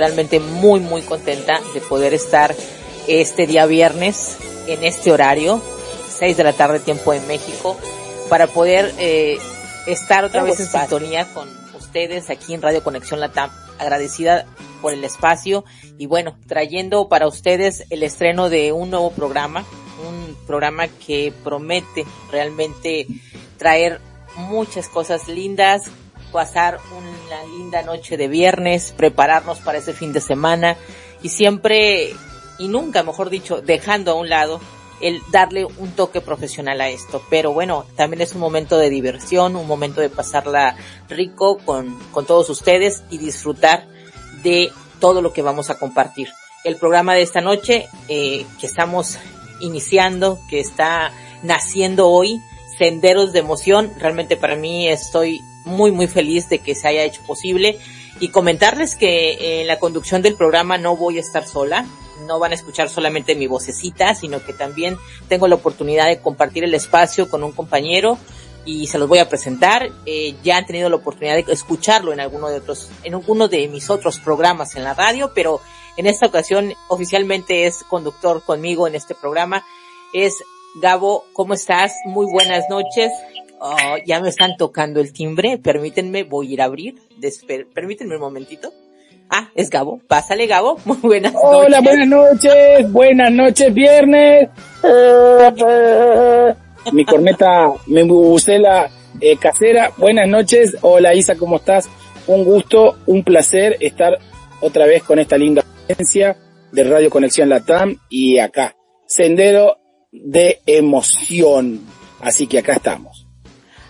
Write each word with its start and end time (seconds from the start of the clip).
realmente 0.00 0.40
muy, 0.40 0.80
muy 0.80 1.02
contenta 1.02 1.60
de 1.74 1.80
poder 1.80 2.14
estar 2.14 2.54
este 3.06 3.46
día 3.46 3.66
viernes 3.66 4.38
en 4.66 4.82
este 4.82 5.12
horario, 5.12 5.62
6 6.08 6.36
de 6.36 6.44
la 6.44 6.52
tarde 6.54 6.80
tiempo 6.80 7.12
en 7.12 7.26
México, 7.26 7.76
para 8.28 8.46
poder 8.46 8.92
eh, 8.98 9.38
estar 9.86 10.24
otra 10.24 10.42
vez 10.42 10.58
en 10.58 10.66
sintonía 10.66 11.32
con 11.32 11.48
ustedes 11.78 12.30
aquí 12.30 12.54
en 12.54 12.62
Radio 12.62 12.82
Conexión 12.82 13.20
Latam. 13.20 13.50
Agradecida 13.78 14.46
por 14.82 14.92
el 14.92 15.04
espacio 15.04 15.64
y 15.98 16.06
bueno, 16.06 16.36
trayendo 16.46 17.08
para 17.08 17.26
ustedes 17.26 17.84
el 17.90 18.02
estreno 18.02 18.48
de 18.48 18.72
un 18.72 18.90
nuevo 18.90 19.10
programa, 19.10 19.64
un 20.06 20.36
programa 20.46 20.88
que 20.88 21.32
promete 21.44 22.04
realmente 22.30 23.06
traer 23.58 24.00
muchas 24.36 24.88
cosas 24.88 25.28
lindas, 25.28 25.90
pasar 26.30 26.78
una 26.96 27.42
linda 27.44 27.82
noche 27.82 28.16
de 28.16 28.28
viernes, 28.28 28.92
prepararnos 28.96 29.60
para 29.60 29.78
ese 29.78 29.92
fin 29.92 30.12
de 30.12 30.20
semana 30.20 30.76
y 31.22 31.28
siempre, 31.28 32.14
y 32.58 32.68
nunca, 32.68 33.02
mejor 33.02 33.30
dicho, 33.30 33.60
dejando 33.60 34.12
a 34.12 34.14
un 34.14 34.28
lado 34.28 34.60
el 35.00 35.20
darle 35.30 35.64
un 35.64 35.92
toque 35.92 36.20
profesional 36.20 36.80
a 36.80 36.88
esto. 36.88 37.22
Pero 37.30 37.52
bueno, 37.52 37.86
también 37.96 38.20
es 38.20 38.34
un 38.34 38.40
momento 38.40 38.78
de 38.78 38.90
diversión, 38.90 39.56
un 39.56 39.66
momento 39.66 40.00
de 40.00 40.10
pasarla 40.10 40.76
rico 41.08 41.58
con, 41.58 41.98
con 42.10 42.26
todos 42.26 42.50
ustedes 42.50 43.02
y 43.10 43.18
disfrutar 43.18 43.86
de 44.42 44.70
todo 45.00 45.22
lo 45.22 45.32
que 45.32 45.42
vamos 45.42 45.70
a 45.70 45.78
compartir. 45.78 46.28
El 46.64 46.76
programa 46.76 47.14
de 47.14 47.22
esta 47.22 47.40
noche 47.40 47.88
eh, 48.08 48.44
que 48.60 48.66
estamos 48.66 49.18
iniciando, 49.60 50.38
que 50.48 50.60
está 50.60 51.12
naciendo 51.42 52.08
hoy, 52.08 52.38
Senderos 52.78 53.32
de 53.32 53.40
Emoción, 53.40 53.92
realmente 53.98 54.36
para 54.36 54.56
mí 54.56 54.88
estoy 54.88 55.40
muy 55.70 55.92
muy 55.92 56.06
feliz 56.06 56.48
de 56.48 56.58
que 56.58 56.74
se 56.74 56.88
haya 56.88 57.04
hecho 57.04 57.22
posible 57.26 57.78
y 58.20 58.28
comentarles 58.28 58.96
que 58.96 59.60
en 59.60 59.66
la 59.66 59.78
conducción 59.78 60.22
del 60.22 60.34
programa 60.34 60.76
no 60.76 60.96
voy 60.96 61.16
a 61.16 61.20
estar 61.20 61.46
sola, 61.46 61.86
no 62.26 62.38
van 62.38 62.52
a 62.52 62.54
escuchar 62.54 62.88
solamente 62.88 63.34
mi 63.34 63.46
vocecita, 63.46 64.14
sino 64.14 64.44
que 64.44 64.52
también 64.52 64.98
tengo 65.28 65.48
la 65.48 65.54
oportunidad 65.54 66.06
de 66.06 66.20
compartir 66.20 66.64
el 66.64 66.74
espacio 66.74 67.30
con 67.30 67.42
un 67.42 67.52
compañero 67.52 68.18
y 68.64 68.86
se 68.88 68.98
los 68.98 69.08
voy 69.08 69.18
a 69.18 69.28
presentar. 69.28 69.90
Eh, 70.06 70.34
ya 70.42 70.58
han 70.58 70.66
tenido 70.66 70.88
la 70.90 70.96
oportunidad 70.96 71.36
de 71.36 71.52
escucharlo 71.52 72.12
en 72.12 72.20
alguno 72.20 72.48
de 72.48 72.58
otros, 72.58 72.90
en 73.04 73.14
alguno 73.14 73.48
de 73.48 73.68
mis 73.68 73.88
otros 73.90 74.18
programas 74.18 74.76
en 74.76 74.84
la 74.84 74.94
radio, 74.94 75.32
pero 75.34 75.60
en 75.96 76.06
esta 76.06 76.26
ocasión 76.26 76.74
oficialmente 76.88 77.66
es 77.66 77.82
conductor 77.84 78.42
conmigo 78.44 78.86
en 78.86 78.94
este 78.94 79.14
programa. 79.14 79.64
Es 80.12 80.42
Gabo, 80.80 81.24
¿cómo 81.32 81.54
estás? 81.54 81.94
Muy 82.04 82.26
buenas 82.30 82.64
noches. 82.68 83.10
Oh, 83.62 83.96
ya 84.06 84.20
me 84.20 84.30
están 84.30 84.56
tocando 84.56 85.00
el 85.00 85.12
timbre. 85.12 85.58
Permítanme, 85.58 86.22
voy 86.22 86.48
a 86.48 86.52
ir 86.54 86.62
a 86.62 86.64
abrir. 86.64 86.94
permítanme 87.74 88.14
un 88.14 88.22
momentito. 88.22 88.72
Ah, 89.28 89.50
es 89.54 89.68
Gabo. 89.68 90.00
Pásale, 90.08 90.46
Gabo. 90.46 90.78
Muy 90.86 90.96
buenas 91.02 91.34
noches. 91.34 91.50
Hola, 91.52 91.80
buenas 91.82 92.08
noches. 92.08 92.90
Buenas 92.90 93.30
noches, 93.30 93.74
viernes. 93.74 94.48
Mi 96.92 97.04
corneta 97.04 97.70
me 97.86 98.02
bucela 98.04 98.90
eh, 99.20 99.36
casera. 99.36 99.92
Buenas 99.98 100.26
noches. 100.26 100.78
Hola, 100.80 101.14
Isa, 101.14 101.36
¿cómo 101.36 101.56
estás? 101.56 101.90
Un 102.26 102.44
gusto, 102.44 102.96
un 103.06 103.22
placer 103.24 103.76
estar 103.80 104.18
otra 104.62 104.86
vez 104.86 105.02
con 105.02 105.18
esta 105.18 105.36
linda 105.36 105.62
audiencia 105.82 106.38
de 106.72 106.84
Radio 106.84 107.10
Conexión 107.10 107.50
Latam 107.50 107.98
y 108.08 108.38
acá. 108.38 108.74
Sendero 109.06 109.76
de 110.12 110.60
emoción. 110.64 111.80
Así 112.22 112.46
que 112.46 112.58
acá 112.60 112.72
estamos. 112.74 113.19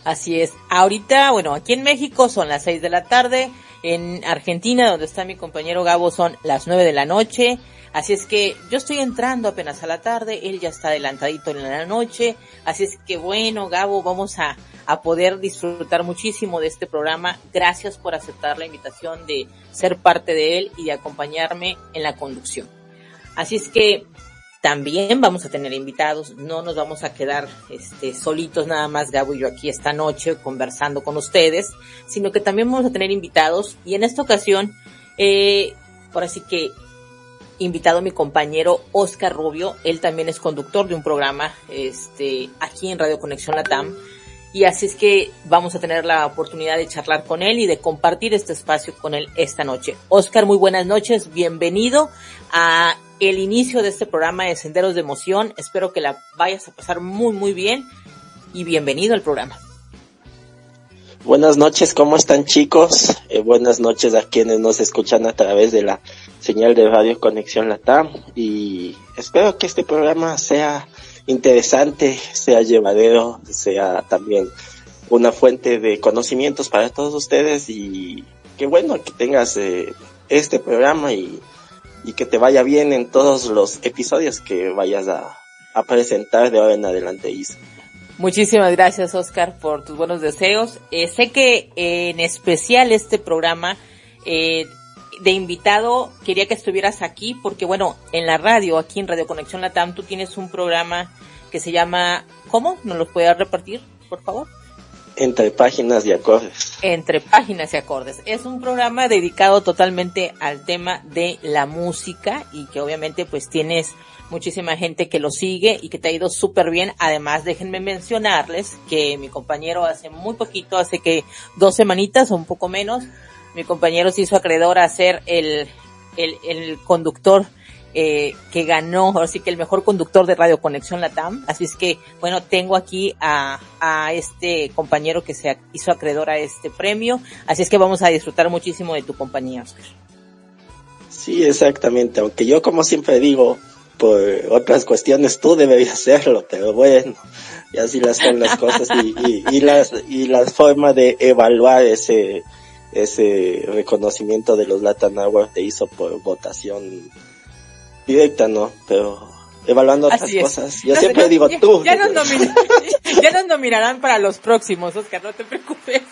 Así 0.05 0.41
es. 0.41 0.53
Ahorita, 0.69 1.31
bueno, 1.31 1.55
aquí 1.55 1.75
en 1.75 1.83
México 1.83 2.29
son 2.29 2.49
las 2.49 2.65
seis 2.65 2.81
de 2.83 2.91
la 2.91 3.05
tarde. 3.05 3.51
En 3.83 4.25
Argentina, 4.25 4.91
donde 4.91 5.07
está 5.07 5.25
mi 5.25 5.37
compañero 5.37 5.85
Gabo, 5.85 6.11
son 6.11 6.37
las 6.43 6.67
nueve 6.67 6.85
de 6.85 6.93
la 6.93 7.07
noche. 7.07 7.59
Así 7.93 8.13
es 8.13 8.25
que 8.25 8.57
yo 8.71 8.79
estoy 8.79 8.99
entrando 8.99 9.49
apenas 9.49 9.83
a 9.83 9.87
la 9.89 10.01
tarde, 10.01 10.49
él 10.49 10.61
ya 10.61 10.69
está 10.69 10.89
adelantadito 10.89 11.51
en 11.51 11.63
la 11.63 11.87
noche. 11.87 12.37
Así 12.65 12.85
es 12.85 12.99
que 13.05 13.17
bueno, 13.17 13.69
Gabo, 13.69 14.03
vamos 14.03 14.39
a, 14.39 14.57
a 14.87 15.03
poder 15.03 15.41
disfrutar 15.41 16.05
muchísimo 16.05 16.61
de 16.61 16.69
este 16.69 16.87
programa. 16.87 17.39
Gracias 17.53 17.99
por 17.99 18.15
aceptar 18.15 18.59
la 18.59 18.67
invitación 18.67 19.27
de 19.27 19.49
ser 19.73 19.97
parte 19.97 20.35
de 20.35 20.59
él 20.59 20.73
y 20.77 20.85
de 20.85 20.93
acompañarme 20.93 21.77
en 21.93 22.03
la 22.05 22.15
conducción. 22.15 22.69
Así 23.35 23.57
es 23.57 23.69
que 23.69 24.07
también 24.61 25.21
vamos 25.21 25.45
a 25.47 25.51
tener 25.51 25.73
invitados, 25.73 26.37
no 26.37 26.63
nos 26.63 26.77
vamos 26.77 27.03
a 27.03 27.15
quedar 27.15 27.49
este, 27.71 28.15
solitos 28.15 28.67
nada 28.67 28.89
más 28.89 29.11
Gabo 29.11 29.35
y 29.35 29.41
yo 29.41 29.49
aquí 29.49 29.69
esta 29.71 29.93
noche 29.93 30.37
conversando 30.37 31.03
con 31.03 31.17
ustedes, 31.17 31.71
sino 32.07 32.31
que 32.31 32.41
también 32.41 32.71
vamos 32.71 32.87
a 32.87 32.93
tener 32.93 33.11
invitados 33.11 33.77
y 33.85 33.95
en 33.95 34.05
esta 34.05 34.21
ocasión, 34.21 34.75
eh, 35.17 35.75
por 36.13 36.25
así 36.25 36.43
que 36.43 36.71
invitado 37.59 37.99
a 37.99 38.03
mi 38.03 38.11
compañero 38.11 38.83
Oscar 38.93 39.33
Rubio, 39.33 39.77
él 39.85 40.01
también 40.01 40.29
es 40.29 40.39
conductor 40.39 40.87
de 40.87 40.95
un 40.95 41.03
programa 41.03 41.55
este, 41.71 42.51
aquí 42.61 42.91
en 42.91 42.99
Radio 42.99 43.19
Conexión 43.19 43.57
Latam 43.57 43.95
y 44.53 44.65
así 44.65 44.87
es 44.87 44.95
que 44.95 45.31
vamos 45.45 45.75
a 45.75 45.81
tener 45.81 46.05
la 46.05 46.27
oportunidad 46.27 46.77
de 46.77 46.87
charlar 46.87 47.25
con 47.25 47.43
él 47.43 47.59
y 47.61 47.67
de 47.67 47.79
compartir 47.79 48.35
este 48.35 48.53
espacio 48.53 48.95
con 48.95 49.15
él 49.15 49.29
esta 49.37 49.65
noche. 49.65 49.97
Oscar, 50.09 50.45
muy 50.45 50.59
buenas 50.59 50.87
noches, 50.87 51.33
bienvenido 51.33 52.11
a 52.51 52.97
el 53.21 53.39
inicio 53.39 53.83
de 53.83 53.89
este 53.89 54.07
programa 54.07 54.45
de 54.45 54.57
Senderos 54.57 54.95
de 54.95 55.01
Emoción. 55.01 55.53
Espero 55.59 55.93
que 55.93 56.01
la 56.01 56.25
vayas 56.37 56.67
a 56.69 56.73
pasar 56.73 57.01
muy, 57.01 57.35
muy 57.35 57.53
bien 57.53 57.87
y 58.55 58.65
bienvenido 58.65 59.15
al 59.15 59.21
programa. 59.21 59.59
Buenas 61.23 61.59
noches, 61.59 61.93
¿cómo 61.93 62.17
están 62.17 62.47
chicos? 62.47 63.19
Eh, 63.29 63.41
buenas 63.41 63.79
noches 63.79 64.15
a 64.15 64.23
quienes 64.23 64.59
nos 64.59 64.81
escuchan 64.81 65.27
a 65.27 65.35
través 65.35 65.71
de 65.71 65.83
la 65.83 66.01
señal 66.41 66.75
de 66.75 66.89
Radio 66.89 67.21
Conexión 67.21 67.69
Latam 67.69 68.09
y 68.35 68.97
espero 69.19 69.59
que 69.59 69.67
este 69.67 69.85
programa 69.85 70.39
sea 70.39 70.89
interesante, 71.27 72.19
sea 72.33 72.63
llevadero, 72.63 73.43
sea 73.51 74.03
también 74.09 74.49
una 75.11 75.31
fuente 75.31 75.79
de 75.79 76.01
conocimientos 76.01 76.71
para 76.71 76.89
todos 76.89 77.13
ustedes 77.13 77.69
y 77.69 78.25
qué 78.57 78.65
bueno 78.65 79.03
que 79.05 79.13
tengas 79.13 79.59
eh, 79.59 79.93
este 80.31 80.59
programa 80.59 81.13
y 81.13 81.39
y 82.05 82.13
que 82.15 82.27
te 82.27 82.39
vaya 82.39 82.63
bien 82.63 82.93
en 82.93 83.11
todos 83.11 83.47
los 83.47 83.79
episodios 83.83 84.41
que 84.41 84.71
vayas 84.71 85.09
a, 85.09 85.37
presentar 85.87 86.51
de 86.51 86.59
ahora 86.59 86.75
en 86.75 86.85
adelante, 86.85 87.31
Isa. 87.31 87.57
Muchísimas 88.19 88.73
gracias, 88.73 89.15
Oscar, 89.15 89.59
por 89.59 89.85
tus 89.85 89.97
buenos 89.97 90.21
deseos. 90.21 90.79
Eh, 90.91 91.09
sé 91.09 91.31
que 91.31 91.71
en 91.77 92.21
especial 92.21 92.93
este 92.93 93.19
programa 93.19 93.79
eh, 94.27 94.67
de 95.23 95.31
invitado 95.31 96.13
quería 96.25 96.47
que 96.47 96.55
estuvieras 96.55 97.03
aquí 97.03 97.35
porque, 97.43 97.65
bueno, 97.65 97.97
en 98.13 98.27
la 98.27 98.37
radio, 98.37 98.79
aquí 98.79 99.01
en 99.01 99.09
Radio 99.09 99.27
Conexión 99.27 99.63
Latam, 99.63 99.95
tú 99.95 100.03
tienes 100.03 100.37
un 100.37 100.51
programa 100.51 101.13
que 101.51 101.61
se 101.61 101.73
llama, 101.73 102.25
¿cómo? 102.49 102.77
¿Nos 102.85 102.99
lo 102.99 103.09
puedes 103.09 103.37
repartir, 103.37 103.81
por 104.09 104.23
favor? 104.23 104.49
Entre 105.17 105.51
páginas 105.51 106.07
y 106.07 106.13
acordes. 106.13 106.79
Entre 106.83 107.21
páginas 107.21 107.73
y 107.75 107.77
acordes. 107.77 108.21
Es 108.25 108.47
un 108.47 108.61
programa 108.61 109.09
dedicado 109.09 109.63
totalmente 109.63 110.33
al 110.41 110.65
tema 110.65 111.03
de 111.05 111.39
la 111.43 111.67
música 111.67 112.45
y 112.53 112.67
que 112.67 112.81
obviamente 112.81 113.27
pues 113.27 113.49
tienes 113.49 113.95
muchísima 114.31 114.77
gente 114.77 115.09
que 115.09 115.19
lo 115.19 115.31
sigue 115.31 115.79
y 115.83 115.89
que 115.89 115.99
te 115.99 116.09
ha 116.09 116.13
ido 116.13 116.29
súper 116.31 116.71
bien. 116.71 116.93
Además, 116.99 117.45
déjenme 117.45 117.81
mencionarles 117.81 118.79
que 118.89 119.19
mi 119.19 119.29
compañero 119.29 119.85
hace 119.85 120.09
muy 120.09 120.35
poquito, 120.35 120.79
hace 120.79 121.01
que 121.01 121.25
dos 121.57 121.75
semanitas 121.75 122.31
o 122.31 122.37
un 122.37 122.47
poco 122.47 122.69
menos, 122.69 123.05
mi 123.55 123.65
compañero 123.65 124.13
se 124.13 124.23
hizo 124.23 124.37
acreedor 124.37 124.79
a 124.79 124.89
ser 124.89 125.23
el, 125.27 125.69
el, 126.17 126.37
el 126.49 126.79
conductor 126.85 127.47
eh, 127.95 128.35
que 128.53 128.65
ganó, 128.65 129.19
así 129.21 129.41
que 129.41 129.51
el 129.51 129.57
mejor 129.57 129.85
conductor 129.85 130.27
de 130.27 130.35
Radio 130.35 130.61
Conexión 130.61 131.01
Latam. 131.01 131.45
Así 131.47 131.65
es 131.65 131.75
que, 131.75 131.99
bueno, 132.21 132.43
tengo 132.43 132.77
aquí 132.77 133.15
a, 133.21 133.61
a 133.81 134.13
este 134.13 134.71
compañero 134.75 135.25
que 135.25 135.35
se 135.35 135.59
hizo 135.73 135.91
acreedor 135.91 136.31
a 136.31 136.39
este 136.39 136.71
premio. 136.71 137.21
Así 137.47 137.63
es 137.63 137.71
que 137.71 137.79
vamos 137.79 138.03
a 138.03 138.09
disfrutar 138.09 138.49
muchísimo 138.51 138.95
de 138.95 139.03
tu 139.03 139.15
compañía, 139.15 139.63
Oscar. 139.63 139.85
Sí, 141.09 141.45
exactamente. 141.45 142.21
Aunque 142.21 142.47
yo, 142.47 142.63
como 142.63 142.85
siempre 142.85 143.21
digo, 143.21 143.59
por 144.01 144.23
otras 144.49 144.87
cuestiones 144.87 145.41
tú 145.41 145.57
deberías 145.57 145.93
hacerlo, 145.93 146.47
pero 146.49 146.73
bueno, 146.73 147.15
y 147.73 147.79
así 147.79 148.01
las 148.01 148.17
son 148.17 148.41
las 148.41 148.57
cosas 148.57 148.89
y, 149.05 149.15
y, 149.27 149.45
y, 149.51 149.61
las, 149.61 149.93
y 150.09 150.27
la 150.27 150.47
forma 150.47 150.95
de 150.95 151.19
evaluar 151.21 151.85
ese, 151.85 152.43
ese 152.93 153.63
reconocimiento 153.67 154.57
de 154.57 154.67
los 154.67 154.81
Latin 154.81 155.19
Awards 155.19 155.53
te 155.53 155.61
hizo 155.61 155.87
por 155.87 156.19
votación 156.23 157.11
directa 158.07 158.49
no, 158.49 158.73
pero 158.89 159.29
evaluando 159.67 160.09
otras 160.09 160.31
cosas. 160.41 160.83
Yo 160.83 160.97
siempre 160.97 161.29
digo 161.29 161.49
tú. 161.61 161.85
Ya 161.85 161.97
nos, 161.97 162.13
ya 163.23 163.31
nos 163.31 163.47
nominarán 163.47 164.01
para 164.01 164.19
los 164.19 164.39
próximos, 164.39 164.97
Oscar, 164.97 165.23
no 165.23 165.33
te 165.33 165.45
preocupes. 165.45 166.03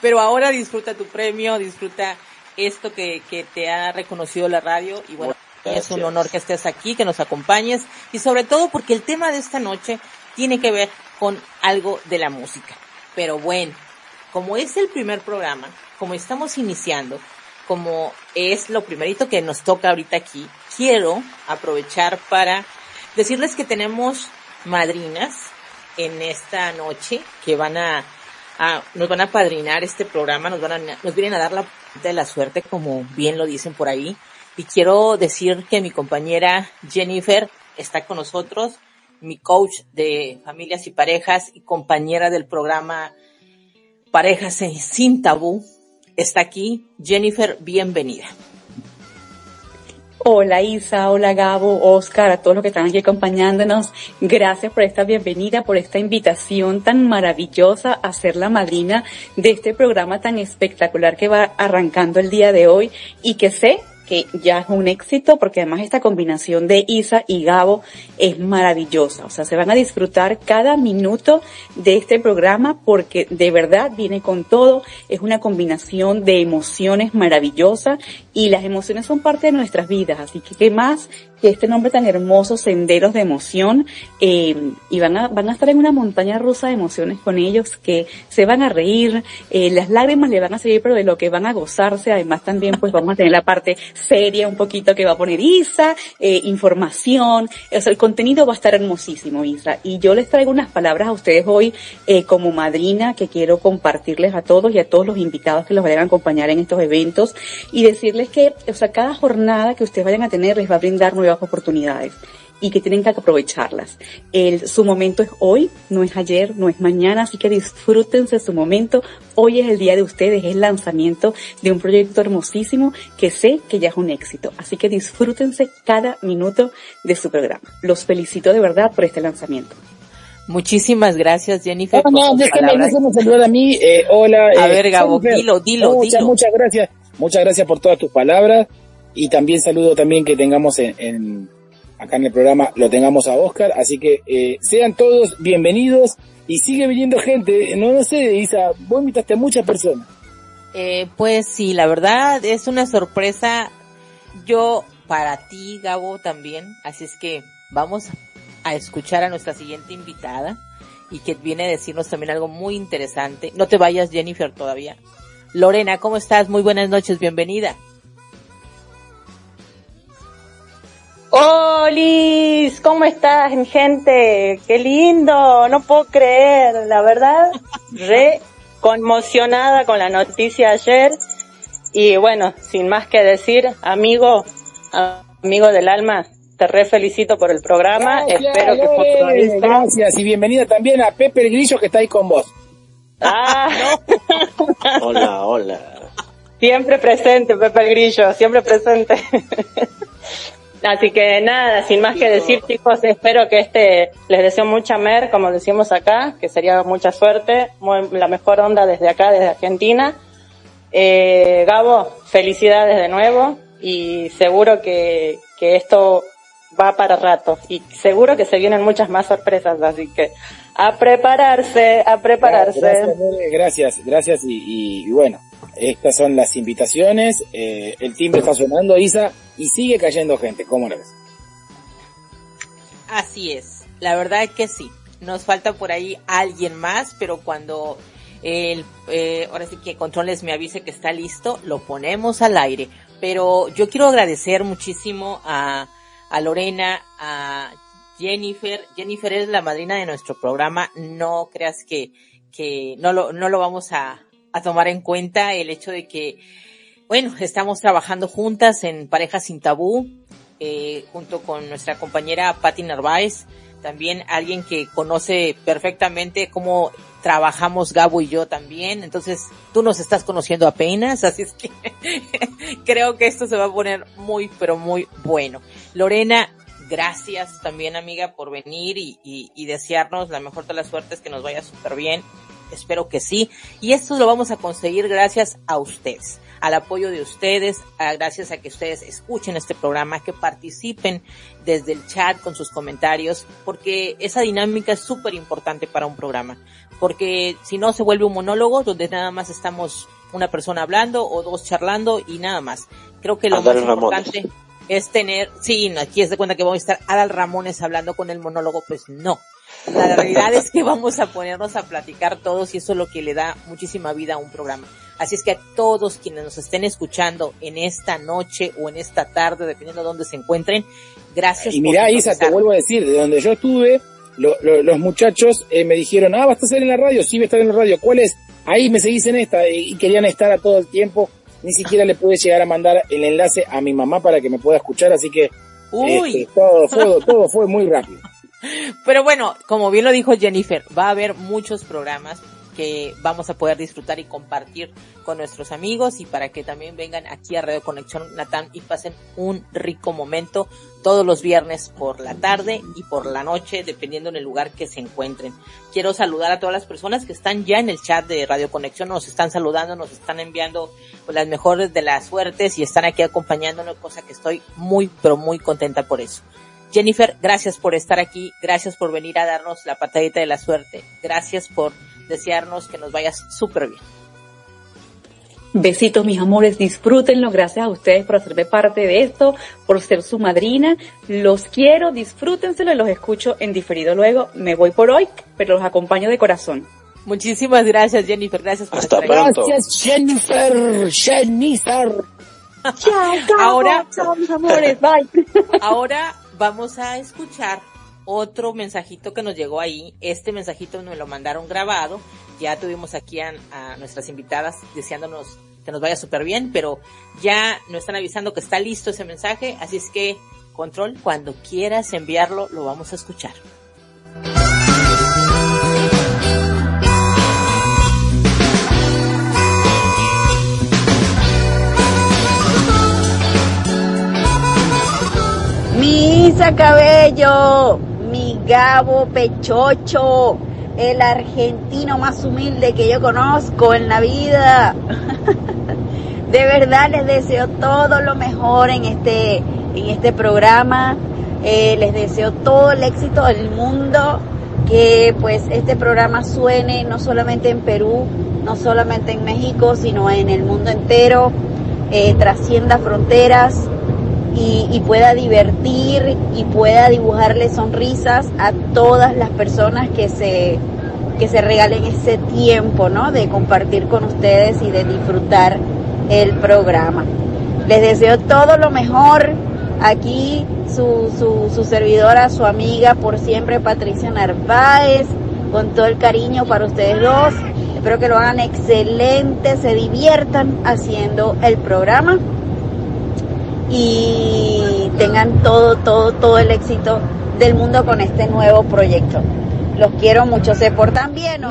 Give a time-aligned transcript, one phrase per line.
[0.00, 2.16] Pero ahora disfruta tu premio, disfruta
[2.56, 5.34] esto que, que te ha reconocido la radio y bueno,
[5.64, 7.82] es un honor que estés aquí, que nos acompañes
[8.12, 9.98] y sobre todo porque el tema de esta noche
[10.34, 10.88] tiene que ver
[11.18, 12.74] con algo de la música.
[13.14, 13.74] Pero bueno,
[14.32, 15.68] como es el primer programa,
[15.98, 17.18] como estamos iniciando,
[17.66, 20.46] como es lo primerito que nos toca ahorita aquí,
[20.76, 22.64] quiero aprovechar para
[23.16, 24.28] decirles que tenemos
[24.64, 25.34] madrinas
[25.96, 28.04] en esta noche que van a,
[28.94, 31.66] nos van a padrinar este programa, nos van a, nos vienen a dar la
[32.02, 34.16] de la suerte, como bien lo dicen por ahí.
[34.56, 38.74] Y quiero decir que mi compañera Jennifer está con nosotros,
[39.20, 43.12] mi coach de familias y parejas y compañera del programa
[44.10, 45.64] Parejas sin Tabú,
[46.16, 46.86] está aquí.
[47.02, 48.26] Jennifer, bienvenida.
[50.28, 53.92] Hola Isa, hola Gabo, Oscar, a todos los que están aquí acompañándonos.
[54.20, 59.04] Gracias por esta bienvenida, por esta invitación tan maravillosa a ser la madrina
[59.36, 62.90] de este programa tan espectacular que va arrancando el día de hoy
[63.22, 67.44] y que sé que ya es un éxito porque además esta combinación de Isa y
[67.44, 67.82] Gabo
[68.18, 69.26] es maravillosa.
[69.26, 71.42] O sea, se van a disfrutar cada minuto
[71.74, 74.82] de este programa porque de verdad viene con todo.
[75.08, 77.98] Es una combinación de emociones maravillosa
[78.32, 80.20] y las emociones son parte de nuestras vidas.
[80.20, 81.08] Así que qué más
[81.40, 83.86] que este nombre tan hermoso, Senderos de Emoción,
[84.20, 87.76] eh, y van a, van a estar en una montaña rusa de emociones con ellos
[87.76, 91.18] que se van a reír, eh, las lágrimas le van a seguir, pero de lo
[91.18, 94.94] que van a gozarse, además también pues vamos a tener la parte seria un poquito
[94.94, 99.44] que va a poner Isa, eh, información, o sea, el contenido va a estar hermosísimo,
[99.44, 101.74] Isa, y yo les traigo unas palabras a ustedes hoy
[102.06, 105.82] eh, como madrina que quiero compartirles a todos y a todos los invitados que los
[105.82, 107.34] vayan a acompañar en estos eventos
[107.72, 110.78] y decirles que, o sea, cada jornada que ustedes vayan a tener les va a
[110.78, 112.12] brindar nuevas oportunidades
[112.60, 113.98] y que tienen que aprovecharlas.
[114.32, 118.52] El, su momento es hoy, no es ayer, no es mañana, así que disfrútense su
[118.52, 119.02] momento.
[119.34, 123.60] Hoy es el día de ustedes, es el lanzamiento de un proyecto hermosísimo que sé
[123.68, 124.52] que ya es un éxito.
[124.56, 126.70] Así que disfrútense cada minuto
[127.04, 127.68] de su programa.
[127.82, 129.76] Los felicito de verdad por este lanzamiento.
[130.48, 132.02] Muchísimas gracias, Jennifer.
[132.04, 133.74] No, no, déjeme, déjeme saludar a mí.
[133.74, 134.52] Eh, hola.
[134.56, 136.26] A ver, Gabo, dilo, dilo, muchas, dilo.
[136.26, 136.90] Muchas gracias.
[137.18, 138.68] Muchas gracias por todas tus palabras
[139.14, 141.48] y también saludo también que tengamos en, en
[141.98, 146.58] acá en el programa lo tengamos a Oscar, así que eh, sean todos bienvenidos y
[146.58, 150.06] sigue viniendo gente, no, no sé, Isa, vos invitaste a muchas personas.
[150.74, 153.70] Eh, pues sí, la verdad es una sorpresa,
[154.46, 158.08] yo para ti, Gabo, también, así es que vamos
[158.64, 160.58] a escuchar a nuestra siguiente invitada
[161.10, 163.52] y que viene a decirnos también algo muy interesante.
[163.54, 164.96] No te vayas, Jennifer, todavía.
[165.52, 166.48] Lorena, ¿cómo estás?
[166.48, 167.76] Muy buenas noches, bienvenida.
[171.38, 172.80] ¡Holis!
[172.80, 174.60] ¿Cómo estás, mi gente?
[174.66, 175.68] ¡Qué lindo!
[175.68, 177.50] No puedo creer, la verdad,
[177.92, 178.40] re
[178.80, 181.12] conmocionada con la noticia ayer.
[181.92, 184.44] Y bueno, sin más que decir, amigo,
[185.42, 186.26] amigo del alma,
[186.56, 188.24] te re felicito por el programa.
[188.26, 192.08] Gracias, Espero que Lore, Gracias y bienvenida también a Pepe el Grillo que está ahí
[192.08, 192.46] con vos.
[193.20, 193.68] Ah,
[195.02, 195.80] Hola, hola.
[196.58, 199.16] siempre presente, Pepe el Grillo, siempre presente.
[200.86, 205.30] Así que nada, sin más que decir, chicos, espero que este, les deseo mucha mer,
[205.30, 210.14] como decimos acá, que sería mucha suerte, muy- la mejor onda desde acá, desde Argentina.
[210.92, 216.22] Eh, Gabo, felicidades de nuevo y seguro que, que esto
[216.80, 220.30] va para rato y seguro que se vienen muchas más sorpresas, así que
[220.74, 222.80] a prepararse, a prepararse.
[222.80, 223.16] Gracias,
[223.52, 225.38] gracias, gracias y, y- y bueno,
[225.76, 230.88] estas son las invitaciones, eh, el timbre está sonando, Isa, y sigue cayendo gente, ¿cómo
[230.88, 231.08] lo ves?
[233.08, 234.90] Así es, la verdad es que sí.
[235.20, 237.96] Nos falta por ahí alguien más, pero cuando
[238.42, 242.88] el, eh, ahora sí que Controles me avise que está listo, lo ponemos al aire.
[243.20, 245.88] Pero yo quiero agradecer muchísimo a,
[246.30, 247.72] a Lorena, a
[248.18, 248.84] Jennifer.
[248.94, 250.90] Jennifer es la madrina de nuestro programa.
[250.96, 252.12] No creas que,
[252.52, 254.25] que no lo, no lo vamos a,
[254.56, 256.38] a tomar en cuenta el hecho de que,
[257.08, 260.08] bueno, estamos trabajando juntas en Parejas sin Tabú,
[260.60, 263.44] eh, junto con nuestra compañera Patti Narváez,
[263.82, 266.90] también alguien que conoce perfectamente cómo
[267.22, 269.42] trabajamos Gabo y yo también, entonces
[269.74, 271.70] tú nos estás conociendo apenas, así es que
[272.86, 275.60] creo que esto se va a poner muy, pero muy bueno.
[275.92, 276.48] Lorena,
[276.88, 281.28] gracias también amiga por venir y, y, y desearnos la mejor de las suertes, que
[281.28, 282.22] nos vaya súper bien,
[282.72, 287.20] espero que sí, y esto lo vamos a conseguir gracias a ustedes al apoyo de
[287.20, 291.22] ustedes, a, gracias a que ustedes escuchen este programa, que participen
[291.64, 296.58] desde el chat con sus comentarios, porque esa dinámica es súper importante para un programa,
[296.98, 301.42] porque si no se vuelve un monólogo donde nada más estamos una persona hablando o
[301.42, 302.88] dos charlando y nada más.
[303.22, 304.26] Creo que lo Adal más Ramones.
[304.26, 304.50] importante,
[304.88, 308.30] es tener, sí, aquí es de cuenta que vamos a estar Adal Ramones hablando con
[308.30, 309.38] el monólogo, pues no.
[309.92, 313.22] La realidad es que vamos a ponernos a platicar todos y eso es lo que
[313.22, 314.86] le da muchísima vida a un programa.
[315.18, 319.24] Así es que a todos quienes nos estén escuchando en esta noche o en esta
[319.26, 320.84] tarde, dependiendo de dónde se encuentren,
[321.34, 321.74] gracias.
[321.74, 324.00] Y mira, Isa, te vuelvo a decir, de donde yo estuve,
[324.36, 327.46] los muchachos eh, me dijeron, ah, vas a estar en la radio, sí, voy a
[327.46, 328.36] estar en la radio, ¿cuál es?
[328.66, 331.30] Ahí me seguís en esta y querían estar a todo el tiempo.
[331.62, 334.58] Ni siquiera le pude llegar a mandar el enlace a mi mamá para que me
[334.58, 338.20] pueda escuchar, así que este, todo, todo, todo fue muy rápido.
[339.04, 342.40] Pero bueno, como bien lo dijo Jennifer, va a haber muchos programas
[342.76, 344.92] que vamos a poder disfrutar y compartir
[345.24, 349.14] con nuestros amigos y para que también vengan aquí a Radio Conexión Natán y pasen
[349.36, 350.68] un rico momento
[351.02, 354.86] todos los viernes por la tarde y por la noche, dependiendo en el lugar que
[354.86, 355.54] se encuentren.
[355.92, 359.08] Quiero saludar a todas las personas que están ya en el chat de Radio Conexión,
[359.08, 360.92] nos están saludando, nos están enviando
[361.28, 365.58] las mejores de las suertes y están aquí acompañándonos, cosa que estoy muy, pero muy
[365.58, 366.42] contenta por eso.
[366.92, 371.02] Jennifer, gracias por estar aquí, gracias por venir a darnos la patadita de la suerte,
[371.22, 371.92] gracias por
[372.28, 374.00] desearnos que nos vayas súper bien.
[375.78, 377.50] Besitos, mis amores, disfrútenlo.
[377.50, 379.54] Gracias a ustedes por hacerme parte de esto,
[379.86, 380.96] por ser su madrina.
[381.28, 384.48] Los quiero, disfrútenselo y los escucho en diferido luego.
[384.54, 385.28] Me voy por hoy,
[385.58, 386.86] pero los acompaño de corazón.
[387.26, 388.62] Muchísimas gracias, Jennifer.
[388.62, 389.28] Gracias por estar aquí.
[389.28, 391.10] Gracias, Jennifer.
[391.10, 392.24] Jennifer.
[393.58, 394.96] Ahora, chao, mis amores.
[394.98, 395.28] Bye.
[395.82, 397.80] Ahora vamos a escuchar
[398.24, 400.14] otro mensajito que nos llegó ahí.
[400.20, 402.20] Este mensajito me lo mandaron grabado.
[402.60, 403.52] Ya tuvimos aquí a,
[403.98, 406.98] nuestras invitadas deseándonos que nos vaya súper bien, pero
[407.40, 409.76] ya nos están avisando que está listo ese mensaje.
[409.80, 410.36] Así es que,
[410.72, 413.54] control, cuando quieras enviarlo, lo vamos a escuchar.
[426.56, 427.98] Misa Cabello,
[428.30, 430.56] mi Gabo Pechocho,
[430.96, 434.94] el argentino más humilde que yo conozco en la vida.
[436.50, 441.18] De verdad les deseo todo lo mejor en este, en este programa.
[441.62, 444.40] Eh, les deseo todo el éxito del mundo.
[444.88, 448.24] Que pues este programa suene no solamente en Perú,
[448.64, 451.52] no solamente en México, sino en el mundo entero.
[452.10, 453.90] Eh, trascienda fronteras
[454.56, 460.78] y, pueda divertir y pueda dibujarle sonrisas a todas las personas que se,
[461.38, 463.32] que se regalen ese tiempo, ¿no?
[463.32, 465.76] De compartir con ustedes y de disfrutar
[466.30, 467.24] el programa.
[467.86, 469.52] Les deseo todo lo mejor.
[470.00, 475.26] Aquí su, su, su servidora, su amiga por siempre, Patricia Narváez,
[475.72, 477.54] con todo el cariño para ustedes dos.
[477.96, 482.38] Espero que lo hagan excelente, se diviertan haciendo el programa
[483.90, 487.20] y tengan todo, todo, todo el éxito
[487.58, 489.40] del mundo con este nuevo proyecto.
[489.96, 491.62] Los quiero mucho, se portan bien.
[491.62, 491.70] ¿no?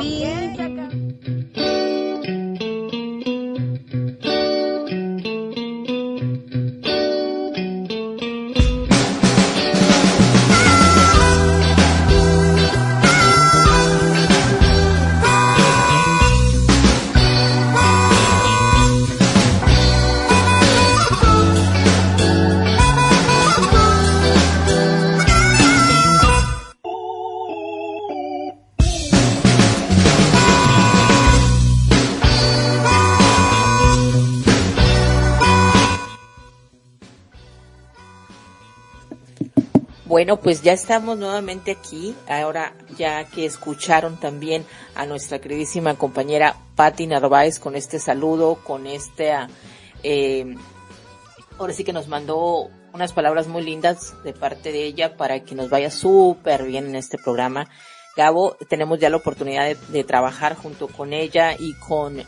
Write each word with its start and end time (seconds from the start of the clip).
Bueno, 40.16 40.38
pues 40.38 40.62
ya 40.62 40.72
estamos 40.72 41.18
nuevamente 41.18 41.72
aquí. 41.72 42.16
Ahora 42.26 42.72
ya 42.96 43.24
que 43.24 43.44
escucharon 43.44 44.18
también 44.18 44.64
a 44.94 45.04
nuestra 45.04 45.42
queridísima 45.42 45.94
compañera 45.96 46.56
Patti 46.74 47.06
Narváez 47.06 47.58
con 47.58 47.76
este 47.76 47.98
saludo, 47.98 48.54
con 48.64 48.86
este, 48.86 49.34
eh, 50.02 50.54
ahora 51.58 51.74
sí 51.74 51.84
que 51.84 51.92
nos 51.92 52.08
mandó 52.08 52.70
unas 52.94 53.12
palabras 53.12 53.46
muy 53.46 53.62
lindas 53.62 54.14
de 54.24 54.32
parte 54.32 54.72
de 54.72 54.84
ella 54.84 55.18
para 55.18 55.40
que 55.40 55.54
nos 55.54 55.68
vaya 55.68 55.90
súper 55.90 56.64
bien 56.64 56.86
en 56.86 56.96
este 56.96 57.18
programa. 57.18 57.68
Gabo, 58.16 58.56
tenemos 58.70 58.98
ya 58.98 59.10
la 59.10 59.18
oportunidad 59.18 59.76
de, 59.76 60.04
trabajar 60.04 60.56
junto 60.56 60.88
con 60.88 61.12
ella 61.12 61.54
y 61.58 61.74
con 61.74 62.22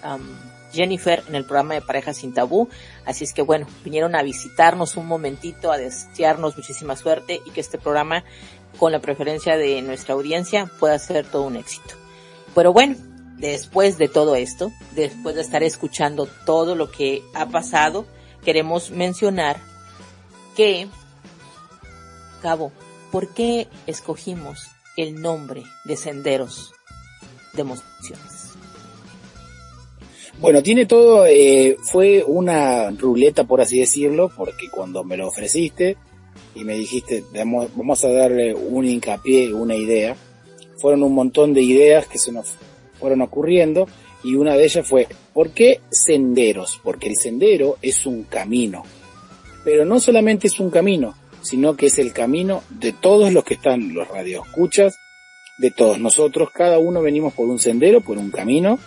Jennifer 0.73 1.23
en 1.29 1.35
el 1.35 1.45
programa 1.45 1.75
de 1.75 1.83
Parejas 1.83 2.19
sin 2.19 2.35
Tabú. 2.35 2.69
Así 3.05 3.25
es 3.25 3.33
que 3.33 3.43
bueno, 3.43 3.67
vinieron 3.85 4.15
a 4.15 4.23
visitarnos 4.23 4.97
un 4.97 5.07
momentito, 5.07 5.73
a 5.73 5.79
desearnos 5.79 6.57
muchísima 6.57 6.97
suerte 6.97 7.41
y 7.45 7.51
que 7.51 7.61
este 7.61 7.79
programa, 7.79 8.25
con 8.79 8.93
la 8.93 9.01
preferencia 9.01 9.57
de 9.57 9.83
nuestra 9.83 10.15
audiencia, 10.15 10.71
pueda 10.79 10.99
ser 10.99 11.27
todo 11.27 11.43
un 11.43 11.57
éxito. 11.57 11.95
Pero 12.55 12.73
bueno, 12.73 12.97
después 13.39 13.99
de 13.99 14.09
todo 14.09 14.37
esto, 14.37 14.73
después 14.95 15.35
de 15.35 15.43
estar 15.43 15.63
escuchando 15.63 16.29
todo 16.45 16.75
lo 16.75 16.91
que 16.91 17.23
ha 17.35 17.47
pasado, 17.47 18.07
queremos 18.45 18.91
mencionar 18.91 19.59
que, 20.57 20.89
Cabo, 22.43 22.73
¿por 23.11 23.33
qué 23.35 23.69
escogimos 23.87 24.69
el 24.97 25.21
nombre 25.21 25.65
de 25.85 25.97
Senderos 25.97 26.73
de 27.55 27.63
Emociones? 27.63 28.38
Bueno, 30.41 30.63
tiene 30.63 30.87
todo, 30.87 31.27
eh, 31.27 31.77
fue 31.83 32.23
una 32.25 32.91
ruleta 32.91 33.43
por 33.43 33.61
así 33.61 33.81
decirlo, 33.81 34.31
porque 34.37 34.69
cuando 34.71 35.03
me 35.03 35.17
lo 35.17 35.27
ofreciste 35.27 35.97
y 36.55 36.63
me 36.63 36.75
dijiste, 36.75 37.25
vamos, 37.35 38.05
a 38.05 38.13
darle 38.13 38.55
un 38.55 38.85
hincapié, 38.85 39.53
una 39.53 39.75
idea, 39.75 40.17
fueron 40.81 41.03
un 41.03 41.13
montón 41.13 41.55
de 41.55 41.63
ideas 41.63 42.07
que 42.07 42.19
se 42.19 42.31
nos 42.31 42.53
fueron 43.01 43.21
ocurriendo 43.23 43.89
y 44.23 44.37
una 44.37 44.55
de 44.57 44.65
ellas 44.65 44.87
fue, 44.87 45.09
¿por 45.35 45.51
qué 45.51 45.81
senderos? 45.91 46.81
Porque 46.85 47.09
el 47.09 47.17
sendero 47.17 47.77
es 47.83 48.07
un 48.07 48.23
camino. 48.23 48.85
pero 49.65 49.85
no 49.85 49.99
solamente 49.99 50.47
es 50.47 50.61
un 50.61 50.71
camino, 50.71 51.15
sino 51.43 51.77
que 51.77 51.87
es 51.87 51.99
el 51.99 52.13
camino 52.13 52.63
de 52.71 52.93
todos 52.93 53.33
los 53.33 53.43
que 53.43 53.55
están, 53.55 53.93
los 53.93 54.07
radioescuchas, 54.07 54.99
de 55.59 55.73
todos 55.73 55.99
nosotros, 55.99 56.51
cada 56.53 56.79
uno 56.79 57.03
venimos 57.03 57.35
por 57.35 57.49
un 57.49 57.59
sendero, 57.59 58.01
por 58.01 58.19
un 58.19 58.31
camino, 58.31 58.79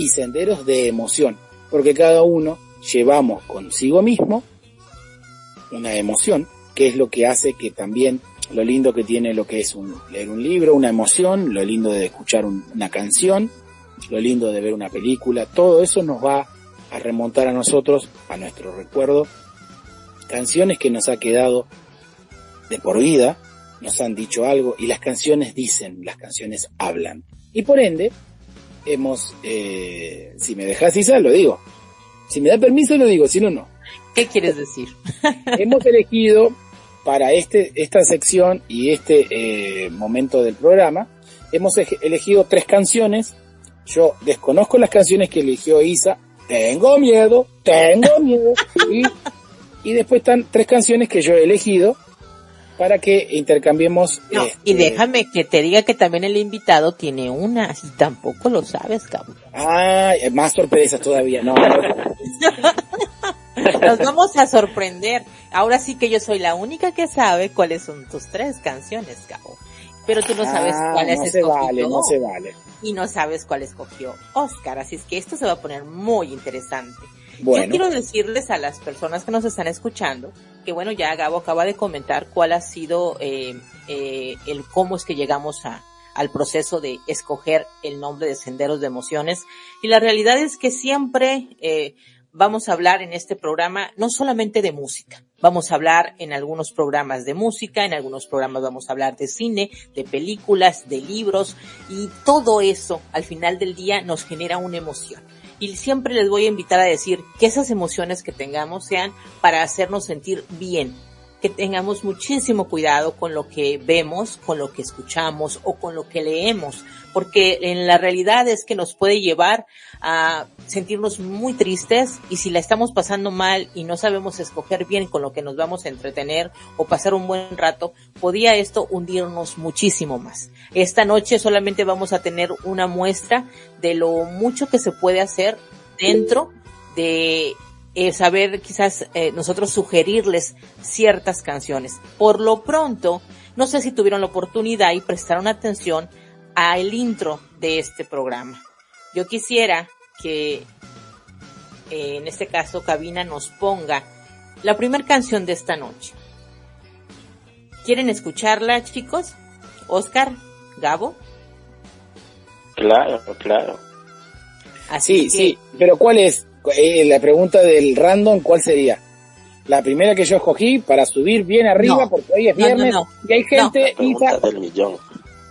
y 0.00 0.08
senderos 0.08 0.64
de 0.64 0.88
emoción, 0.88 1.36
porque 1.70 1.92
cada 1.92 2.22
uno 2.22 2.58
llevamos 2.90 3.42
consigo 3.42 4.00
mismo 4.00 4.42
una 5.72 5.94
emoción, 5.94 6.48
que 6.74 6.88
es 6.88 6.96
lo 6.96 7.10
que 7.10 7.26
hace 7.26 7.52
que 7.52 7.70
también 7.70 8.22
lo 8.50 8.64
lindo 8.64 8.94
que 8.94 9.04
tiene 9.04 9.34
lo 9.34 9.46
que 9.46 9.60
es 9.60 9.74
un, 9.74 9.94
leer 10.10 10.30
un 10.30 10.42
libro, 10.42 10.74
una 10.74 10.88
emoción, 10.88 11.52
lo 11.52 11.62
lindo 11.62 11.90
de 11.92 12.06
escuchar 12.06 12.46
una 12.46 12.88
canción, 12.88 13.50
lo 14.08 14.18
lindo 14.18 14.50
de 14.50 14.62
ver 14.62 14.72
una 14.72 14.88
película, 14.88 15.44
todo 15.44 15.82
eso 15.82 16.02
nos 16.02 16.24
va 16.24 16.48
a 16.90 16.98
remontar 16.98 17.46
a 17.46 17.52
nosotros, 17.52 18.08
a 18.30 18.38
nuestro 18.38 18.74
recuerdo, 18.74 19.26
canciones 20.28 20.78
que 20.78 20.88
nos 20.88 21.10
ha 21.10 21.18
quedado 21.18 21.66
de 22.70 22.78
por 22.78 22.98
vida, 22.98 23.38
nos 23.82 24.00
han 24.00 24.14
dicho 24.14 24.46
algo 24.46 24.76
y 24.78 24.86
las 24.86 24.98
canciones 24.98 25.54
dicen, 25.54 25.98
las 26.06 26.16
canciones 26.16 26.70
hablan. 26.78 27.22
Y 27.52 27.62
por 27.62 27.78
ende, 27.78 28.10
hemos, 28.86 29.34
eh, 29.42 30.34
si 30.38 30.54
me 30.54 30.64
dejas 30.64 30.96
Isa, 30.96 31.18
lo 31.20 31.30
digo. 31.30 31.60
Si 32.28 32.40
me 32.40 32.50
da 32.50 32.58
permiso, 32.58 32.96
lo 32.96 33.06
digo, 33.06 33.26
si 33.26 33.40
no, 33.40 33.50
no. 33.50 33.68
¿Qué 34.14 34.26
quieres 34.26 34.56
decir? 34.56 34.88
hemos 35.58 35.84
elegido 35.86 36.52
para 37.04 37.32
este, 37.32 37.72
esta 37.74 38.04
sección 38.04 38.62
y 38.68 38.90
este 38.90 39.26
eh, 39.30 39.90
momento 39.90 40.42
del 40.42 40.54
programa, 40.54 41.08
hemos 41.52 41.76
elegido 41.78 42.44
tres 42.44 42.64
canciones. 42.64 43.34
Yo 43.86 44.14
desconozco 44.22 44.78
las 44.78 44.90
canciones 44.90 45.30
que 45.30 45.40
eligió 45.40 45.82
Isa. 45.82 46.18
Tengo 46.48 46.98
miedo, 46.98 47.46
tengo 47.62 48.20
miedo. 48.20 48.52
y, 48.90 49.02
y 49.88 49.92
después 49.92 50.20
están 50.20 50.46
tres 50.50 50.66
canciones 50.66 51.08
que 51.08 51.22
yo 51.22 51.34
he 51.34 51.44
elegido 51.44 51.96
para 52.80 52.98
que 52.98 53.28
intercambiemos. 53.32 54.22
y 54.30 54.70
este, 54.70 54.74
déjame 54.74 55.26
que 55.30 55.44
te 55.44 55.60
diga 55.60 55.82
que 55.82 55.92
también 55.92 56.24
el 56.24 56.38
invitado 56.38 56.92
tiene 56.92 57.28
una, 57.28 57.74
y 57.84 57.88
tampoco 57.98 58.48
lo 58.48 58.62
sabes, 58.62 59.02
cabrón. 59.02 59.36
Ah, 59.52 60.14
más 60.32 60.54
sorpresas 60.54 60.98
todavía, 60.98 61.42
no. 61.42 61.54
Nos 63.82 63.98
vamos 63.98 64.34
a 64.38 64.46
sorprender. 64.46 65.24
Ahora 65.52 65.78
sí 65.78 65.96
que 65.96 66.08
yo 66.08 66.20
soy 66.20 66.38
la 66.38 66.54
única 66.54 66.92
que 66.92 67.06
sabe 67.06 67.50
cuáles 67.50 67.82
son 67.82 68.08
tus 68.08 68.28
tres 68.28 68.56
canciones, 68.64 69.18
Cabo. 69.28 69.58
Pero 70.06 70.22
tú 70.22 70.34
no 70.34 70.44
sabes 70.44 70.74
ah, 70.74 70.92
cuáles 70.94 71.18
no 71.18 71.26
se 71.26 71.42
vale, 71.42 71.82
no 71.82 72.02
se 72.02 72.18
vale. 72.18 72.54
Y 72.80 72.94
no 72.94 73.06
sabes 73.08 73.44
cuál 73.44 73.62
escogió 73.62 74.14
Oscar. 74.32 74.78
Así 74.78 74.96
es 74.96 75.02
que 75.02 75.18
esto 75.18 75.36
se 75.36 75.44
va 75.44 75.52
a 75.52 75.60
poner 75.60 75.84
muy 75.84 76.32
interesante. 76.32 76.96
Yo 77.44 77.68
quiero 77.68 77.90
decirles 77.90 78.50
a 78.50 78.58
las 78.58 78.78
personas 78.78 79.24
que 79.24 79.30
nos 79.30 79.44
están 79.44 79.66
escuchando 79.66 80.32
que 80.64 80.72
bueno, 80.72 80.92
ya 80.92 81.14
Gabo 81.16 81.38
acaba 81.38 81.64
de 81.64 81.74
comentar 81.74 82.28
cuál 82.28 82.52
ha 82.52 82.60
sido 82.60 83.16
eh, 83.20 83.58
eh, 83.88 84.36
el 84.46 84.64
cómo 84.64 84.96
es 84.96 85.04
que 85.04 85.14
llegamos 85.14 85.64
a, 85.64 85.82
al 86.14 86.30
proceso 86.30 86.80
de 86.80 86.98
escoger 87.06 87.66
el 87.82 88.00
nombre 88.00 88.28
de 88.28 88.34
Senderos 88.34 88.80
de 88.80 88.86
Emociones. 88.86 89.44
Y 89.82 89.88
la 89.88 90.00
realidad 90.00 90.38
es 90.38 90.56
que 90.56 90.70
siempre 90.70 91.48
eh, 91.60 91.94
vamos 92.32 92.68
a 92.68 92.72
hablar 92.72 93.02
en 93.02 93.12
este 93.12 93.36
programa 93.36 93.90
no 93.96 94.10
solamente 94.10 94.62
de 94.62 94.72
música, 94.72 95.24
vamos 95.40 95.72
a 95.72 95.74
hablar 95.74 96.14
en 96.18 96.32
algunos 96.32 96.72
programas 96.72 97.24
de 97.24 97.34
música, 97.34 97.84
en 97.84 97.94
algunos 97.94 98.26
programas 98.26 98.62
vamos 98.62 98.88
a 98.88 98.92
hablar 98.92 99.16
de 99.16 99.26
cine, 99.26 99.70
de 99.94 100.04
películas, 100.04 100.88
de 100.88 101.00
libros 101.00 101.56
y 101.88 102.08
todo 102.24 102.60
eso 102.60 103.00
al 103.12 103.24
final 103.24 103.58
del 103.58 103.74
día 103.74 104.02
nos 104.02 104.24
genera 104.24 104.58
una 104.58 104.76
emoción 104.76 105.22
y 105.60 105.76
siempre 105.76 106.14
les 106.14 106.28
voy 106.28 106.46
a 106.46 106.48
invitar 106.48 106.80
a 106.80 106.84
decir 106.84 107.20
que 107.38 107.46
esas 107.46 107.70
emociones 107.70 108.22
que 108.22 108.32
tengamos 108.32 108.86
sean 108.86 109.12
para 109.40 109.62
hacernos 109.62 110.06
sentir 110.06 110.44
bien, 110.48 110.94
que 111.40 111.48
tengamos 111.48 112.04
muchísimo 112.04 112.68
cuidado 112.68 113.12
con 113.12 113.34
lo 113.34 113.48
que 113.48 113.78
vemos, 113.78 114.38
con 114.44 114.58
lo 114.58 114.72
que 114.72 114.82
escuchamos 114.82 115.60
o 115.64 115.74
con 115.74 115.94
lo 115.94 116.08
que 116.08 116.22
leemos, 116.22 116.84
porque 117.12 117.58
en 117.62 117.86
la 117.86 117.98
realidad 117.98 118.46
es 118.48 118.64
que 118.64 118.74
nos 118.74 118.94
puede 118.94 119.20
llevar 119.20 119.66
a 120.00 120.46
sentirnos 120.66 121.18
muy 121.18 121.54
tristes 121.54 122.18
y 122.28 122.36
si 122.36 122.50
la 122.50 122.58
estamos 122.58 122.92
pasando 122.92 123.30
mal 123.30 123.68
y 123.74 123.84
no 123.84 123.96
sabemos 123.96 124.38
escoger 124.38 124.84
bien 124.84 125.06
con 125.06 125.22
lo 125.22 125.32
que 125.32 125.42
nos 125.42 125.56
vamos 125.56 125.84
a 125.84 125.88
entretener 125.88 126.50
o 126.76 126.84
pasar 126.84 127.14
un 127.14 127.26
buen 127.26 127.56
rato, 127.56 127.92
podía 128.20 128.54
esto 128.54 128.86
hundirnos 128.90 129.58
muchísimo 129.58 130.18
más. 130.18 130.50
Esta 130.74 131.04
noche 131.04 131.38
solamente 131.38 131.84
vamos 131.84 132.12
a 132.12 132.22
tener 132.22 132.50
una 132.64 132.86
muestra 132.86 133.46
de 133.80 133.94
lo 133.94 134.24
mucho 134.24 134.68
que 134.68 134.78
se 134.78 134.92
puede 134.92 135.20
hacer 135.20 135.58
dentro 135.98 136.50
de 136.96 137.54
eh, 137.94 138.12
saber 138.12 138.60
quizás 138.60 139.08
eh, 139.14 139.32
nosotros 139.32 139.70
sugerirles 139.70 140.54
ciertas 140.80 141.42
canciones. 141.42 142.00
Por 142.18 142.40
lo 142.40 142.62
pronto, 142.62 143.20
no 143.56 143.66
sé 143.66 143.80
si 143.80 143.92
tuvieron 143.92 144.20
la 144.20 144.28
oportunidad 144.28 144.92
y 144.92 145.00
prestaron 145.00 145.46
atención 145.46 146.08
al 146.54 146.94
intro 146.94 147.40
de 147.58 147.78
este 147.78 148.04
programa. 148.04 148.62
Yo 149.14 149.26
quisiera 149.26 149.88
que 150.22 150.62
eh, 151.90 152.16
en 152.16 152.28
este 152.28 152.46
caso 152.46 152.82
Cabina 152.82 153.24
nos 153.24 153.48
ponga 153.48 154.04
la 154.62 154.76
primera 154.76 155.04
canción 155.04 155.46
de 155.46 155.52
esta 155.52 155.76
noche. 155.76 156.14
¿Quieren 157.84 158.08
escucharla, 158.08 158.84
chicos? 158.84 159.34
Oscar, 159.88 160.32
Gabo. 160.78 161.16
Claro, 162.76 163.20
claro. 163.38 163.78
Así 164.90 165.28
sí, 165.28 165.30
sí, 165.30 165.58
pero 165.78 165.96
¿cuál 165.96 166.18
es? 166.18 166.46
Eh, 166.76 167.04
la 167.06 167.20
pregunta 167.20 167.62
del 167.62 167.96
random, 167.96 168.40
¿cuál 168.40 168.60
sería? 168.60 168.98
La 169.66 169.82
primera 169.82 170.14
que 170.14 170.24
yo 170.24 170.36
escogí 170.36 170.78
para 170.78 171.06
subir 171.06 171.44
bien 171.44 171.66
arriba 171.66 172.08
porque 172.08 172.32
hoy 172.34 172.48
es 172.48 172.56
viernes 172.56 172.94
y 173.28 173.32
hay 173.32 173.44
gente... 173.44 173.94
Isa... 173.98 174.38
del 174.38 174.58
millón. 174.58 174.96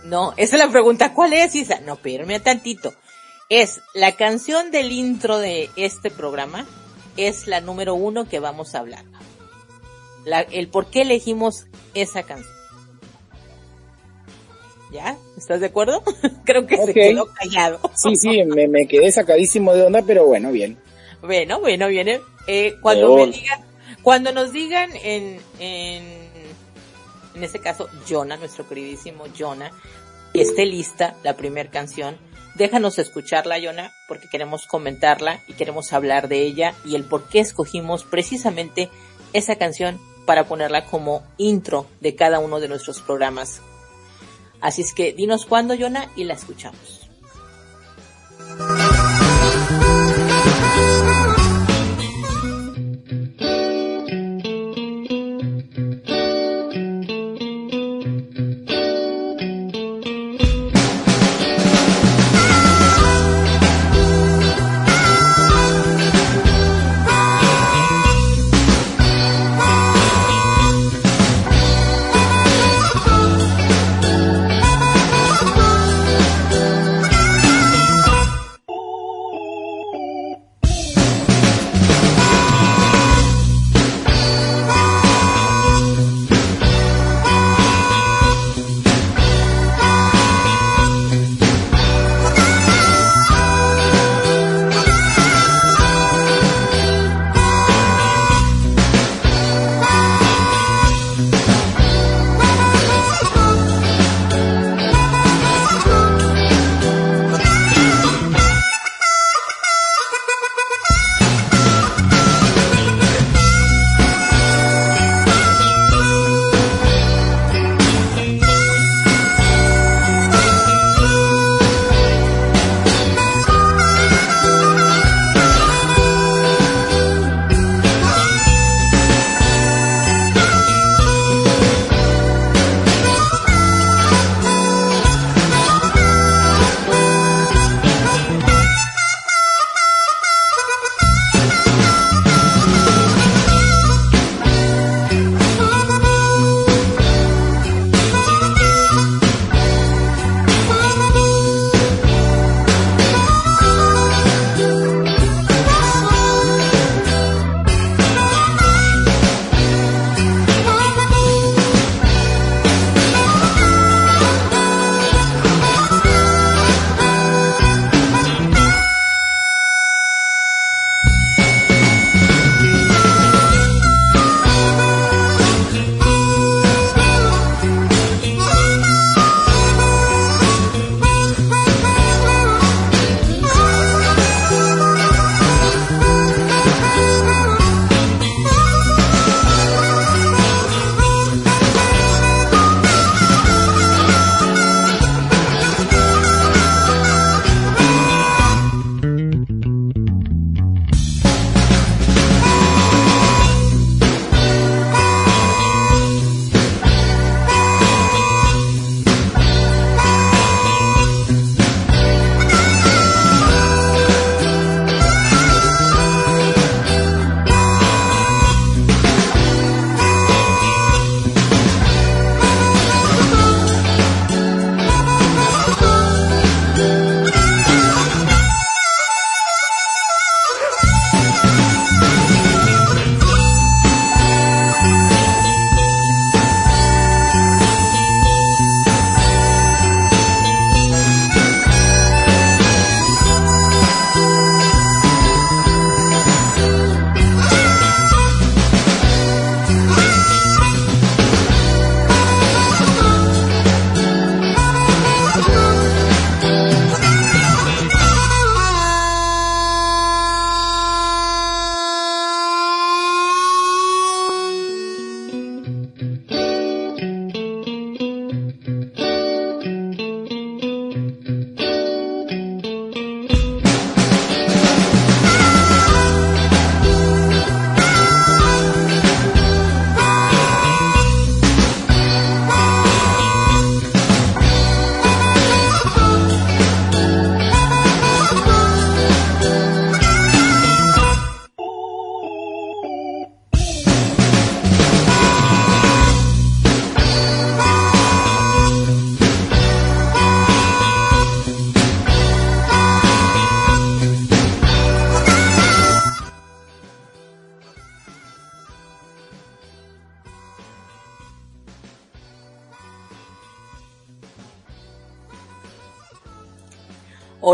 No, 0.04 0.32
esa 0.36 0.56
es 0.56 0.62
la 0.62 0.70
pregunta. 0.70 1.14
¿Cuál 1.14 1.32
es, 1.32 1.54
Isa? 1.54 1.80
No, 1.80 1.94
espérame 1.94 2.40
tantito. 2.40 2.92
Es 3.48 3.80
la 3.94 4.12
canción 4.16 4.70
del 4.70 4.92
intro 4.92 5.38
de 5.38 5.70
este 5.76 6.10
programa. 6.10 6.66
Es 7.16 7.46
la 7.46 7.60
número 7.60 7.94
uno 7.94 8.28
que 8.28 8.40
vamos 8.40 8.74
a 8.74 8.80
hablar. 8.80 9.04
La, 10.24 10.40
el 10.40 10.68
por 10.68 10.86
qué 10.86 11.02
elegimos 11.02 11.66
esa 11.94 12.22
canción. 12.22 12.54
¿Ya? 14.92 15.16
¿Estás 15.36 15.60
de 15.60 15.66
acuerdo? 15.66 16.02
Creo 16.44 16.66
que 16.66 16.76
se 16.76 16.92
quedó 16.92 17.26
callado. 17.32 17.80
sí, 17.94 18.16
sí, 18.16 18.44
me, 18.44 18.68
me 18.68 18.86
quedé 18.86 19.10
sacadísimo 19.12 19.72
de 19.72 19.82
onda, 19.82 20.02
pero 20.06 20.26
bueno, 20.26 20.50
bien. 20.50 20.76
Bueno, 21.22 21.60
bueno, 21.60 21.88
viene. 21.88 22.20
Eh, 22.46 22.76
cuando 22.80 23.16
me 23.16 23.26
digan, 23.26 23.64
cuando 24.02 24.32
nos 24.32 24.52
digan 24.52 24.90
en, 24.96 25.40
en, 25.58 26.02
en 27.34 27.44
este 27.44 27.60
caso, 27.60 27.88
Jonah, 28.08 28.36
nuestro 28.36 28.68
queridísimo 28.68 29.24
Jonah, 29.38 29.70
que 30.32 30.42
esté 30.42 30.64
lista 30.66 31.14
la 31.22 31.36
primera 31.36 31.70
canción, 31.70 32.16
déjanos 32.54 32.98
escucharla, 32.98 33.60
Jonah, 33.62 33.92
porque 34.08 34.28
queremos 34.28 34.66
comentarla 34.66 35.40
y 35.46 35.54
queremos 35.54 35.92
hablar 35.92 36.28
de 36.28 36.42
ella 36.42 36.74
y 36.84 36.94
el 36.94 37.04
por 37.04 37.28
qué 37.28 37.40
escogimos 37.40 38.04
precisamente 38.04 38.88
esa 39.32 39.56
canción 39.56 40.00
para 40.26 40.44
ponerla 40.44 40.84
como 40.84 41.22
intro 41.38 41.86
de 42.00 42.14
cada 42.14 42.38
uno 42.38 42.60
de 42.60 42.68
nuestros 42.68 43.00
programas. 43.00 43.60
Así 44.60 44.82
es 44.82 44.92
que 44.92 45.12
dinos 45.12 45.46
cuándo, 45.46 45.74
Jonah, 45.78 46.10
y 46.16 46.24
la 46.24 46.34
escuchamos. 46.34 47.00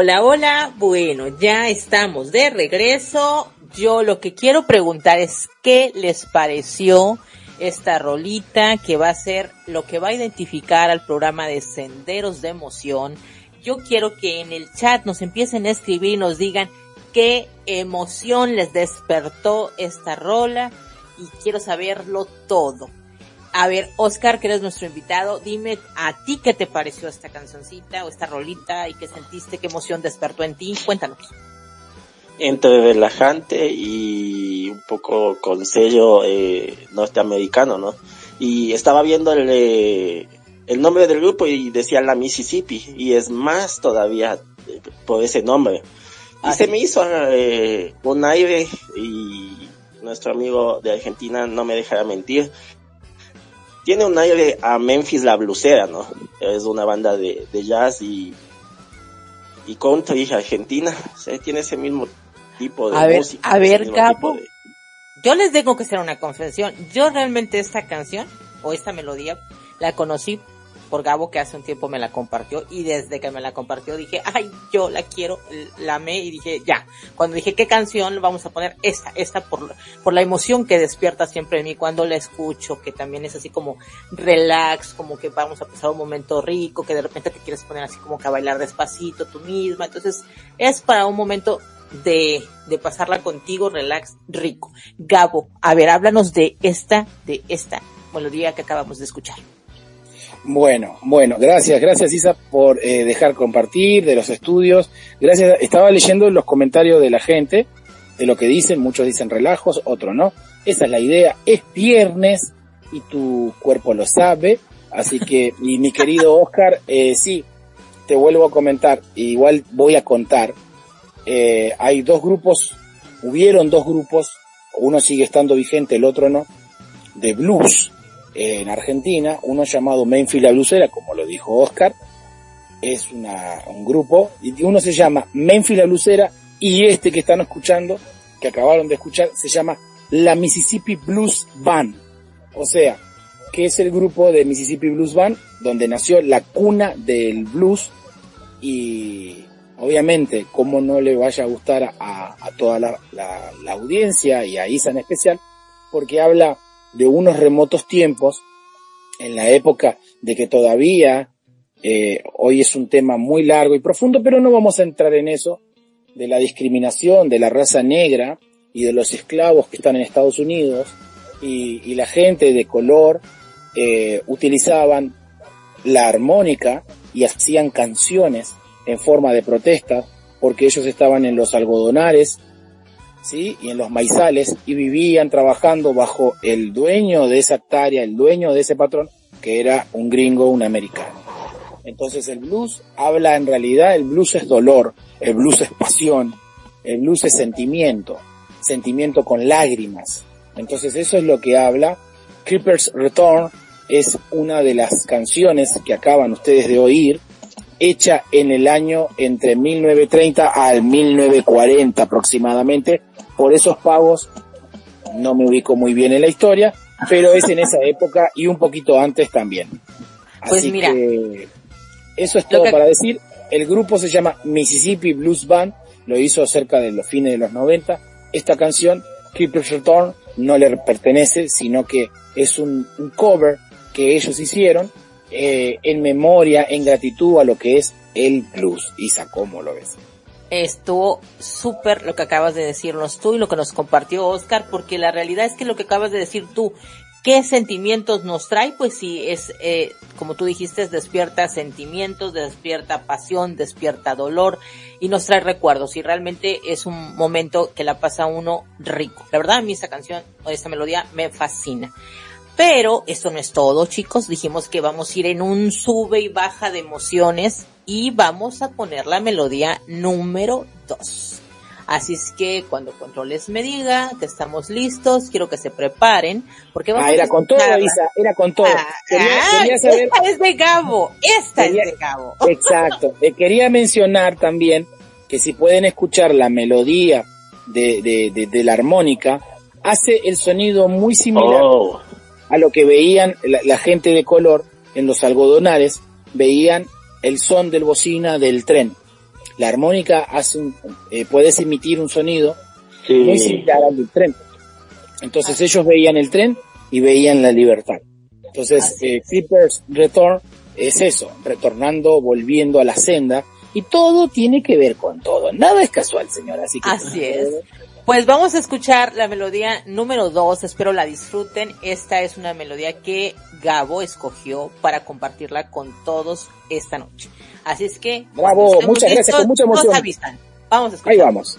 Hola, 0.06 0.22
hola. 0.22 0.72
Bueno, 0.76 1.26
ya 1.26 1.68
estamos 1.68 2.30
de 2.30 2.48
regreso. 2.50 3.50
Yo 3.74 4.04
lo 4.04 4.20
que 4.20 4.34
quiero 4.34 4.64
preguntar 4.64 5.18
es 5.18 5.48
qué 5.64 5.90
les 5.96 6.26
pareció 6.26 7.18
esta 7.58 7.98
rolita 7.98 8.76
que 8.76 8.96
va 8.96 9.08
a 9.08 9.14
ser 9.14 9.50
lo 9.66 9.84
que 9.84 9.98
va 9.98 10.10
a 10.10 10.12
identificar 10.12 10.90
al 10.90 11.04
programa 11.04 11.48
de 11.48 11.60
Senderos 11.60 12.40
de 12.40 12.50
Emoción. 12.50 13.16
Yo 13.64 13.78
quiero 13.78 14.14
que 14.14 14.40
en 14.40 14.52
el 14.52 14.72
chat 14.72 15.04
nos 15.06 15.22
empiecen 15.22 15.66
a 15.66 15.70
escribir 15.70 16.12
y 16.12 16.16
nos 16.18 16.38
digan 16.38 16.70
qué 17.12 17.48
emoción 17.66 18.54
les 18.54 18.72
despertó 18.72 19.72
esta 19.76 20.14
rola 20.14 20.70
y 21.18 21.24
quiero 21.42 21.58
saberlo 21.58 22.26
todo. 22.46 22.90
A 23.58 23.68
ver, 23.68 23.88
Oscar, 23.96 24.38
que 24.38 24.48
eres 24.48 24.60
nuestro 24.60 24.86
invitado, 24.86 25.40
dime 25.42 25.78
a 25.96 26.12
ti 26.26 26.38
qué 26.44 26.52
te 26.52 26.66
pareció 26.66 27.08
esta 27.08 27.30
cancioncita 27.30 28.04
o 28.04 28.08
esta 28.10 28.26
rolita 28.26 28.86
y 28.86 28.92
qué 28.92 29.08
sentiste, 29.08 29.56
qué 29.56 29.68
emoción 29.68 30.02
despertó 30.02 30.42
en 30.42 30.54
ti. 30.54 30.74
Cuéntanos. 30.84 31.16
Entre 32.38 32.82
relajante 32.82 33.72
y 33.72 34.68
un 34.68 34.82
poco 34.86 35.38
con 35.40 35.64
sello 35.64 36.22
eh, 36.22 36.86
norteamericano, 36.92 37.78
¿no? 37.78 37.94
Y 38.38 38.74
estaba 38.74 39.00
viendo 39.00 39.32
el, 39.32 39.48
eh, 39.48 40.28
el 40.66 40.82
nombre 40.82 41.06
del 41.06 41.20
grupo 41.20 41.46
y 41.46 41.70
decía 41.70 42.02
la 42.02 42.14
Mississippi 42.14 42.94
y 42.98 43.14
es 43.14 43.30
más 43.30 43.80
todavía 43.80 44.38
eh, 44.68 44.82
por 45.06 45.24
ese 45.24 45.42
nombre. 45.42 45.80
Y 46.44 46.52
se 46.52 46.66
me 46.66 46.76
hizo 46.76 47.02
eh, 47.08 47.94
un 48.02 48.22
aire 48.26 48.68
y 48.96 49.66
nuestro 50.02 50.32
amigo 50.32 50.80
de 50.82 50.92
Argentina 50.92 51.46
no 51.46 51.64
me 51.64 51.74
dejará 51.74 52.04
mentir. 52.04 52.52
Tiene 53.86 54.04
un 54.04 54.18
aire 54.18 54.58
a 54.60 54.78
Memphis 54.78 55.22
la 55.24 55.36
blusera, 55.36 55.86
¿no? 55.86 56.06
Es 56.40 56.64
una 56.64 56.84
banda 56.84 57.16
de, 57.16 57.46
de 57.52 57.62
jazz 57.64 58.02
y, 58.02 58.34
y 59.66 59.76
country 59.76 60.30
argentina. 60.32 60.94
O 61.14 61.16
sea, 61.18 61.38
tiene 61.38 61.60
ese 61.60 61.76
mismo 61.76 62.06
tipo 62.58 62.90
de 62.90 62.96
a 62.98 63.06
ver, 63.06 63.18
música. 63.18 63.48
A 63.48 63.58
ver, 63.58 63.90
Capo, 63.92 64.34
de- 64.34 64.48
yo 65.22 65.34
les 65.36 65.52
tengo 65.52 65.76
que 65.76 65.84
hacer 65.84 66.00
una 66.00 66.18
confesión. 66.18 66.74
Yo 66.92 67.10
realmente 67.10 67.58
esta 67.60 67.86
canción 67.86 68.26
o 68.62 68.72
esta 68.72 68.92
melodía 68.92 69.38
la 69.78 69.92
conocí 69.92 70.40
por 70.86 71.02
Gabo 71.02 71.30
que 71.30 71.38
hace 71.38 71.56
un 71.56 71.62
tiempo 71.62 71.88
me 71.88 71.98
la 71.98 72.10
compartió 72.10 72.66
y 72.70 72.82
desde 72.82 73.20
que 73.20 73.30
me 73.30 73.40
la 73.40 73.52
compartió 73.52 73.96
dije, 73.96 74.22
ay, 74.24 74.50
yo 74.72 74.88
la 74.88 75.02
quiero, 75.02 75.38
la 75.78 75.96
amé 75.96 76.18
y 76.18 76.30
dije, 76.30 76.62
ya. 76.64 76.86
Cuando 77.14 77.36
dije, 77.36 77.54
¿qué 77.54 77.66
canción 77.66 78.20
vamos 78.20 78.46
a 78.46 78.50
poner? 78.50 78.76
Esta, 78.82 79.10
esta 79.14 79.42
por, 79.42 79.74
por 80.02 80.12
la 80.12 80.22
emoción 80.22 80.66
que 80.66 80.78
despierta 80.78 81.26
siempre 81.26 81.58
en 81.58 81.64
mí 81.64 81.74
cuando 81.74 82.04
la 82.04 82.16
escucho, 82.16 82.80
que 82.80 82.92
también 82.92 83.24
es 83.24 83.34
así 83.36 83.50
como 83.50 83.76
relax, 84.10 84.94
como 84.94 85.18
que 85.18 85.28
vamos 85.28 85.60
a 85.62 85.66
pasar 85.66 85.90
un 85.90 85.98
momento 85.98 86.40
rico, 86.40 86.84
que 86.84 86.94
de 86.94 87.02
repente 87.02 87.30
te 87.30 87.38
quieres 87.40 87.64
poner 87.64 87.84
así 87.84 87.98
como 87.98 88.18
que 88.18 88.28
a 88.28 88.30
bailar 88.30 88.58
despacito 88.58 89.26
tú 89.26 89.40
misma. 89.40 89.86
Entonces, 89.86 90.22
es 90.58 90.80
para 90.80 91.06
un 91.06 91.16
momento 91.16 91.60
de, 92.04 92.42
de 92.66 92.78
pasarla 92.78 93.22
contigo, 93.22 93.70
relax, 93.70 94.16
rico. 94.28 94.72
Gabo, 94.98 95.48
a 95.60 95.74
ver, 95.74 95.88
háblanos 95.88 96.32
de 96.32 96.56
esta, 96.62 97.06
de 97.24 97.42
esta 97.48 97.82
melodía 98.12 98.54
que 98.54 98.62
acabamos 98.62 98.98
de 98.98 99.04
escuchar. 99.04 99.36
Bueno, 100.44 100.98
bueno, 101.02 101.36
gracias, 101.38 101.80
gracias 101.80 102.12
Isa 102.12 102.34
por 102.34 102.78
eh, 102.82 103.04
dejar 103.04 103.34
compartir 103.34 104.04
de 104.04 104.14
los 104.14 104.30
estudios. 104.30 104.90
Gracias, 105.20 105.58
estaba 105.60 105.90
leyendo 105.90 106.30
los 106.30 106.44
comentarios 106.44 107.00
de 107.00 107.10
la 107.10 107.18
gente, 107.18 107.66
de 108.18 108.26
lo 108.26 108.36
que 108.36 108.46
dicen, 108.46 108.78
muchos 108.78 109.06
dicen 109.06 109.28
relajos, 109.28 109.82
otros 109.84 110.14
no. 110.14 110.32
Esa 110.64 110.84
es 110.84 110.90
la 110.90 111.00
idea, 111.00 111.36
es 111.46 111.62
viernes 111.74 112.52
y 112.92 113.00
tu 113.00 113.52
cuerpo 113.60 113.94
lo 113.94 114.06
sabe, 114.06 114.58
así 114.90 115.18
que, 115.18 115.52
y 115.62 115.78
mi 115.78 115.92
querido 115.92 116.40
Oscar, 116.40 116.80
eh, 116.86 117.14
sí, 117.14 117.44
te 118.06 118.14
vuelvo 118.14 118.44
a 118.44 118.50
comentar, 118.50 119.02
igual 119.14 119.64
voy 119.72 119.96
a 119.96 120.04
contar, 120.04 120.54
eh, 121.24 121.72
hay 121.78 122.02
dos 122.02 122.22
grupos, 122.22 122.76
hubieron 123.22 123.68
dos 123.68 123.84
grupos, 123.84 124.32
uno 124.78 125.00
sigue 125.00 125.24
estando 125.24 125.54
vigente, 125.54 125.96
el 125.96 126.04
otro 126.04 126.28
no, 126.28 126.46
de 127.14 127.32
blues, 127.32 127.92
en 128.36 128.68
Argentina, 128.68 129.38
uno 129.42 129.64
llamado 129.64 130.04
Memphis 130.04 130.42
la 130.42 130.52
Blusera, 130.52 130.88
como 130.88 131.14
lo 131.14 131.26
dijo 131.26 131.56
Oscar, 131.56 131.94
es 132.82 133.10
una, 133.10 133.62
un 133.68 133.84
grupo, 133.84 134.30
y 134.42 134.62
uno 134.62 134.78
se 134.78 134.92
llama 134.92 135.26
Memphis 135.32 135.78
la 135.78 135.86
Blusera, 135.86 136.30
y 136.60 136.84
este 136.84 137.10
que 137.10 137.20
están 137.20 137.40
escuchando, 137.40 137.98
que 138.40 138.48
acabaron 138.48 138.88
de 138.88 138.94
escuchar, 138.94 139.30
se 139.34 139.48
llama 139.48 139.78
la 140.10 140.34
Mississippi 140.34 140.96
Blues 140.96 141.48
Band. 141.56 141.96
O 142.54 142.66
sea, 142.66 142.98
que 143.52 143.66
es 143.66 143.78
el 143.80 143.90
grupo 143.90 144.30
de 144.30 144.44
Mississippi 144.44 144.90
Blues 144.90 145.14
Band, 145.14 145.38
donde 145.60 145.88
nació 145.88 146.20
la 146.20 146.42
cuna 146.42 146.94
del 146.94 147.44
blues, 147.44 147.90
y 148.60 149.44
obviamente, 149.78 150.46
como 150.52 150.80
no 150.82 151.00
le 151.00 151.16
vaya 151.16 151.44
a 151.44 151.46
gustar 151.46 151.94
a, 151.98 152.36
toda 152.58 152.78
la, 152.78 152.98
la 153.12 153.72
audiencia 153.72 154.44
y 154.44 154.58
a 154.58 154.68
Isa 154.68 154.90
en 154.90 154.98
especial, 154.98 155.40
porque 155.90 156.20
habla 156.20 156.58
de 156.92 157.06
unos 157.06 157.38
remotos 157.38 157.86
tiempos, 157.86 158.42
en 159.18 159.34
la 159.34 159.50
época 159.50 159.98
de 160.20 160.36
que 160.36 160.46
todavía, 160.46 161.30
eh, 161.82 162.22
hoy 162.34 162.60
es 162.60 162.76
un 162.76 162.88
tema 162.88 163.16
muy 163.16 163.44
largo 163.44 163.74
y 163.74 163.80
profundo, 163.80 164.22
pero 164.22 164.40
no 164.40 164.50
vamos 164.50 164.78
a 164.78 164.82
entrar 164.82 165.14
en 165.14 165.28
eso, 165.28 165.60
de 166.14 166.28
la 166.28 166.38
discriminación 166.38 167.28
de 167.28 167.38
la 167.38 167.50
raza 167.50 167.82
negra 167.82 168.38
y 168.72 168.84
de 168.84 168.92
los 168.92 169.12
esclavos 169.12 169.68
que 169.68 169.76
están 169.76 169.96
en 169.96 170.02
Estados 170.02 170.38
Unidos 170.38 170.88
y, 171.42 171.82
y 171.84 171.94
la 171.94 172.06
gente 172.06 172.52
de 172.52 172.64
color 172.64 173.20
eh, 173.76 174.22
utilizaban 174.26 175.14
la 175.84 176.08
armónica 176.08 176.84
y 177.12 177.24
hacían 177.24 177.70
canciones 177.70 178.54
en 178.86 178.98
forma 178.98 179.34
de 179.34 179.42
protesta 179.42 180.04
porque 180.40 180.64
ellos 180.64 180.86
estaban 180.86 181.26
en 181.26 181.36
los 181.36 181.54
algodonares 181.54 182.38
¿sí? 183.26 183.56
y 183.60 183.70
en 183.70 183.78
los 183.78 183.90
maizales 183.90 184.56
y 184.66 184.74
vivían 184.74 185.30
trabajando 185.30 185.92
bajo 185.92 186.34
el 186.42 186.72
dueño 186.72 187.26
de 187.28 187.38
esa 187.38 187.56
hectárea, 187.56 188.02
el 188.02 188.16
dueño 188.16 188.52
de 188.52 188.60
ese 188.60 188.76
patrón, 188.76 189.08
que 189.40 189.60
era 189.60 189.86
un 189.92 190.08
gringo, 190.08 190.48
un 190.48 190.62
americano. 190.62 191.20
Entonces 191.84 192.28
el 192.28 192.40
blues 192.40 192.82
habla 192.96 193.36
en 193.36 193.46
realidad, 193.46 193.94
el 193.94 194.04
blues 194.04 194.34
es 194.34 194.48
dolor, 194.48 194.94
el 195.20 195.34
blues 195.34 195.60
es 195.60 195.70
pasión, 195.78 196.34
el 196.84 197.00
blues 197.00 197.24
es 197.24 197.36
sentimiento, 197.36 198.18
sentimiento 198.60 199.24
con 199.24 199.46
lágrimas. 199.48 200.24
Entonces 200.56 200.94
eso 200.96 201.16
es 201.16 201.24
lo 201.24 201.40
que 201.40 201.56
habla. 201.56 201.96
Creeper's 202.44 202.92
Return 202.94 203.50
es 203.88 204.18
una 204.32 204.62
de 204.62 204.74
las 204.74 205.04
canciones 205.06 205.78
que 205.84 205.94
acaban 205.94 206.32
ustedes 206.32 206.68
de 206.68 206.78
oír, 206.78 207.20
hecha 207.78 208.24
en 208.32 208.50
el 208.50 208.68
año 208.68 209.08
entre 209.16 209.54
1930 209.54 210.48
al 210.48 210.82
1940 210.82 212.02
aproximadamente. 212.02 213.02
Por 213.36 213.52
esos 213.52 213.76
pagos 213.78 214.28
no 215.14 215.34
me 215.34 215.46
ubico 215.46 215.76
muy 215.76 215.94
bien 215.94 216.12
en 216.12 216.20
la 216.22 216.28
historia, 216.28 216.74
pero 217.08 217.32
es 217.32 217.48
en 217.48 217.58
esa 217.58 217.78
época 217.82 218.30
y 218.34 218.46
un 218.46 218.58
poquito 218.58 218.98
antes 218.98 219.30
también. 219.30 219.68
Pues 220.48 220.60
Así 220.60 220.72
mira. 220.72 220.92
que 220.92 221.48
eso 222.16 222.38
es 222.38 222.48
todo 222.48 222.64
que- 222.64 222.70
para 222.72 222.84
decir. 222.86 223.20
El 223.50 223.66
grupo 223.66 223.96
se 223.98 224.08
llama 224.08 224.36
Mississippi 224.44 225.12
Blues 225.12 225.46
Band, 225.46 225.72
lo 226.06 226.18
hizo 226.18 226.44
cerca 226.46 226.80
de 226.80 226.90
los 226.90 227.06
fines 227.06 227.32
de 227.32 227.38
los 227.38 227.52
90. 227.52 228.00
Esta 228.32 228.56
canción, 228.56 229.04
Creeper's 229.34 229.70
Return, 229.70 230.14
no 230.36 230.58
le 230.58 230.76
pertenece, 230.78 231.48
sino 231.48 231.84
que 231.86 232.08
es 232.34 232.58
un, 232.58 232.86
un 232.98 233.10
cover 233.10 233.58
que 233.92 234.16
ellos 234.16 234.38
hicieron 234.40 234.90
eh, 235.30 235.78
en 235.82 236.02
memoria, 236.02 236.66
en 236.68 236.84
gratitud 236.84 237.38
a 237.38 237.44
lo 237.44 237.56
que 237.56 237.78
es 237.78 237.94
el 238.14 238.42
blues. 238.54 238.92
Isa, 238.98 239.30
¿cómo 239.30 239.62
lo 239.62 239.74
ves? 239.74 239.94
Estuvo 240.50 241.20
súper 241.38 242.04
lo 242.04 242.14
que 242.14 242.22
acabas 242.22 242.54
de 242.54 242.64
decirnos 242.64 243.18
tú 243.18 243.34
y 243.34 243.38
lo 243.38 243.48
que 243.48 243.56
nos 243.56 243.72
compartió 243.72 244.26
Oscar, 244.26 244.66
porque 244.70 244.98
la 244.98 245.10
realidad 245.10 245.44
es 245.44 245.54
que 245.54 245.64
lo 245.64 245.76
que 245.76 245.82
acabas 245.82 246.12
de 246.12 246.18
decir 246.18 246.46
tú, 246.54 246.72
¿qué 247.24 247.42
sentimientos 247.42 248.22
nos 248.22 248.48
trae? 248.48 248.72
Pues 248.78 248.96
sí, 248.96 249.26
es, 249.26 249.52
eh, 249.60 249.92
como 250.16 250.36
tú 250.36 250.44
dijiste, 250.44 250.86
despierta 250.86 251.48
sentimientos, 251.48 252.32
despierta 252.32 253.02
pasión, 253.02 253.56
despierta 253.56 254.14
dolor 254.14 254.60
y 255.00 255.08
nos 255.08 255.26
trae 255.26 255.40
recuerdos 255.40 255.96
y 255.96 256.02
realmente 256.02 256.60
es 256.68 256.86
un 256.86 257.16
momento 257.16 257.72
que 257.74 257.82
la 257.82 257.98
pasa 257.98 258.26
uno 258.26 258.64
rico. 258.78 259.26
La 259.32 259.38
verdad, 259.38 259.56
a 259.56 259.62
mí 259.62 259.72
esta 259.72 259.88
canción 259.88 260.22
o 260.44 260.50
esta 260.50 260.68
melodía 260.68 261.06
me 261.14 261.28
fascina. 261.30 261.92
Pero 262.56 263.02
esto 263.08 263.30
no 263.30 263.38
es 263.38 263.52
todo, 263.52 263.86
chicos. 263.86 264.28
Dijimos 264.28 264.68
que 264.68 264.80
vamos 264.80 265.10
a 265.10 265.18
ir 265.18 265.26
en 265.26 265.42
un 265.42 265.72
sube 265.72 266.20
y 266.20 266.28
baja 266.28 266.70
de 266.70 266.78
emociones 266.78 267.66
y 267.86 268.10
vamos 268.10 268.60
a 268.62 268.70
poner 268.70 269.06
la 269.06 269.20
melodía 269.20 269.80
número 269.86 270.66
2. 270.88 271.40
Así 271.86 272.14
es 272.14 272.32
que 272.36 272.64
cuando 272.68 272.90
controles 272.90 273.48
me 273.48 273.62
diga 273.62 274.10
que 274.18 274.26
estamos 274.26 274.70
listos, 274.70 275.30
quiero 275.30 275.48
que 275.48 275.56
se 275.56 275.70
preparen 275.70 276.42
porque 276.72 276.92
vamos 276.92 277.08
Ah, 277.08 277.14
era 277.14 277.24
a 277.24 277.28
con 277.28 277.46
todo. 277.46 277.58
Isa, 277.58 278.10
era 278.16 278.34
con 278.34 278.52
todo. 278.52 278.66
Ah, 278.68 278.86
Quería, 279.08 279.26
ah, 279.40 279.58
quería 279.62 279.78
saber, 279.78 280.08
Esta 280.12 280.28
es 280.30 280.38
de 280.40 280.52
Gabo, 280.54 281.12
esta 281.38 281.62
Quería- 281.62 281.82
es 281.84 281.92
de 281.92 281.96
Gabo. 281.96 282.34
exacto, 282.48 283.14
Eh, 283.20 283.32
quería 283.34 283.70
mencionar 283.70 284.34
también 284.36 284.86
que 285.28 285.38
si 285.38 285.52
pueden 285.52 285.84
escuchar 285.84 286.34
la 286.34 286.48
melodía 286.48 287.24
de, 287.68 288.02
de, 288.02 288.32
de, 288.34 288.46
de 288.48 288.64
la 288.64 288.72
armónica, 288.72 289.40
hace 289.84 290.20
el 290.24 290.36
sonido 290.36 290.88
muy 290.88 291.14
similar 291.14 291.60
Oh, 291.62 292.00
a 292.48 292.58
lo 292.58 292.70
que 292.70 292.84
veían 292.84 293.36
la, 293.44 293.60
la 293.64 293.78
gente 293.78 294.10
de 294.10 294.24
color 294.24 294.64
en 294.96 295.06
los 295.06 295.22
algodonares, 295.22 296.00
veían 296.34 296.86
el 297.22 297.38
son 297.38 297.70
del 297.70 297.84
bocina 297.84 298.38
del 298.38 298.64
tren. 298.64 298.92
la 299.58 299.68
armónica 299.68 300.20
hace 300.20 300.58
un, 300.58 300.74
eh, 301.10 301.24
puedes 301.24 301.58
emitir 301.58 301.98
un 301.98 302.08
sonido 302.08 302.56
muy 303.08 303.38
similar 303.38 303.82
al 303.88 303.96
del 303.96 304.08
tren. 304.10 304.34
Entonces 305.22 305.60
ellos 305.60 305.86
veían 305.86 306.16
el 306.16 306.30
tren 306.30 306.58
y 306.90 307.00
veían 307.00 307.42
la 307.42 307.52
libertad. 307.52 307.96
Entonces, 308.44 308.96
eh, 309.02 309.22
Clippers 309.28 309.82
Return 309.88 310.40
es 310.76 311.00
eso, 311.00 311.30
retornando, 311.44 312.20
volviendo 312.20 312.80
a 312.80 312.84
la 312.84 312.96
senda, 312.96 313.44
y 313.74 313.82
todo 313.82 314.28
tiene 314.28 314.62
que 314.62 314.76
ver 314.78 314.96
con 314.96 315.20
todo. 315.20 315.52
Nada 315.52 315.82
es 315.82 315.90
casual, 315.90 316.28
señora. 316.30 316.64
Así, 316.64 316.80
que 316.80 316.88
así 316.88 317.22
es. 317.22 317.48
Pues 318.06 318.24
vamos 318.24 318.54
a 318.54 318.60
escuchar 318.60 319.16
la 319.16 319.26
melodía 319.26 319.82
número 319.84 320.30
dos, 320.30 320.62
espero 320.62 320.92
la 320.92 321.04
disfruten. 321.04 321.74
Esta 321.82 322.22
es 322.22 322.36
una 322.36 322.54
melodía 322.54 323.02
que 323.02 323.34
Gabo 323.60 324.00
escogió 324.00 324.70
para 324.80 325.04
compartirla 325.04 325.72
con 325.72 325.92
todos 326.04 326.48
esta 326.70 326.98
noche. 326.98 327.28
Así 327.64 327.84
es 327.84 327.98
que... 327.98 328.28
Bravo, 328.32 328.80
muchas 328.82 329.12
gracias, 329.12 329.36
con 329.36 329.48
mucha 329.48 329.64
emoción. 329.64 329.92
Vamos 330.70 330.92
a 330.92 330.94
escuchar. 330.94 331.12
Ahí 331.12 331.18
vamos. 331.18 331.58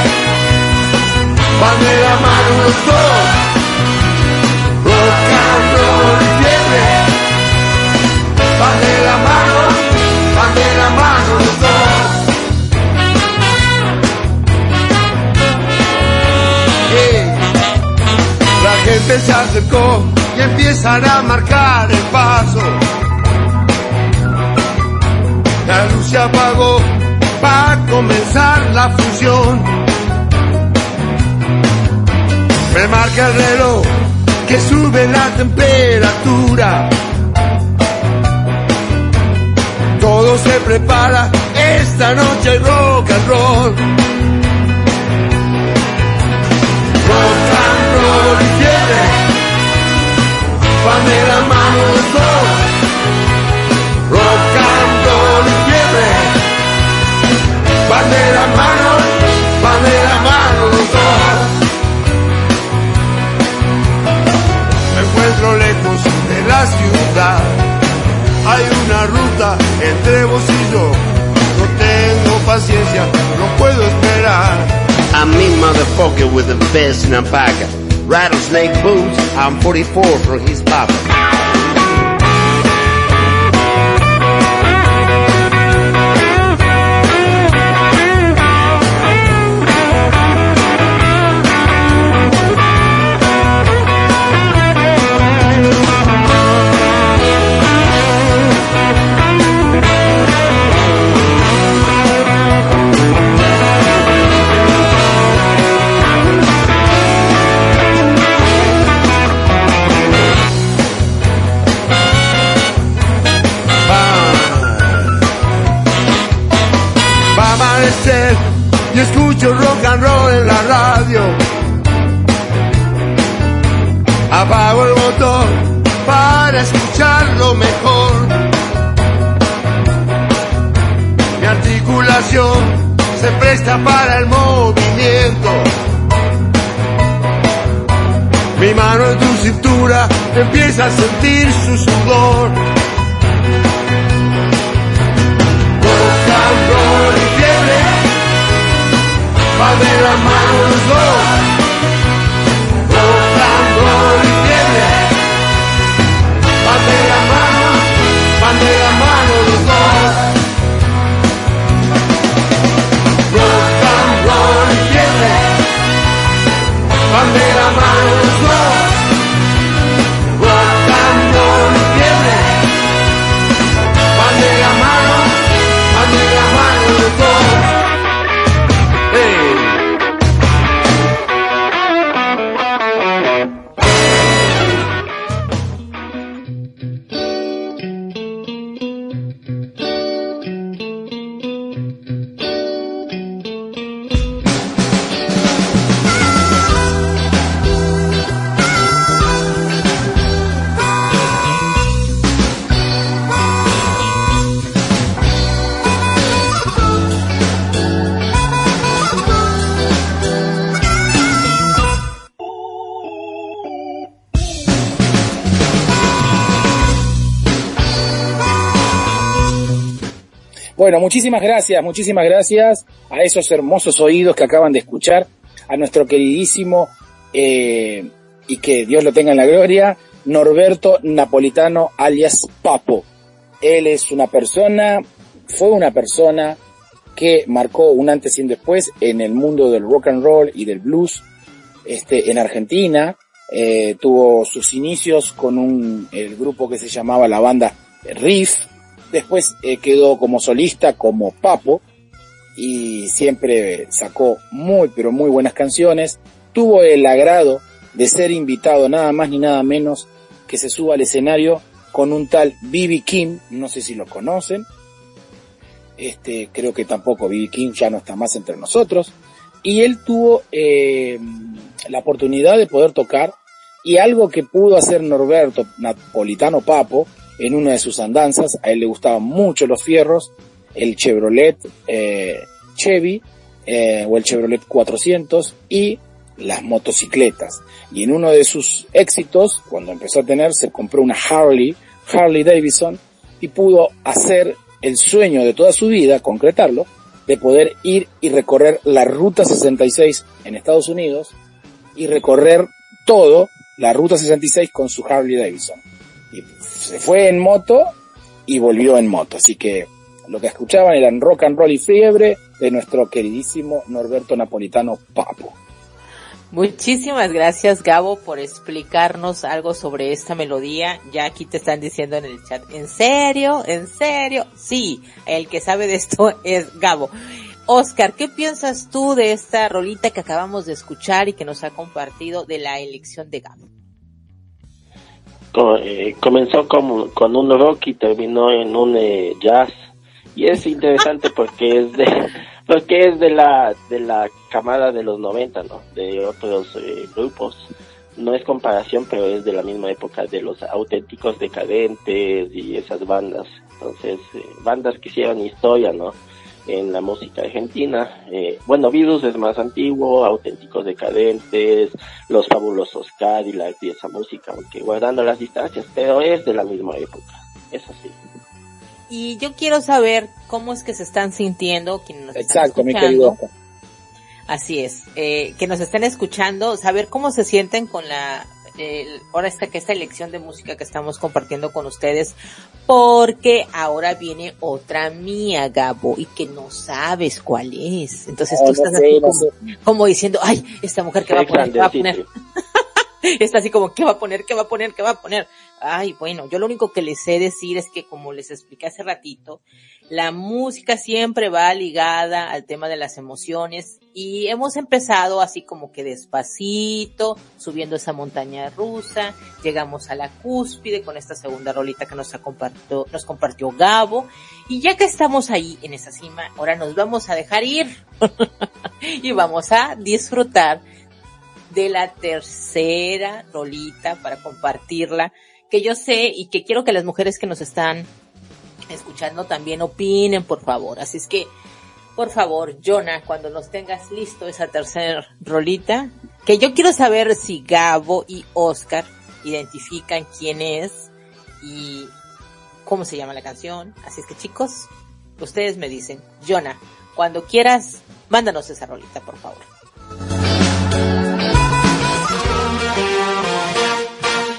dos, 2.85 3.27
rock 4.83 5.29
and 5.41 5.65
roll 5.73 6.19
y 6.21 6.31
fiebre, 6.39 6.87
van 8.59 8.77
de 8.81 8.95
la 9.05 9.17
mano, 9.29 9.59
mano 10.89 11.31
los 11.39 11.57
dos. 11.61 12.21
La 18.63 18.75
gente 18.85 19.19
se 19.19 19.31
acercó 19.31 20.05
y 20.37 20.41
empiezan 20.41 21.05
a 21.09 21.21
marcar 21.21 21.91
el 21.91 22.03
paso. 22.11 22.61
La 25.67 25.85
luz 25.85 26.05
se 26.07 26.17
apagó 26.17 26.81
va 27.43 27.73
a 27.73 27.85
comenzar 27.87 28.71
la 28.73 28.89
función. 28.89 29.80
Me 32.73 32.87
marca 32.87 33.27
el 33.27 33.33
reloj 33.33 33.85
que 34.47 34.59
sube 34.59 35.07
la 35.07 35.29
temperatura. 35.37 36.89
Todo 39.99 40.37
se 40.37 40.59
prepara, 40.61 41.29
esta 41.79 42.15
noche 42.15 42.49
hay 42.49 42.57
rock 42.57 43.11
and 43.11 43.27
roll. 43.27 44.20
With 76.33 76.47
the 76.47 76.57
best 76.73 77.05
in 77.05 77.13
a 77.13 77.21
pack. 77.21 77.55
Rattlesnake 78.07 78.73
boots, 78.83 79.35
I'm 79.35 79.59
44 79.61 80.03
for 80.19 80.39
his 80.39 80.61
papa. 80.61 81.40
Se 133.51 133.57
presta 133.57 133.77
para 133.83 134.17
el 134.19 134.25
movimiento. 134.27 135.49
Mi 138.59 138.73
mano 138.73 139.11
en 139.11 139.19
tu 139.19 139.37
cintura 139.43 140.07
empieza 140.35 140.85
a 140.85 140.91
sentir 140.91 141.51
su 141.65 141.77
sudor. 141.77 142.51
Roll 146.69 147.15
y 147.15 147.27
fiebre 147.37 147.79
van 149.59 149.79
de 149.79 149.93
la 150.05 150.15
mano 150.27 150.53
los 150.69 150.81
dos, 150.89 151.21
la 157.03 157.19
mano, 157.27 157.69
van 158.43 158.59
de 158.59 158.71
la 158.79 158.91
mano 158.99 159.10
van 167.11 167.33
de 167.33 168.20
Bueno, 220.81 220.99
muchísimas 220.99 221.43
gracias, 221.43 221.83
muchísimas 221.83 222.25
gracias 222.25 222.87
a 223.11 223.21
esos 223.21 223.51
hermosos 223.51 224.01
oídos 224.01 224.35
que 224.35 224.45
acaban 224.45 224.71
de 224.71 224.79
escuchar, 224.79 225.27
a 225.67 225.77
nuestro 225.77 226.07
queridísimo, 226.07 226.89
eh, 227.33 228.09
y 228.47 228.57
que 228.57 228.87
Dios 228.87 229.03
lo 229.03 229.13
tenga 229.13 229.29
en 229.29 229.37
la 229.37 229.45
gloria, 229.45 229.95
Norberto 230.25 230.97
Napolitano 231.03 231.91
alias 231.99 232.47
Papo. 232.63 233.03
Él 233.61 233.85
es 233.85 234.11
una 234.11 234.25
persona, 234.25 235.01
fue 235.45 235.69
una 235.69 235.91
persona 235.91 236.57
que 237.15 237.43
marcó 237.45 237.91
un 237.91 238.09
antes 238.09 238.39
y 238.39 238.41
un 238.41 238.47
después 238.47 238.89
en 238.99 239.21
el 239.21 239.35
mundo 239.35 239.69
del 239.69 239.83
rock 239.83 240.07
and 240.07 240.23
roll 240.23 240.51
y 240.51 240.65
del 240.65 240.79
blues, 240.79 241.21
este, 241.85 242.31
en 242.31 242.39
Argentina, 242.39 243.15
eh, 243.51 243.97
tuvo 244.01 244.45
sus 244.45 244.73
inicios 244.73 245.31
con 245.31 245.59
un, 245.59 246.07
el 246.11 246.35
grupo 246.35 246.67
que 246.67 246.79
se 246.79 246.87
llamaba 246.87 247.27
la 247.27 247.39
banda 247.39 247.71
Riff, 248.15 248.70
después 249.11 249.55
eh, 249.63 249.77
quedó 249.77 250.17
como 250.17 250.39
solista 250.39 250.93
como 250.93 251.31
Papo 251.31 251.81
y 252.55 253.07
siempre 253.09 253.87
sacó 253.91 254.37
muy 254.51 254.89
pero 254.89 255.11
muy 255.11 255.29
buenas 255.29 255.53
canciones, 255.53 256.19
tuvo 256.53 256.83
el 256.83 257.05
agrado 257.05 257.61
de 257.93 258.07
ser 258.07 258.31
invitado 258.31 258.89
nada 258.89 259.11
más 259.11 259.29
ni 259.29 259.39
nada 259.39 259.63
menos 259.63 260.07
que 260.47 260.57
se 260.57 260.69
suba 260.69 260.95
al 260.95 261.01
escenario 261.01 261.61
con 261.91 262.13
un 262.13 262.27
tal 262.27 262.53
B.B. 262.61 263.03
King, 263.05 263.37
no 263.49 263.67
sé 263.67 263.81
si 263.81 263.95
lo 263.95 264.05
conocen, 264.05 264.65
este, 265.97 266.49
creo 266.51 266.73
que 266.73 266.85
tampoco 266.85 267.27
B.B. 267.27 267.49
King 267.49 267.71
ya 267.73 267.89
no 267.89 267.97
está 267.97 268.15
más 268.15 268.35
entre 268.35 268.57
nosotros, 268.57 269.11
y 269.63 269.81
él 269.81 270.03
tuvo 270.03 270.41
eh, 270.51 271.19
la 271.89 271.99
oportunidad 271.99 272.57
de 272.57 272.67
poder 272.67 272.93
tocar 272.93 273.33
y 273.83 273.97
algo 273.97 274.29
que 274.29 274.43
pudo 274.43 274.77
hacer 274.77 275.01
Norberto 275.01 275.65
Napolitano 275.77 276.61
Papo 276.61 277.07
en 277.41 277.55
una 277.55 277.71
de 277.71 277.79
sus 277.79 277.99
andanzas, 277.99 278.57
a 278.61 278.71
él 278.71 278.79
le 278.79 278.85
gustaban 278.85 279.23
mucho 279.23 279.67
los 279.67 279.83
fierros, 279.83 280.31
el 280.75 280.95
Chevrolet 280.95 281.57
eh, 281.87 282.39
Chevy 282.75 283.21
eh, 283.65 284.05
o 284.07 284.17
el 284.17 284.23
Chevrolet 284.23 284.61
400 284.67 285.55
y 285.69 285.99
las 286.37 286.63
motocicletas. 286.63 287.61
Y 287.91 288.03
en 288.03 288.11
uno 288.11 288.31
de 288.31 288.43
sus 288.43 288.87
éxitos, 288.93 289.61
cuando 289.69 289.91
empezó 289.91 290.21
a 290.21 290.25
tener, 290.25 290.53
se 290.53 290.71
compró 290.71 291.01
una 291.01 291.15
Harley, 291.29 291.75
Harley 292.11 292.43
Davidson, 292.43 292.99
y 293.39 293.47
pudo 293.47 293.89
hacer 294.03 294.55
el 294.81 294.97
sueño 294.97 295.43
de 295.43 295.53
toda 295.53 295.71
su 295.71 295.87
vida, 295.87 296.19
concretarlo, 296.19 296.85
de 297.27 297.37
poder 297.37 297.75
ir 297.83 298.07
y 298.19 298.29
recorrer 298.29 298.79
la 298.83 299.05
Ruta 299.05 299.45
66 299.45 300.25
en 300.43 300.55
Estados 300.55 300.89
Unidos 300.89 301.29
y 301.95 302.07
recorrer 302.07 302.67
todo 303.05 303.49
la 303.77 303.93
Ruta 303.93 304.17
66 304.17 304.69
con 304.71 304.89
su 304.89 305.05
Harley 305.05 305.35
Davidson. 305.35 305.79
Se 306.81 306.99
fue 306.99 307.29
en 307.29 307.37
moto 307.37 307.83
y 308.47 308.57
volvió 308.57 308.97
en 308.97 309.07
moto. 309.07 309.37
Así 309.37 309.55
que 309.55 309.87
lo 310.27 310.41
que 310.41 310.47
escuchaban 310.47 310.95
eran 310.95 311.21
rock 311.21 311.43
and 311.43 311.57
roll 311.57 311.71
y 311.71 311.77
fiebre 311.77 312.37
de 312.59 312.71
nuestro 312.71 313.09
queridísimo 313.09 313.83
Norberto 313.87 314.35
Napolitano 314.35 314.97
Papo. 315.13 315.53
Muchísimas 316.51 317.31
gracias 317.31 317.81
Gabo 317.81 318.17
por 318.17 318.39
explicarnos 318.39 319.45
algo 319.45 319.73
sobre 319.73 320.11
esta 320.11 320.35
melodía. 320.35 320.99
Ya 321.13 321.25
aquí 321.25 321.45
te 321.45 321.57
están 321.57 321.79
diciendo 321.79 322.17
en 322.17 322.25
el 322.25 322.43
chat, 322.43 322.63
¿en 322.71 322.89
serio? 322.89 323.63
¿En 323.65 323.87
serio? 323.87 324.45
Sí, 324.57 325.01
el 325.25 325.47
que 325.47 325.61
sabe 325.61 325.87
de 325.87 325.95
esto 325.95 326.33
es 326.43 326.79
Gabo. 326.79 327.09
Oscar, 327.67 328.13
¿qué 328.13 328.27
piensas 328.27 328.89
tú 328.89 329.13
de 329.13 329.31
esta 329.31 329.69
rolita 329.69 330.09
que 330.09 330.19
acabamos 330.19 330.65
de 330.65 330.73
escuchar 330.73 331.29
y 331.29 331.33
que 331.33 331.45
nos 331.45 331.63
ha 331.63 331.69
compartido 331.69 332.43
de 332.43 332.57
la 332.57 332.79
elección 332.79 333.29
de 333.29 333.39
Gabo? 333.39 333.69
Eh, 335.53 336.15
comenzó 336.19 336.67
con, 336.67 337.09
con 337.09 337.35
un 337.35 337.49
rock 337.49 337.87
y 337.87 337.93
terminó 337.95 338.51
en 338.51 338.75
un 338.75 338.95
eh, 338.95 339.33
jazz. 339.41 339.71
Y 340.35 340.47
es 340.47 340.65
interesante 340.65 341.29
porque 341.35 341.79
es 341.79 341.93
de 341.93 342.05
porque 342.67 342.99
es 343.09 343.19
de 343.19 343.31
la 343.31 343.73
de 343.89 343.99
la 343.99 344.29
camada 344.49 344.91
de 344.91 345.03
los 345.03 345.19
90 345.19 345.63
no 345.63 345.81
de 345.93 346.25
otros 346.25 346.75
eh, 346.77 347.07
grupos. 347.15 347.57
No 348.17 348.33
es 348.33 348.43
comparación 348.43 349.05
pero 349.09 349.25
es 349.25 349.43
de 349.43 349.53
la 349.53 349.63
misma 349.63 349.91
época 349.91 350.25
de 350.25 350.41
los 350.41 350.61
auténticos 350.63 351.37
decadentes 351.39 352.53
y 352.53 352.77
esas 352.77 353.05
bandas. 353.05 353.47
Entonces 353.73 354.19
bandas 354.63 354.97
que 354.99 355.09
hicieron 355.09 355.39
historia 355.39 355.91
no 355.91 356.13
en 356.67 356.91
la 356.91 357.01
música 357.01 357.41
argentina. 357.41 358.25
Eh, 358.31 358.59
bueno, 358.65 358.91
Virus 358.91 359.23
es 359.23 359.35
más 359.37 359.57
antiguo, 359.57 360.25
Auténticos 360.25 360.85
Decadentes, 360.85 361.91
Los 362.29 362.47
Fabulosos 362.47 363.07
Cadillacs 363.17 363.81
y 363.83 363.89
esa 363.89 364.07
música, 364.07 364.51
aunque 364.53 364.81
guardando 364.81 365.23
las 365.23 365.39
distancias, 365.39 365.85
pero 365.93 366.21
es 366.21 366.45
de 366.45 366.53
la 366.53 366.63
misma 366.63 366.97
época, 366.97 367.43
es 367.71 367.83
así. 367.83 368.11
Y 369.09 369.37
yo 369.37 369.53
quiero 369.53 369.81
saber 369.81 370.29
cómo 370.47 370.71
es 370.71 370.83
que 370.83 370.93
se 370.93 371.03
están 371.03 371.33
sintiendo 371.33 371.99
quienes 371.99 372.27
nos 372.27 372.35
Exacto, 372.35 372.83
mi 372.83 372.93
querido 372.93 373.37
Así 374.47 374.79
es, 374.79 375.03
eh, 375.15 375.53
que 375.57 375.67
nos 375.67 375.79
estén 375.79 376.03
escuchando, 376.03 376.75
saber 376.75 377.07
cómo 377.07 377.31
se 377.31 377.45
sienten 377.45 377.87
con 377.87 378.07
la 378.07 378.45
ahora 379.33 379.47
esta 379.47 379.67
que 379.67 379.77
esta 379.77 379.93
elección 379.93 380.31
de 380.31 380.39
música 380.39 380.75
que 380.75 380.83
estamos 380.83 381.19
compartiendo 381.19 381.71
con 381.71 381.85
ustedes, 381.85 382.35
porque 382.85 383.67
ahora 383.73 384.15
viene 384.15 384.55
otra 384.59 385.09
mía, 385.09 385.69
Gabo, 385.69 386.15
y 386.17 386.25
que 386.25 386.45
no 386.45 386.71
sabes 386.71 387.41
cuál 387.41 387.73
es. 387.73 388.27
Entonces 388.27 388.59
tú 388.63 388.71
estás 388.71 388.93
así 388.93 389.21
como, 389.83 390.05
diciendo, 390.05 390.39
ay, 390.41 390.63
esta 390.81 391.03
mujer 391.03 391.25
que 391.25 391.33
va 391.33 391.41
a 391.41 391.45
poner, 391.45 391.71
¿qué 391.71 391.79
va 391.79 391.85
a 391.85 391.91
poner? 391.91 392.25
Está 393.39 393.59
así 393.59 393.69
como, 393.69 393.93
¿qué 393.93 394.03
va 394.03 394.11
a 394.11 394.19
poner? 394.19 394.45
¿Qué 394.45 394.53
va 394.53 394.63
a 394.63 394.67
poner? 394.67 394.93
¿Qué 394.93 395.03
va 395.03 395.11
a 395.11 395.21
poner? 395.21 395.47
Ay, 395.79 396.13
bueno, 396.19 396.47
yo 396.49 396.59
lo 396.59 396.65
único 396.65 396.91
que 396.91 397.01
les 397.01 397.23
sé 397.23 397.39
decir 397.39 397.77
es 397.77 397.89
que 397.91 398.05
como 398.05 398.33
les 398.33 398.51
expliqué 398.51 398.87
hace 398.87 399.03
ratito, 399.03 399.61
la 400.09 400.31
música 400.31 400.97
siempre 400.97 401.49
va 401.49 401.73
ligada 401.73 402.51
al 402.51 402.65
tema 402.65 402.87
de 402.87 402.97
las 402.97 403.17
emociones 403.17 403.99
y 404.13 404.47
hemos 404.47 404.75
empezado 404.75 405.41
así 405.41 405.61
como 405.61 405.91
que 405.91 406.03
despacito, 406.03 407.37
subiendo 407.57 407.95
esa 407.95 408.13
montaña 408.13 408.69
rusa, 408.69 409.33
llegamos 409.63 410.09
a 410.09 410.15
la 410.15 410.29
cúspide 410.29 411.01
con 411.01 411.17
esta 411.17 411.33
segunda 411.33 411.73
rolita 411.73 412.05
que 412.05 412.15
nos, 412.15 412.31
compartió, 412.33 413.05
nos 413.11 413.25
compartió 413.25 413.71
Gabo 413.71 414.27
y 414.67 414.81
ya 414.81 414.97
que 414.97 415.05
estamos 415.05 415.49
ahí 415.49 415.79
en 415.81 415.93
esa 415.93 416.11
cima, 416.11 416.43
ahora 416.57 416.75
nos 416.75 416.93
vamos 416.93 417.29
a 417.29 417.35
dejar 417.35 417.63
ir 417.63 417.87
y 419.01 419.31
vamos 419.31 419.71
a 419.71 419.95
disfrutar 419.95 420.81
de 421.73 421.89
la 421.89 422.13
tercera 422.13 423.45
rolita 423.53 424.15
para 424.15 424.41
compartirla 424.41 425.33
que 425.69 425.81
yo 425.81 425.95
sé 425.95 426.31
y 426.35 426.47
que 426.47 426.63
quiero 426.63 426.83
que 426.83 426.91
las 426.91 427.05
mujeres 427.05 427.39
que 427.39 427.47
nos 427.47 427.61
están 427.61 428.05
escuchando 428.89 429.45
también 429.45 429.81
opinen, 429.81 430.43
por 430.43 430.61
favor. 430.61 430.99
Así 430.99 431.17
es 431.17 431.27
que, 431.27 431.47
por 432.15 432.29
favor, 432.29 432.77
Jonah, 432.83 433.23
cuando 433.23 433.49
nos 433.49 433.71
tengas 433.71 434.11
listo 434.11 434.47
esa 434.47 434.67
tercera 434.67 435.25
rolita, 435.39 436.09
que 436.45 436.57
yo 436.57 436.73
quiero 436.73 436.91
saber 436.91 437.35
si 437.35 437.63
Gabo 437.65 438.25
y 438.27 438.45
Oscar 438.53 439.05
identifican 439.45 440.27
quién 440.37 440.61
es 440.61 441.09
y 441.63 442.05
cómo 442.83 443.05
se 443.05 443.15
llama 443.15 443.33
la 443.33 443.41
canción. 443.41 443.95
Así 444.05 444.19
es 444.19 444.27
que, 444.27 444.35
chicos, 444.35 444.87
ustedes 445.39 445.77
me 445.77 445.87
dicen, 445.87 446.21
Jonah, 446.45 446.77
cuando 447.15 447.45
quieras, 447.45 448.01
mándanos 448.29 448.69
esa 448.69 448.85
rolita, 448.85 449.21
por 449.21 449.37
favor. 449.37 450.40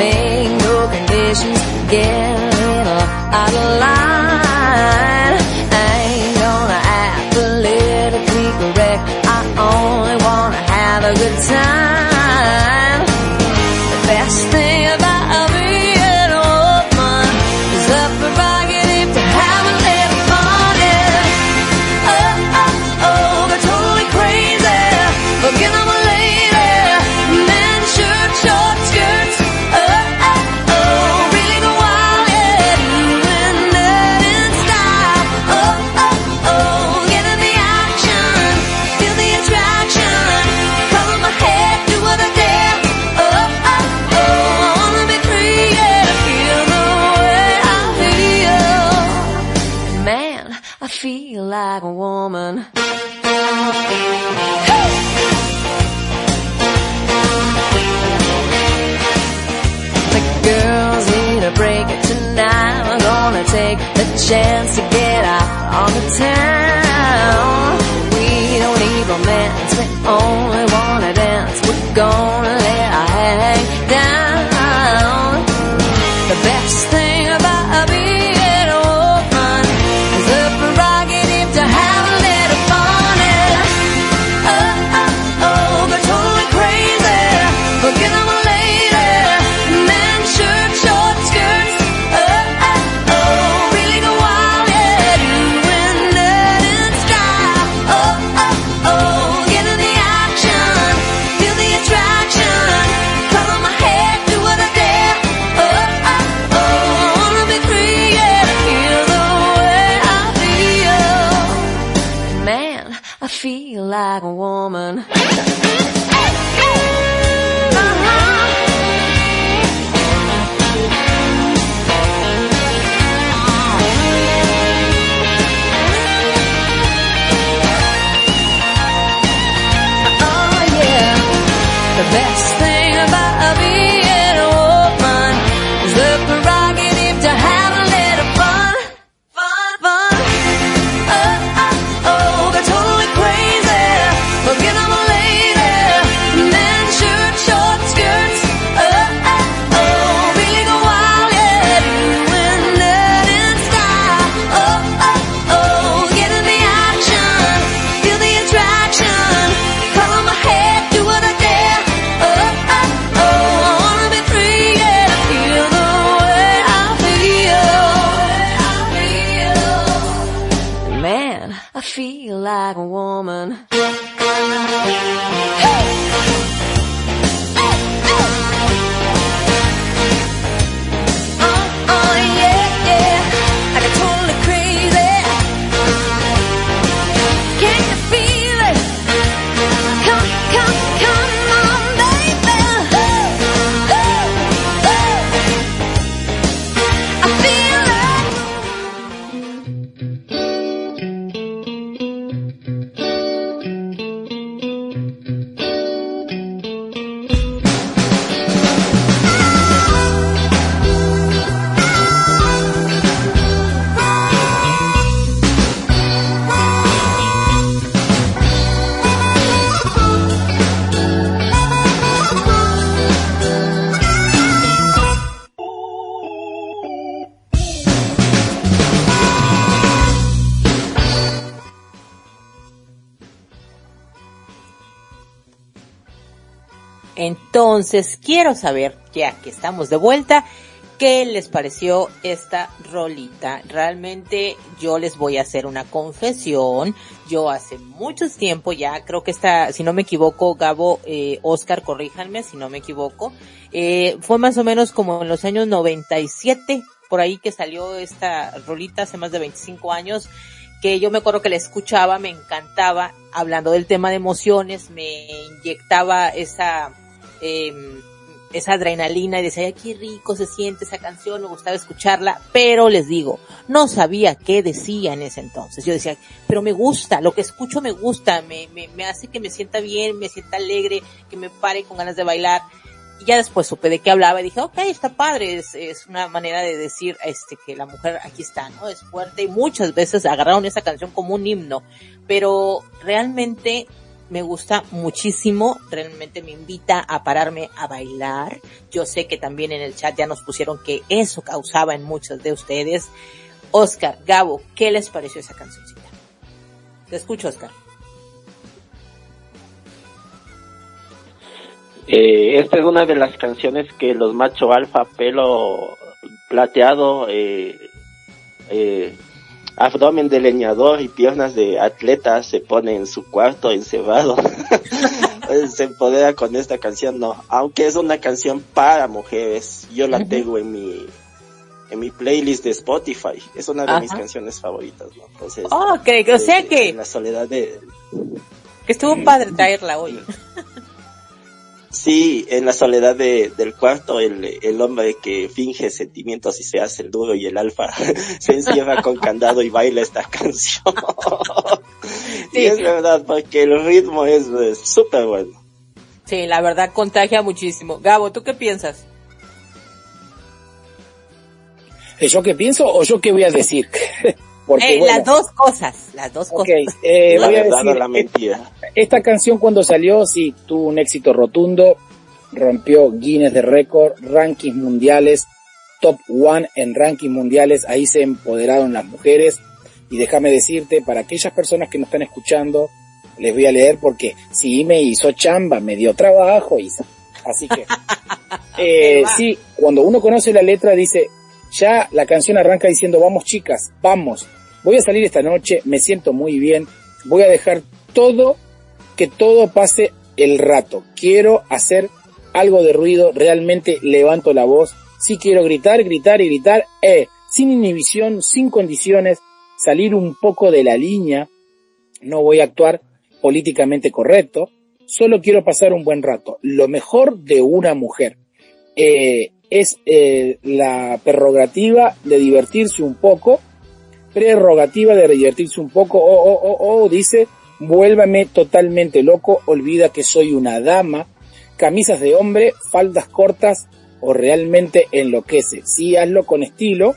Make 0.00 0.50
no 0.66 0.88
conditions. 0.88 1.60
Get 1.90 2.08
a 2.08 2.56
little 2.60 3.04
out 3.40 3.54
of 3.62 3.80
line. 3.80 4.09
Chance 64.30 64.76
to 64.76 64.82
get 64.90 65.24
out 65.24 65.48
on 65.82 65.90
the 65.92 66.04
town. 66.16 67.78
We 68.14 68.60
don't 68.62 68.78
need 68.78 69.04
romance, 69.10 69.70
we 69.76 69.84
only 70.06 70.64
wanna 70.72 71.12
dance. 71.12 71.58
We're 71.66 71.94
gonna 71.96 72.59
Entonces, 237.52 238.16
quiero 238.24 238.54
saber, 238.54 238.96
ya 239.12 239.32
que 239.40 239.50
estamos 239.50 239.90
de 239.90 239.96
vuelta, 239.96 240.44
¿qué 241.00 241.24
les 241.24 241.48
pareció 241.48 242.08
esta 242.22 242.70
rolita? 242.92 243.60
Realmente 243.66 244.56
yo 244.80 245.00
les 245.00 245.16
voy 245.16 245.36
a 245.36 245.42
hacer 245.42 245.66
una 245.66 245.82
confesión. 245.82 246.94
Yo 247.28 247.50
hace 247.50 247.76
mucho 247.76 248.26
tiempo 248.28 248.70
ya, 248.70 249.04
creo 249.04 249.24
que 249.24 249.32
está, 249.32 249.72
si 249.72 249.82
no 249.82 249.92
me 249.92 250.02
equivoco, 250.02 250.54
Gabo, 250.54 251.00
eh, 251.04 251.40
Oscar, 251.42 251.82
corríjanme 251.82 252.44
si 252.44 252.56
no 252.56 252.70
me 252.70 252.78
equivoco, 252.78 253.32
eh, 253.72 254.16
fue 254.20 254.38
más 254.38 254.56
o 254.56 254.62
menos 254.62 254.92
como 254.92 255.20
en 255.22 255.28
los 255.28 255.44
años 255.44 255.66
97, 255.66 256.84
por 257.08 257.20
ahí 257.20 257.38
que 257.38 257.50
salió 257.50 257.96
esta 257.96 258.56
rolita 258.64 259.02
hace 259.02 259.16
más 259.16 259.32
de 259.32 259.40
25 259.40 259.92
años 259.92 260.28
que 260.80 260.98
yo 260.98 261.10
me 261.10 261.18
acuerdo 261.18 261.42
que 261.42 261.50
la 261.50 261.56
escuchaba, 261.56 262.18
me 262.18 262.30
encantaba, 262.30 263.12
hablando 263.32 263.72
del 263.72 263.86
tema 263.86 264.10
de 264.10 264.16
emociones, 264.16 264.90
me 264.90 265.26
inyectaba 265.58 266.28
esa, 266.28 266.92
eh, 267.40 267.72
esa 268.52 268.72
adrenalina 268.72 269.40
y 269.40 269.44
decía, 269.44 269.66
"Ay, 269.66 269.72
qué 269.74 269.94
rico 269.94 270.34
se 270.34 270.46
siente 270.46 270.84
esa 270.84 270.98
canción, 270.98 271.40
me 271.40 271.46
gustaba 271.48 271.76
escucharla, 271.76 272.40
pero 272.52 272.88
les 272.88 273.06
digo, 273.06 273.38
no 273.68 273.86
sabía 273.86 274.34
qué 274.34 274.62
decía 274.62 275.12
en 275.12 275.22
ese 275.22 275.40
entonces. 275.40 275.84
Yo 275.84 275.92
decía, 275.92 276.16
pero 276.48 276.60
me 276.62 276.72
gusta, 276.72 277.20
lo 277.20 277.32
que 277.32 277.42
escucho 277.42 277.80
me 277.80 277.92
gusta, 277.92 278.42
me, 278.42 278.68
me, 278.74 278.88
me 278.88 279.04
hace 279.04 279.28
que 279.28 279.40
me 279.40 279.50
sienta 279.50 279.80
bien, 279.80 280.18
me 280.18 280.28
sienta 280.28 280.56
alegre, 280.56 281.02
que 281.28 281.36
me 281.36 281.48
pare 281.48 281.84
con 281.84 281.96
ganas 281.96 282.16
de 282.16 282.24
bailar. 282.24 282.62
Y 283.20 283.26
ya 283.26 283.36
después 283.36 283.66
supe 283.66 283.90
de 283.90 283.98
qué 283.98 284.10
hablaba 284.10 284.40
y 284.40 284.44
dije, 284.44 284.60
ok, 284.60 284.78
está 284.78 285.10
padre, 285.10 285.56
es, 285.56 285.74
es 285.74 286.06
una 286.06 286.26
manera 286.26 286.62
de 286.62 286.76
decir, 286.76 287.18
este, 287.24 287.56
que 287.64 287.76
la 287.76 287.84
mujer 287.84 288.18
aquí 288.24 288.42
está, 288.42 288.70
¿no? 288.70 288.88
Es 288.88 289.02
fuerte 289.02 289.42
y 289.42 289.48
muchas 289.48 289.94
veces 289.94 290.24
agarraron 290.24 290.64
esa 290.64 290.80
canción 290.80 291.10
como 291.10 291.34
un 291.34 291.46
himno, 291.46 291.82
pero 292.26 292.80
realmente 293.04 293.86
me 294.30 294.42
gusta 294.42 294.84
muchísimo, 294.92 295.78
realmente 295.90 296.42
me 296.42 296.52
invita 296.52 297.00
a 297.00 297.22
pararme 297.24 297.68
a 297.76 297.86
bailar. 297.86 298.60
Yo 298.90 299.04
sé 299.04 299.26
que 299.26 299.36
también 299.36 299.72
en 299.72 299.82
el 299.82 299.94
chat 299.94 300.16
ya 300.16 300.26
nos 300.26 300.42
pusieron 300.42 300.82
que 300.82 301.02
eso 301.08 301.42
causaba 301.42 301.94
en 301.94 302.04
muchos 302.04 302.42
de 302.42 302.52
ustedes. 302.52 303.10
Oscar, 303.72 304.18
Gabo, 304.24 304.62
¿qué 304.74 304.90
les 304.90 305.10
pareció 305.10 305.40
esa 305.40 305.54
cancioncita? 305.54 306.00
Te 307.08 307.16
escucho, 307.16 307.48
Oscar. 307.48 307.70
Eh, 312.06 312.58
esta 312.58 312.78
es 312.78 312.84
una 312.84 313.06
de 313.06 313.14
las 313.14 313.36
canciones 313.36 313.92
que 313.92 314.14
los 314.14 314.34
macho 314.34 314.72
alfa, 314.72 315.04
pelo 315.04 315.96
plateado, 316.48 317.28
eh, 317.28 317.78
eh, 318.70 319.16
abdomen 319.80 320.28
de 320.28 320.40
leñador 320.40 321.00
y 321.00 321.08
piernas 321.08 321.54
de 321.54 321.80
atleta 321.80 322.42
se 322.42 322.60
pone 322.60 322.94
en 322.94 323.06
su 323.06 323.24
cuarto 323.28 323.70
encebado. 323.70 324.36
se 325.74 325.84
empodera 325.84 326.34
con 326.34 326.54
esta 326.54 326.78
canción, 326.78 327.18
no. 327.18 327.42
Aunque 327.48 327.86
es 327.86 327.96
una 327.96 328.18
canción 328.18 328.60
para 328.60 329.08
mujeres, 329.08 329.88
yo 329.92 330.06
la 330.06 330.24
tengo 330.24 330.58
en 330.58 330.70
mi 330.72 331.06
en 331.90 331.98
mi 331.98 332.10
playlist 332.10 332.62
de 332.62 332.70
Spotify. 332.70 333.42
Es 333.56 333.68
una 333.68 333.84
de 333.84 333.90
Ajá. 333.90 334.00
mis 334.00 334.12
canciones 334.12 334.60
favoritas, 334.60 335.08
¿no? 335.16 335.24
Entonces, 335.32 335.66
Oh, 335.72 335.98
que- 336.04 336.24
o 336.32 336.38
sea 336.38 336.60
eh, 336.60 336.66
que, 336.68 336.90
en 336.90 336.98
la 336.98 337.04
soledad 337.04 337.48
de 337.48 337.80
que 338.86 338.92
estuvo 338.92 339.24
padre 339.24 339.50
traerla 339.52 339.98
hoy. 339.98 340.20
Sí, 341.90 342.46
en 342.48 342.66
la 342.66 342.72
soledad 342.72 343.16
de, 343.16 343.50
del 343.56 343.74
cuarto, 343.74 344.20
el, 344.20 344.58
el 344.62 344.80
hombre 344.80 345.16
que 345.20 345.48
finge 345.48 345.90
sentimientos 345.90 346.60
y 346.60 346.62
se 346.62 346.78
hace 346.78 347.02
el 347.02 347.10
duro 347.10 347.34
y 347.34 347.46
el 347.46 347.58
alfa 347.58 347.88
se 348.38 348.52
encierra 348.52 349.02
con 349.02 349.16
candado 349.16 349.60
y 349.62 349.70
baila 349.70 350.00
esta 350.00 350.22
canción. 350.30 350.94
Y 352.52 352.66
es 352.66 352.78
verdad, 352.78 353.24
porque 353.26 353.64
el 353.64 353.84
ritmo 353.84 354.24
es 354.24 354.46
súper 354.84 355.26
bueno. 355.26 355.60
Sí, 356.26 356.46
la 356.46 356.60
verdad 356.60 356.92
contagia 356.92 357.42
muchísimo. 357.42 357.98
Gabo, 357.98 358.30
¿tú 358.30 358.44
qué 358.44 358.54
piensas? 358.54 359.04
¿Eh, 362.20 362.28
¿Yo 362.28 362.42
qué 362.42 362.54
pienso 362.54 362.86
o 362.86 363.02
yo 363.02 363.20
qué 363.20 363.32
voy 363.32 363.42
a 363.42 363.50
decir? 363.50 363.88
Porque, 364.70 364.94
Eh, 364.94 364.98
bueno, 365.00 365.16
Las 365.16 365.24
dos 365.26 365.50
cosas, 365.50 366.10
las 366.14 366.32
dos 366.32 366.48
cosas. 366.48 366.68
eh, 367.02 367.36
la 367.40 367.46
voy 367.48 367.56
a 367.56 367.64
decir, 367.64 367.96
la 367.96 368.06
mentira. 368.06 368.70
esta 368.94 369.20
canción 369.20 369.58
cuando 369.58 369.82
salió, 369.82 370.24
sí, 370.26 370.54
tuvo 370.64 370.84
un 370.86 371.00
éxito 371.00 371.32
rotundo, 371.32 371.96
rompió 372.52 373.10
Guinness 373.10 373.52
de 373.52 373.62
récord, 373.62 374.12
rankings 374.22 374.76
mundiales, 374.76 375.48
top 376.00 376.18
one 376.28 376.68
en 376.76 376.94
rankings 376.94 377.32
mundiales, 377.32 377.84
ahí 377.88 378.06
se 378.06 378.22
empoderaron 378.22 378.92
las 378.92 379.04
mujeres. 379.06 379.58
Y 380.08 380.18
déjame 380.18 380.52
decirte, 380.52 381.02
para 381.02 381.22
aquellas 381.22 381.52
personas 381.52 381.88
que 381.88 381.98
nos 381.98 382.06
están 382.06 382.22
escuchando, 382.22 382.88
les 383.38 383.52
voy 383.52 383.66
a 383.66 383.72
leer 383.72 383.98
porque 384.00 384.36
sí 384.52 384.84
me 384.84 385.02
hizo 385.02 385.32
chamba, 385.32 385.80
me 385.80 385.96
dio 385.96 386.14
trabajo, 386.14 386.78
Isa. 386.78 387.04
Así 387.44 387.66
que, 387.66 387.86
eh, 388.78 389.24
sí, 389.36 389.58
cuando 389.74 390.02
uno 390.02 390.20
conoce 390.20 390.52
la 390.52 390.62
letra 390.62 390.92
dice, 390.92 391.26
ya 391.72 392.08
la 392.12 392.24
canción 392.24 392.56
arranca 392.56 392.86
diciendo, 392.86 393.18
vamos 393.18 393.44
chicas, 393.44 393.92
vamos, 394.00 394.46
voy 394.82 394.96
a 394.96 395.02
salir 395.02 395.24
esta 395.24 395.42
noche, 395.42 395.80
me 395.84 395.98
siento 395.98 396.32
muy 396.32 396.58
bien, 396.58 396.86
voy 397.24 397.42
a 397.42 397.48
dejar 397.48 397.82
todo, 398.12 398.56
que 399.16 399.26
todo 399.26 399.72
pase 399.72 400.12
el 400.36 400.58
rato, 400.58 401.04
quiero 401.14 401.62
hacer 401.68 402.08
algo 402.52 402.82
de 402.82 402.92
ruido, 402.92 403.32
realmente 403.32 403.98
levanto 404.02 404.52
la 404.52 404.64
voz, 404.64 404.94
sí 405.18 405.36
quiero 405.36 405.62
gritar, 405.62 406.02
gritar 406.02 406.40
y 406.40 406.46
gritar, 406.46 406.84
eh, 407.02 407.26
sin 407.50 407.70
inhibición, 407.70 408.42
sin 408.42 408.70
condiciones, 408.70 409.38
salir 409.76 410.14
un 410.14 410.34
poco 410.34 410.70
de 410.70 410.84
la 410.84 410.96
línea, 410.96 411.48
no 412.22 412.42
voy 412.42 412.60
a 412.60 412.64
actuar 412.64 413.00
políticamente 413.40 414.10
correcto, 414.10 414.70
solo 415.06 415.40
quiero 415.40 415.64
pasar 415.64 415.92
un 415.92 416.04
buen 416.04 416.22
rato. 416.22 416.58
Lo 416.62 416.86
mejor 416.88 417.38
de 417.38 417.62
una 417.62 417.94
mujer 417.94 418.36
eh, 418.96 419.52
es 419.70 419.98
eh, 420.06 420.58
la 420.62 421.18
prerrogativa 421.22 422.16
de 422.24 422.38
divertirse 422.38 423.02
un 423.02 423.14
poco, 423.14 423.60
prerrogativa 424.32 425.14
de 425.14 425.28
divertirse 425.28 425.80
un 425.80 425.90
poco, 425.90 426.18
o, 426.18 426.34
o, 426.34 426.52
o, 426.52 427.02
o, 427.02 427.08
dice, 427.08 427.48
vuélvame 427.78 428.46
totalmente 428.46 429.22
loco, 429.22 429.60
olvida 429.66 430.10
que 430.10 430.22
soy 430.22 430.52
una 430.52 430.80
dama, 430.80 431.26
camisas 431.76 432.20
de 432.20 432.34
hombre, 432.34 432.72
faldas 432.90 433.26
cortas, 433.26 433.88
o 434.20 434.32
realmente 434.32 435.06
enloquece. 435.12 435.82
Sí, 435.84 436.16
hazlo 436.16 436.44
con 436.44 436.62
estilo, 436.62 437.14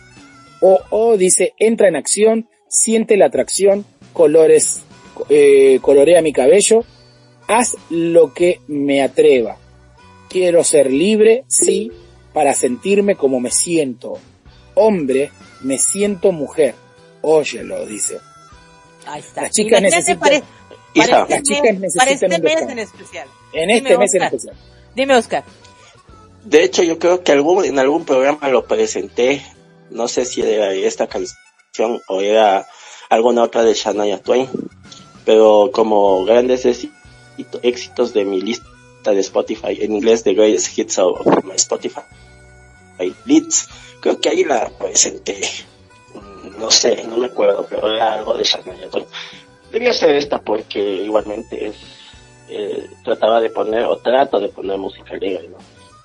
o, 0.62 0.80
o 0.90 1.18
dice, 1.18 1.54
entra 1.60 1.90
en 1.90 1.96
acción, 1.96 2.48
siente 2.68 3.18
la 3.18 3.26
atracción, 3.26 3.86
colores, 4.14 4.84
eh, 5.30 5.80
colorea 5.82 6.22
mi 6.22 6.32
cabello, 6.32 6.86
haz 7.48 7.76
lo 7.90 8.34
que 8.34 8.60
me 8.68 9.02
atreva. 9.02 9.58
Quiero 10.30 10.64
ser 10.64 10.92
libre, 10.92 11.44
sí, 11.48 11.92
para 12.34 12.54
sentirme 12.54 13.16
como 13.16 13.40
me 13.40 13.52
siento. 13.52 14.18
Hombre, 14.74 15.32
me 15.62 15.78
siento 15.78 16.32
mujer. 16.32 16.74
Óyelo, 17.24 17.86
dice. 17.88 18.20
Ahí 19.08 19.22
está. 19.22 19.42
Las 19.44 19.52
chicas 19.52 19.82
necesitan- 19.82 20.20
para, 20.20 20.36
Hija. 20.36 20.46
para 20.94 21.22
este 21.24 21.34
Las 21.36 21.44
chicas 21.44 21.64
mes, 21.64 21.80
necesitan 21.80 21.98
para 22.06 22.12
este 22.12 22.26
un 22.26 22.32
mes 22.32 22.42
descanso. 22.44 22.72
en 22.72 22.80
especial. 22.80 23.28
En 23.54 23.68
Dime, 23.68 23.78
este 23.78 23.98
mes 23.98 24.14
en 24.14 24.22
Oscar. 24.22 24.34
especial. 24.36 24.56
Dime, 24.96 25.16
Oscar. 25.18 25.44
De 26.46 26.64
hecho, 26.64 26.84
yo 26.84 27.00
creo 27.00 27.24
que 27.24 27.32
algún, 27.32 27.66
en 27.66 27.80
algún 27.80 28.06
programa 28.06 28.48
lo 28.50 28.66
presenté. 28.66 29.42
No 29.90 30.08
sé 30.08 30.26
si 30.26 30.42
era 30.42 30.72
esta 30.74 31.08
canción 31.08 32.02
o 32.08 32.22
era 32.22 32.68
alguna 33.10 33.44
otra 33.44 33.64
de 33.64 33.74
Shania 33.74 34.22
Twain. 34.22 34.50
Pero 35.26 35.72
como 35.74 36.26
grandes 36.26 36.66
éxi- 36.66 36.92
éxitos 37.62 38.14
de 38.14 38.26
mi 38.26 38.42
lista 38.42 38.66
de 39.06 39.20
Spotify, 39.22 39.78
en 39.82 39.94
inglés, 39.96 40.24
The 40.24 40.34
Greatest 40.34 40.78
Hits 40.78 40.98
of 41.00 41.26
my 41.44 41.56
Spotify 41.56 42.02
Leads, 43.26 43.68
creo 44.02 44.20
que 44.20 44.30
ahí 44.30 44.44
la 44.44 44.70
presenté. 44.78 45.42
No 46.58 46.70
sé, 46.70 47.04
no 47.08 47.18
me 47.18 47.28
acuerdo, 47.28 47.66
pero 47.70 47.94
era 47.94 48.14
algo 48.14 48.38
de 48.38 48.44
Shania 48.44 48.90
Twain. 48.90 49.06
Debía 49.72 49.94
ser 49.94 50.16
esta 50.16 50.40
porque 50.40 50.80
igualmente 50.80 51.68
es, 51.68 51.76
eh, 52.50 52.86
trataba 53.04 53.40
de 53.42 53.50
poner, 53.50 53.86
o 53.86 53.98
trato 53.98 54.40
de 54.40 54.50
poner 54.50 54.78
música 54.78 55.14
alegre, 55.14 55.50
¿no? 55.50 55.58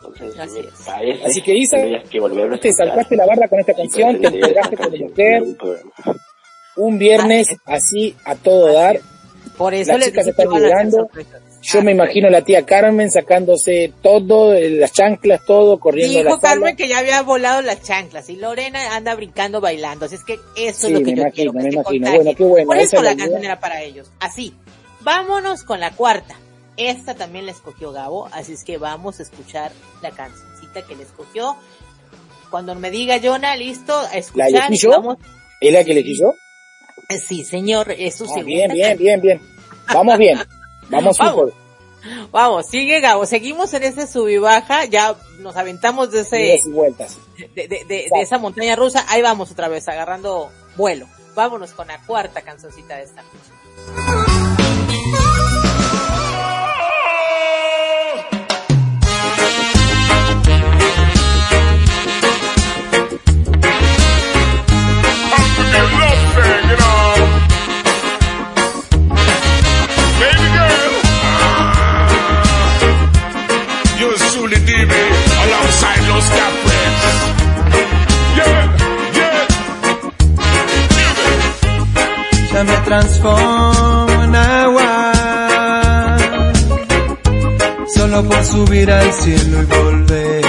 Entonces, 0.08 0.38
Así 0.38 0.60
me 0.60 0.60
es. 0.60 0.86
parece 0.86 1.24
Así 1.26 1.42
que, 1.42 1.54
Isa, 1.54 1.76
que 2.08 2.20
volverlo 2.20 2.54
a 2.54 2.58
Te 2.58 2.72
saltaste 2.72 3.16
la 3.16 3.26
barra 3.26 3.48
con 3.48 3.58
esta 3.58 3.74
canción, 3.74 4.20
te 4.20 4.28
entregaste 4.28 4.76
como 4.76 4.90
canción 4.90 5.08
mujer, 5.08 5.42
un 6.76 6.98
viernes 6.98 7.48
así 7.66 8.16
a 8.24 8.36
todo 8.36 8.72
dar. 8.72 9.00
Por 9.56 9.74
eso 9.74 9.92
Las 9.92 10.00
les 10.00 10.08
chicas 10.10 10.26
están 10.28 10.90
sorpresas. 10.90 11.42
Yo 11.60 11.82
me 11.82 11.92
imagino 11.92 12.28
a 12.28 12.30
la 12.30 12.42
tía 12.42 12.64
Carmen 12.64 13.10
sacándose 13.10 13.92
todo, 14.00 14.54
eh, 14.54 14.70
las 14.70 14.92
chanclas, 14.92 15.40
todo, 15.44 15.78
corriendo 15.80 16.20
a 16.20 16.22
la 16.22 16.30
Dijo. 16.30 16.40
Carmen 16.40 16.76
que 16.76 16.88
ya 16.88 16.98
había 16.98 17.20
volado 17.22 17.62
las 17.62 17.82
chanclas 17.82 18.30
y 18.30 18.36
Lorena 18.36 18.94
anda 18.96 19.14
brincando 19.14 19.60
bailando. 19.60 20.06
Así 20.06 20.14
es 20.14 20.24
que 20.24 20.34
eso 20.56 20.86
Sí, 20.86 20.92
es 20.94 20.98
lo 20.98 20.98
que 21.00 21.04
me 21.06 21.16
yo 21.16 21.22
imagino, 21.22 21.32
quiero 21.32 21.52
que 21.52 21.58
me 21.58 21.68
imagino. 21.74 22.10
Bueno, 22.14 22.30
qué 22.36 22.44
bueno, 22.44 22.66
Por 22.68 22.76
eso 22.78 22.96
es 22.96 23.02
la 23.02 23.08
la 23.10 23.12
idea. 23.14 23.24
canción 23.24 23.44
era 23.44 23.60
para 23.60 23.82
ellos. 23.82 24.10
Así. 24.20 24.54
Vámonos 25.00 25.62
con 25.64 25.80
la 25.80 25.90
cuarta. 25.92 26.36
Esta 26.76 27.14
también 27.14 27.44
la 27.46 27.52
escogió 27.52 27.90
Gabo, 27.92 28.28
así 28.32 28.52
es 28.52 28.62
que 28.62 28.78
vamos 28.78 29.18
a 29.18 29.24
escuchar 29.24 29.72
la 30.00 30.10
cancioncita 30.12 30.82
que 30.86 30.94
le 30.94 31.02
escogió. 31.02 31.56
Cuando 32.50 32.74
me 32.76 32.90
diga 32.92 33.18
Jonah, 33.22 33.56
listo, 33.56 33.98
a 33.98 34.16
escuchar. 34.16 34.48
elegí 34.48 34.74
y 34.74 34.78
yo? 34.78 34.90
Vamos. 34.90 35.16
¿Es 35.60 35.72
la 35.72 35.82
que 35.84 35.90
elegí 35.92 36.18
yo? 36.18 36.34
Sí, 37.26 37.44
señor, 37.44 37.90
es 37.90 38.14
su 38.16 38.24
Ah, 38.32 38.42
bien, 38.42 38.70
bien, 38.72 38.96
bien, 38.96 39.20
bien. 39.20 39.40
Vamos 39.92 40.16
bien. 40.18 40.38
Vamos 40.90 41.18
Vamos. 41.18 41.52
Vamos, 42.30 42.66
sigue 42.66 43.00
Gabo, 43.00 43.26
seguimos 43.26 43.72
en 43.74 43.82
ese 43.82 44.06
sub 44.06 44.28
y 44.28 44.38
baja, 44.38 44.84
ya 44.84 45.16
nos 45.40 45.56
aventamos 45.56 46.10
de 46.12 46.20
ese, 46.20 46.56
y 46.64 46.70
vueltas. 46.70 47.16
de, 47.36 47.46
de, 47.54 47.68
de- 47.68 47.84
de 48.10 48.20
esa 48.22 48.38
montaña 48.38 48.76
rusa, 48.76 49.04
ahí 49.08 49.20
vamos 49.20 49.50
otra 49.50 49.68
vez, 49.68 49.86
agarrando 49.88 50.50
vuelo. 50.76 51.06
Vámonos 51.34 51.72
con 51.72 51.88
la 51.88 52.00
cuarta 52.06 52.42
cancioncita 52.42 52.96
de 52.96 53.02
esta 53.02 53.22
noche. 53.22 54.07
Transformo 82.88 84.34
agua, 84.34 85.12
solo 87.94 88.24
por 88.24 88.42
subir 88.42 88.90
al 88.90 89.12
cielo 89.12 89.60
y 89.60 89.64
volver 89.66 90.44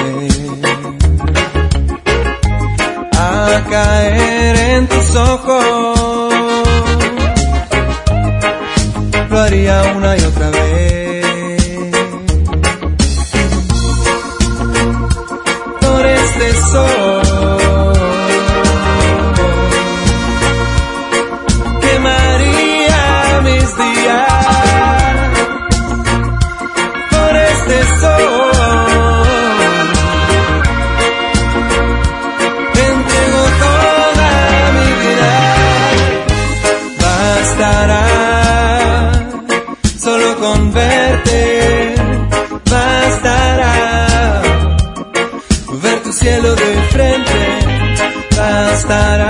a 3.13 3.61
caer 3.69 4.55
en 4.55 4.87
tus 4.87 5.15
ojos. 5.17 6.33
Lo 9.29 9.39
haría 9.39 9.93
una 9.97 10.15
y 10.15 10.21
otra 10.21 10.49
vez. 10.49 11.25
Por 15.81 16.05
este 16.05 16.53
sol 16.71 17.18
bastará 48.89 49.28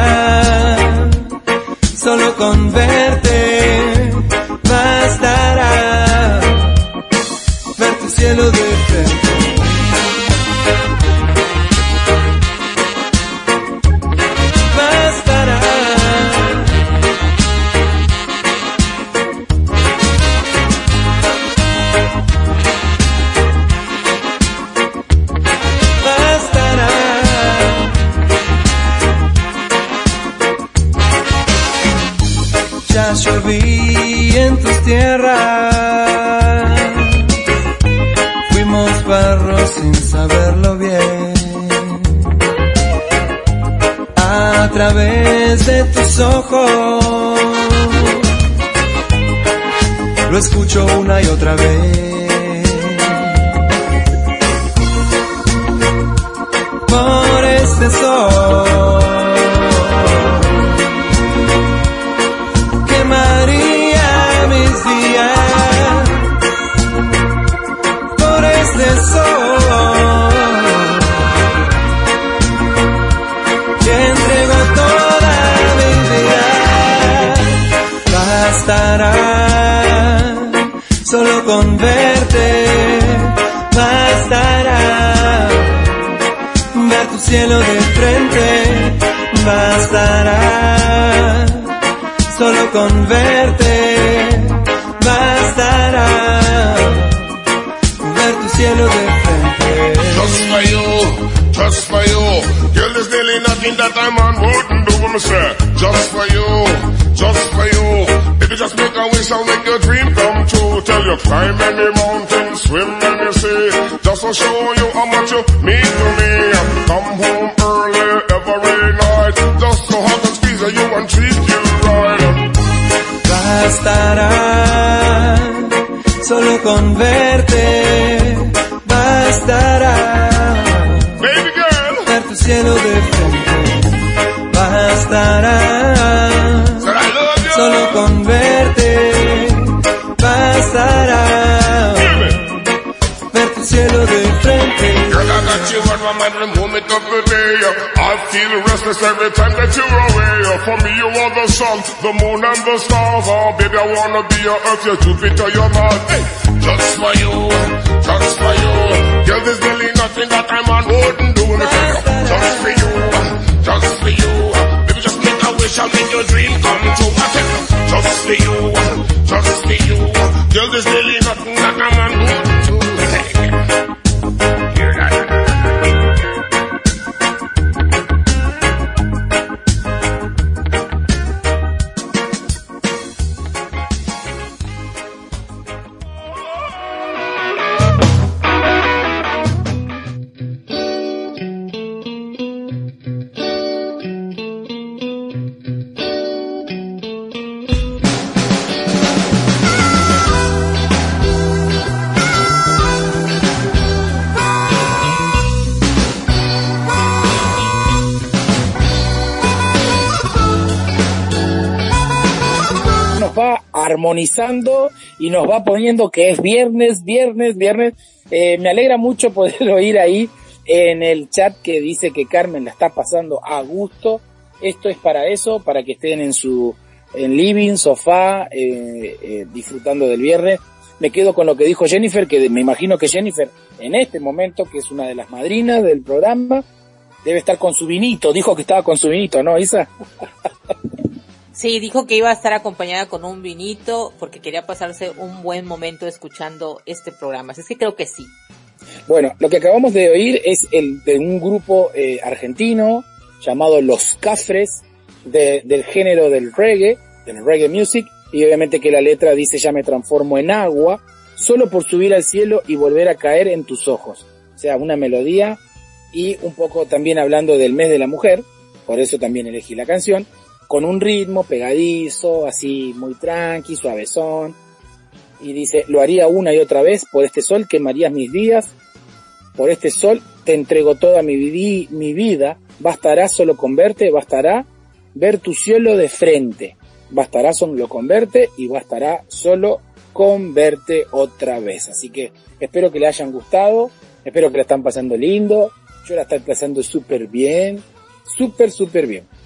con 92.80 93.08
verte 93.08 93.76
bastará 95.06 96.76
ver 98.16 98.34
tu 98.40 98.50
cielo 98.56 98.86
de 98.96 99.06
frente. 99.24 99.72
Just 100.18 100.40
for 100.50 100.64
you, 100.72 100.86
just 101.60 101.82
for 101.90 102.04
you. 102.12 102.24
Girl, 102.76 102.92
there's 102.94 103.10
nearly 103.16 103.38
nothing 103.50 103.76
that 103.82 103.94
a 104.04 104.08
man 104.18 104.36
wouldn't 104.46 104.84
do, 104.88 104.96
me 105.14 105.20
say. 105.20 105.48
Just 105.84 106.06
for 106.16 106.28
you, 106.36 106.48
just 107.22 107.44
for 107.56 107.68
you. 107.76 107.90
You 108.50 108.56
just 108.56 108.76
make 108.78 108.96
a 108.96 109.06
wish, 109.14 109.30
I'll 109.32 109.46
make 109.46 109.66
your 109.66 109.80
dream 109.80 110.08
come 110.16 110.48
true. 110.48 110.82
Tell 110.90 111.04
you 111.10 111.18
climb 111.28 111.58
any 111.70 111.90
mountain, 112.02 112.56
swim 112.56 112.90
any 113.10 113.32
sea. 113.42 113.70
Just 114.08 114.22
to 114.24 114.34
show 114.34 114.74
you 114.80 114.89
every 149.20 149.36
time 149.36 149.52
that 149.52 149.72
you're 149.76 150.00
away. 150.08 150.32
For 150.64 150.78
me, 150.80 150.92
you 150.96 151.10
are 151.12 151.32
the 151.36 151.46
sun, 151.52 151.78
the 152.04 152.12
moon 152.24 152.40
and 152.40 152.62
the 152.64 152.76
stars. 152.80 153.26
Oh, 153.28 153.52
baby, 153.60 153.76
I 153.76 153.86
wanna 153.92 154.24
be 154.32 154.38
your 154.48 154.60
earth, 154.60 154.84
your 154.88 154.98
Jupiter, 155.04 155.50
your 155.52 155.70
Mars. 155.76 156.02
Hey, 156.08 156.24
just 156.64 156.90
for 156.96 157.14
you, 157.20 157.34
just 158.00 158.32
for 158.40 158.54
you. 158.64 158.74
Girl, 159.28 159.42
there's 159.44 159.60
really 159.60 159.92
nothing 160.00 160.30
that 160.32 160.48
a 160.48 160.60
man 160.68 160.86
wouldn't 160.88 161.34
do. 161.36 161.46
Just 162.32 162.56
for 162.64 162.74
you, 162.80 162.92
just 163.68 163.92
for 164.00 164.14
you. 164.22 164.32
Baby, 164.88 165.02
just 165.04 165.20
make 165.20 165.42
a 165.44 165.52
wish, 165.60 165.76
I'll 165.80 165.92
make 165.92 166.12
your 166.16 166.26
dream 166.32 166.54
come 166.64 166.84
true. 166.96 167.14
I 167.20 167.28
you, 167.44 167.60
just 167.92 168.20
for 168.24 168.38
you, 168.46 168.56
just 169.28 169.60
for 169.68 169.80
you. 169.88 170.00
Girl, 170.54 170.68
there's 170.72 170.88
really 170.96 171.20
nothing 171.28 171.56
that 171.60 171.76
a 171.76 171.90
man 171.92 172.12
wouldn't 172.24 172.46
do. 172.46 172.59
Armonizando 214.10 214.90
y 215.20 215.30
nos 215.30 215.48
va 215.48 215.64
poniendo 215.64 216.10
que 216.10 216.30
es 216.32 216.42
viernes, 216.42 217.04
viernes, 217.04 217.58
viernes. 217.58 217.94
Eh, 218.32 218.58
me 218.58 218.70
alegra 218.70 218.98
mucho 218.98 219.32
poder 219.32 219.70
oír 219.70 220.00
ahí 220.00 220.30
en 220.66 221.04
el 221.04 221.30
chat 221.30 221.56
que 221.62 221.80
dice 221.82 222.12
que 222.12 222.26
Carmen 222.26 222.66
la 222.66 222.72
está 222.72 222.90
pasando 222.90 223.40
a 223.44 223.62
gusto. 223.62 224.22
Esto 224.62 224.90
es 224.90 224.98
para 224.98 225.28
eso, 225.28 225.60
para 225.60 225.84
que 225.84 225.94
estén 225.94 226.22
en 226.22 226.34
su 226.34 226.76
en 227.14 227.36
living, 227.36 227.76
sofá, 227.76 228.48
eh, 228.52 229.18
eh, 229.22 229.46
disfrutando 229.52 230.08
del 230.08 230.22
viernes. 230.22 230.60
Me 231.00 231.12
quedo 231.12 231.34
con 231.34 231.48
lo 231.48 231.56
que 231.56 231.66
dijo 231.66 231.86
Jennifer, 231.86 232.28
que 232.28 232.50
me 232.50 232.62
imagino 232.62 232.98
que 232.98 233.08
Jennifer 233.08 233.50
en 233.80 233.96
este 233.96 234.20
momento, 234.20 234.66
que 234.66 234.80
es 234.80 234.92
una 234.92 235.08
de 235.08 235.16
las 235.16 235.30
madrinas 235.30 235.82
del 235.82 236.02
programa, 236.02 236.64
debe 237.24 237.40
estar 237.40 237.58
con 237.58 237.74
su 237.74 237.88
vinito. 237.88 238.34
Dijo 238.34 238.56
que 238.56 238.62
estaba 238.62 238.84
con 238.84 238.98
su 238.98 239.10
vinito, 239.10 239.42
¿no, 239.42 239.58
Isa? 239.58 239.88
Sí, 241.60 241.80
dijo 241.82 242.08
que 242.08 242.16
iba 242.16 242.30
a 242.30 242.34
estar 242.34 242.54
acompañada 242.54 243.08
con 243.08 243.26
un 243.26 243.42
vinito 243.42 244.14
porque 244.18 244.40
quería 244.40 244.66
pasarse 244.66 245.12
un 245.18 245.44
buen 245.44 245.66
momento 245.66 246.08
escuchando 246.08 246.80
este 246.86 247.12
programa. 247.12 247.52
Así 247.52 247.60
es 247.62 247.68
que 247.68 247.76
creo 247.76 247.98
que 247.98 248.06
sí. 248.06 248.26
Bueno, 249.10 249.34
lo 249.40 249.50
que 249.50 249.58
acabamos 249.58 249.92
de 249.94 250.10
oír 250.10 250.42
es 250.46 250.68
el 250.72 251.04
de 251.04 251.18
un 251.20 251.42
grupo 251.42 251.92
eh, 251.94 252.22
argentino 252.24 253.04
llamado 253.42 253.82
Los 253.82 254.16
Cafres 254.22 254.84
de- 255.26 255.62
del 255.66 255.84
género 255.84 256.30
del 256.30 256.54
reggae, 256.54 256.98
del 257.26 257.44
reggae 257.44 257.68
music, 257.68 258.08
y 258.32 258.46
obviamente 258.46 258.80
que 258.80 258.90
la 258.90 259.02
letra 259.02 259.34
dice 259.34 259.58
ya 259.58 259.74
me 259.74 259.84
transformo 259.84 260.38
en 260.38 260.52
agua, 260.52 261.04
solo 261.36 261.70
por 261.70 261.84
subir 261.84 262.14
al 262.16 262.24
cielo 262.24 262.62
y 262.68 262.78
volver 262.78 263.10
a 263.10 263.16
caer 263.16 263.50
en 263.50 263.66
tus 263.66 263.90
ojos. 263.90 264.26
O 264.56 264.58
sea, 264.58 264.78
una 264.78 264.96
melodía 264.96 265.58
y 266.14 266.38
un 266.42 266.54
poco 266.54 266.86
también 266.86 267.20
hablando 267.20 267.58
del 267.58 267.74
mes 267.74 267.90
de 267.90 268.00
la 268.00 268.08
mujer, 268.08 268.44
por 268.86 268.98
eso 269.02 269.20
también 269.20 269.46
elegí 269.48 269.76
la 269.76 269.86
canción, 269.86 270.26
con 270.70 270.86
un 270.86 271.02
ritmo 271.02 271.44
pegadizo, 271.44 272.46
así 272.46 272.94
muy 272.96 273.16
tranqui, 273.16 273.76
suavezón, 273.76 274.54
y 275.42 275.52
dice, 275.52 275.84
lo 275.88 276.00
haría 276.00 276.28
una 276.28 276.54
y 276.54 276.60
otra 276.60 276.84
vez, 276.84 277.08
por 277.12 277.26
este 277.26 277.42
sol 277.42 277.68
quemarías 277.68 278.12
mis 278.12 278.32
días, 278.32 278.70
por 279.56 279.72
este 279.72 279.90
sol 279.90 280.22
te 280.44 280.54
entrego 280.54 280.94
toda 280.94 281.24
mi, 281.24 281.38
mi 281.90 282.14
vida, 282.14 282.60
bastará 282.78 283.28
solo 283.28 283.58
con 283.58 283.76
verte, 283.76 284.12
bastará 284.12 284.68
ver 285.16 285.40
tu 285.40 285.56
cielo 285.56 285.98
de 285.98 286.08
frente, 286.08 286.78
bastará 287.10 287.52
solo 287.52 287.88
con 287.88 288.06
verte 288.06 288.50
y 288.56 288.68
bastará 288.68 289.24
solo 289.28 289.82
con 290.14 290.54
verte 290.54 291.08
otra 291.10 291.60
vez. 291.60 291.90
Así 291.90 292.12
que 292.12 292.32
espero 292.60 292.92
que 292.92 293.00
le 293.00 293.08
hayan 293.08 293.32
gustado, 293.32 293.90
espero 294.24 294.52
que 294.52 294.58
la 294.58 294.64
están 294.64 294.84
pasando 294.84 295.18
lindo, 295.18 295.72
yo 296.08 296.16
la 296.16 296.22
estoy 296.22 296.42
pasando 296.42 296.84
súper 296.84 297.26
bien, 297.26 297.82
súper, 298.38 298.70
súper 298.70 299.08
bien. 299.08 299.39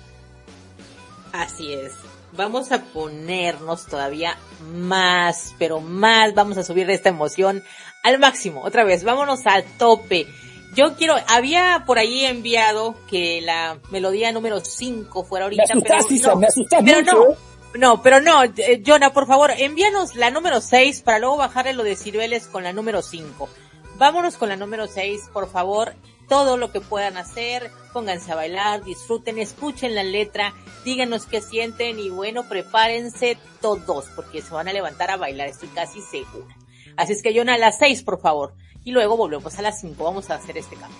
Así 1.34 1.74
es. 1.74 1.94
Vamos 2.32 2.72
a 2.72 2.84
ponernos 2.84 3.88
todavía 3.88 4.38
más, 4.72 5.56
pero 5.58 5.82
más, 5.82 6.34
vamos 6.34 6.58
a 6.58 6.64
subir 6.64 6.90
esta 6.90 7.10
emoción 7.10 7.64
al 8.04 8.20
máximo. 8.20 8.62
Otra 8.64 8.84
vez, 8.84 9.04
vámonos 9.04 9.46
al 9.48 9.64
tope. 9.78 10.28
Yo 10.76 10.96
quiero, 10.96 11.16
había 11.28 11.84
por 11.86 11.98
ahí 11.98 12.26
enviado 12.26 12.96
que 13.10 13.42
la 13.42 13.80
melodía 13.92 14.32
número 14.32 14.62
5 14.62 15.24
fuera 15.24 15.46
ahorita, 15.46 15.76
Me 15.76 15.82
pero 15.82 15.96
no, 16.00 16.36
me 16.38 16.48
pero 16.70 17.00
mucho, 17.00 17.14
no, 17.14 17.32
¿eh? 17.32 17.38
no, 17.76 18.02
pero 18.02 18.22
no, 18.22 18.44
eh, 18.44 18.84
Jonah, 18.86 19.12
por 19.12 19.28
favor, 19.28 19.52
envíanos 19.58 20.16
la 20.16 20.30
número 20.30 20.62
6 20.62 21.02
para 21.02 21.20
luego 21.20 21.38
bajarle 21.38 21.74
lo 21.74 21.84
de 21.84 21.96
Cirueles 21.96 22.48
con 22.48 22.64
la 22.64 22.74
número 22.74 23.02
5. 23.02 23.50
Vámonos 23.98 24.38
con 24.38 24.50
la 24.50 24.56
número 24.56 24.88
6, 24.88 25.30
por 25.34 25.50
favor. 25.52 25.94
Todo 26.34 26.58
lo 26.58 26.72
que 26.72 26.82
puedan 26.82 27.16
hacer, 27.18 27.70
pónganse 27.94 28.32
a 28.32 28.36
bailar, 28.36 28.84
disfruten, 28.84 29.38
escuchen 29.38 29.94
la 29.94 30.02
letra, 30.02 30.52
díganos 30.84 31.28
qué 31.28 31.42
sienten 31.42 32.00
y 32.00 32.10
bueno, 32.10 32.50
prepárense 32.50 33.38
todos 33.62 34.06
porque 34.16 34.42
se 34.42 34.52
van 34.52 34.68
a 34.68 34.74
levantar 34.74 35.12
a 35.12 35.18
bailar, 35.18 35.50
estoy 35.50 35.70
casi 35.70 36.02
segura. 36.02 36.58
Así 36.98 37.14
es 37.14 37.22
que 37.22 37.36
yo 37.36 37.44
a 37.44 37.58
las 37.60 37.78
seis, 37.78 38.02
por 38.02 38.20
favor. 38.20 38.56
Y 38.84 38.94
luego 38.94 39.16
volvemos 39.16 39.60
a 39.60 39.62
las 39.62 39.80
cinco, 39.80 40.06
vamos 40.06 40.32
a 40.32 40.36
hacer 40.38 40.58
este 40.58 40.76
cambio. 40.76 40.98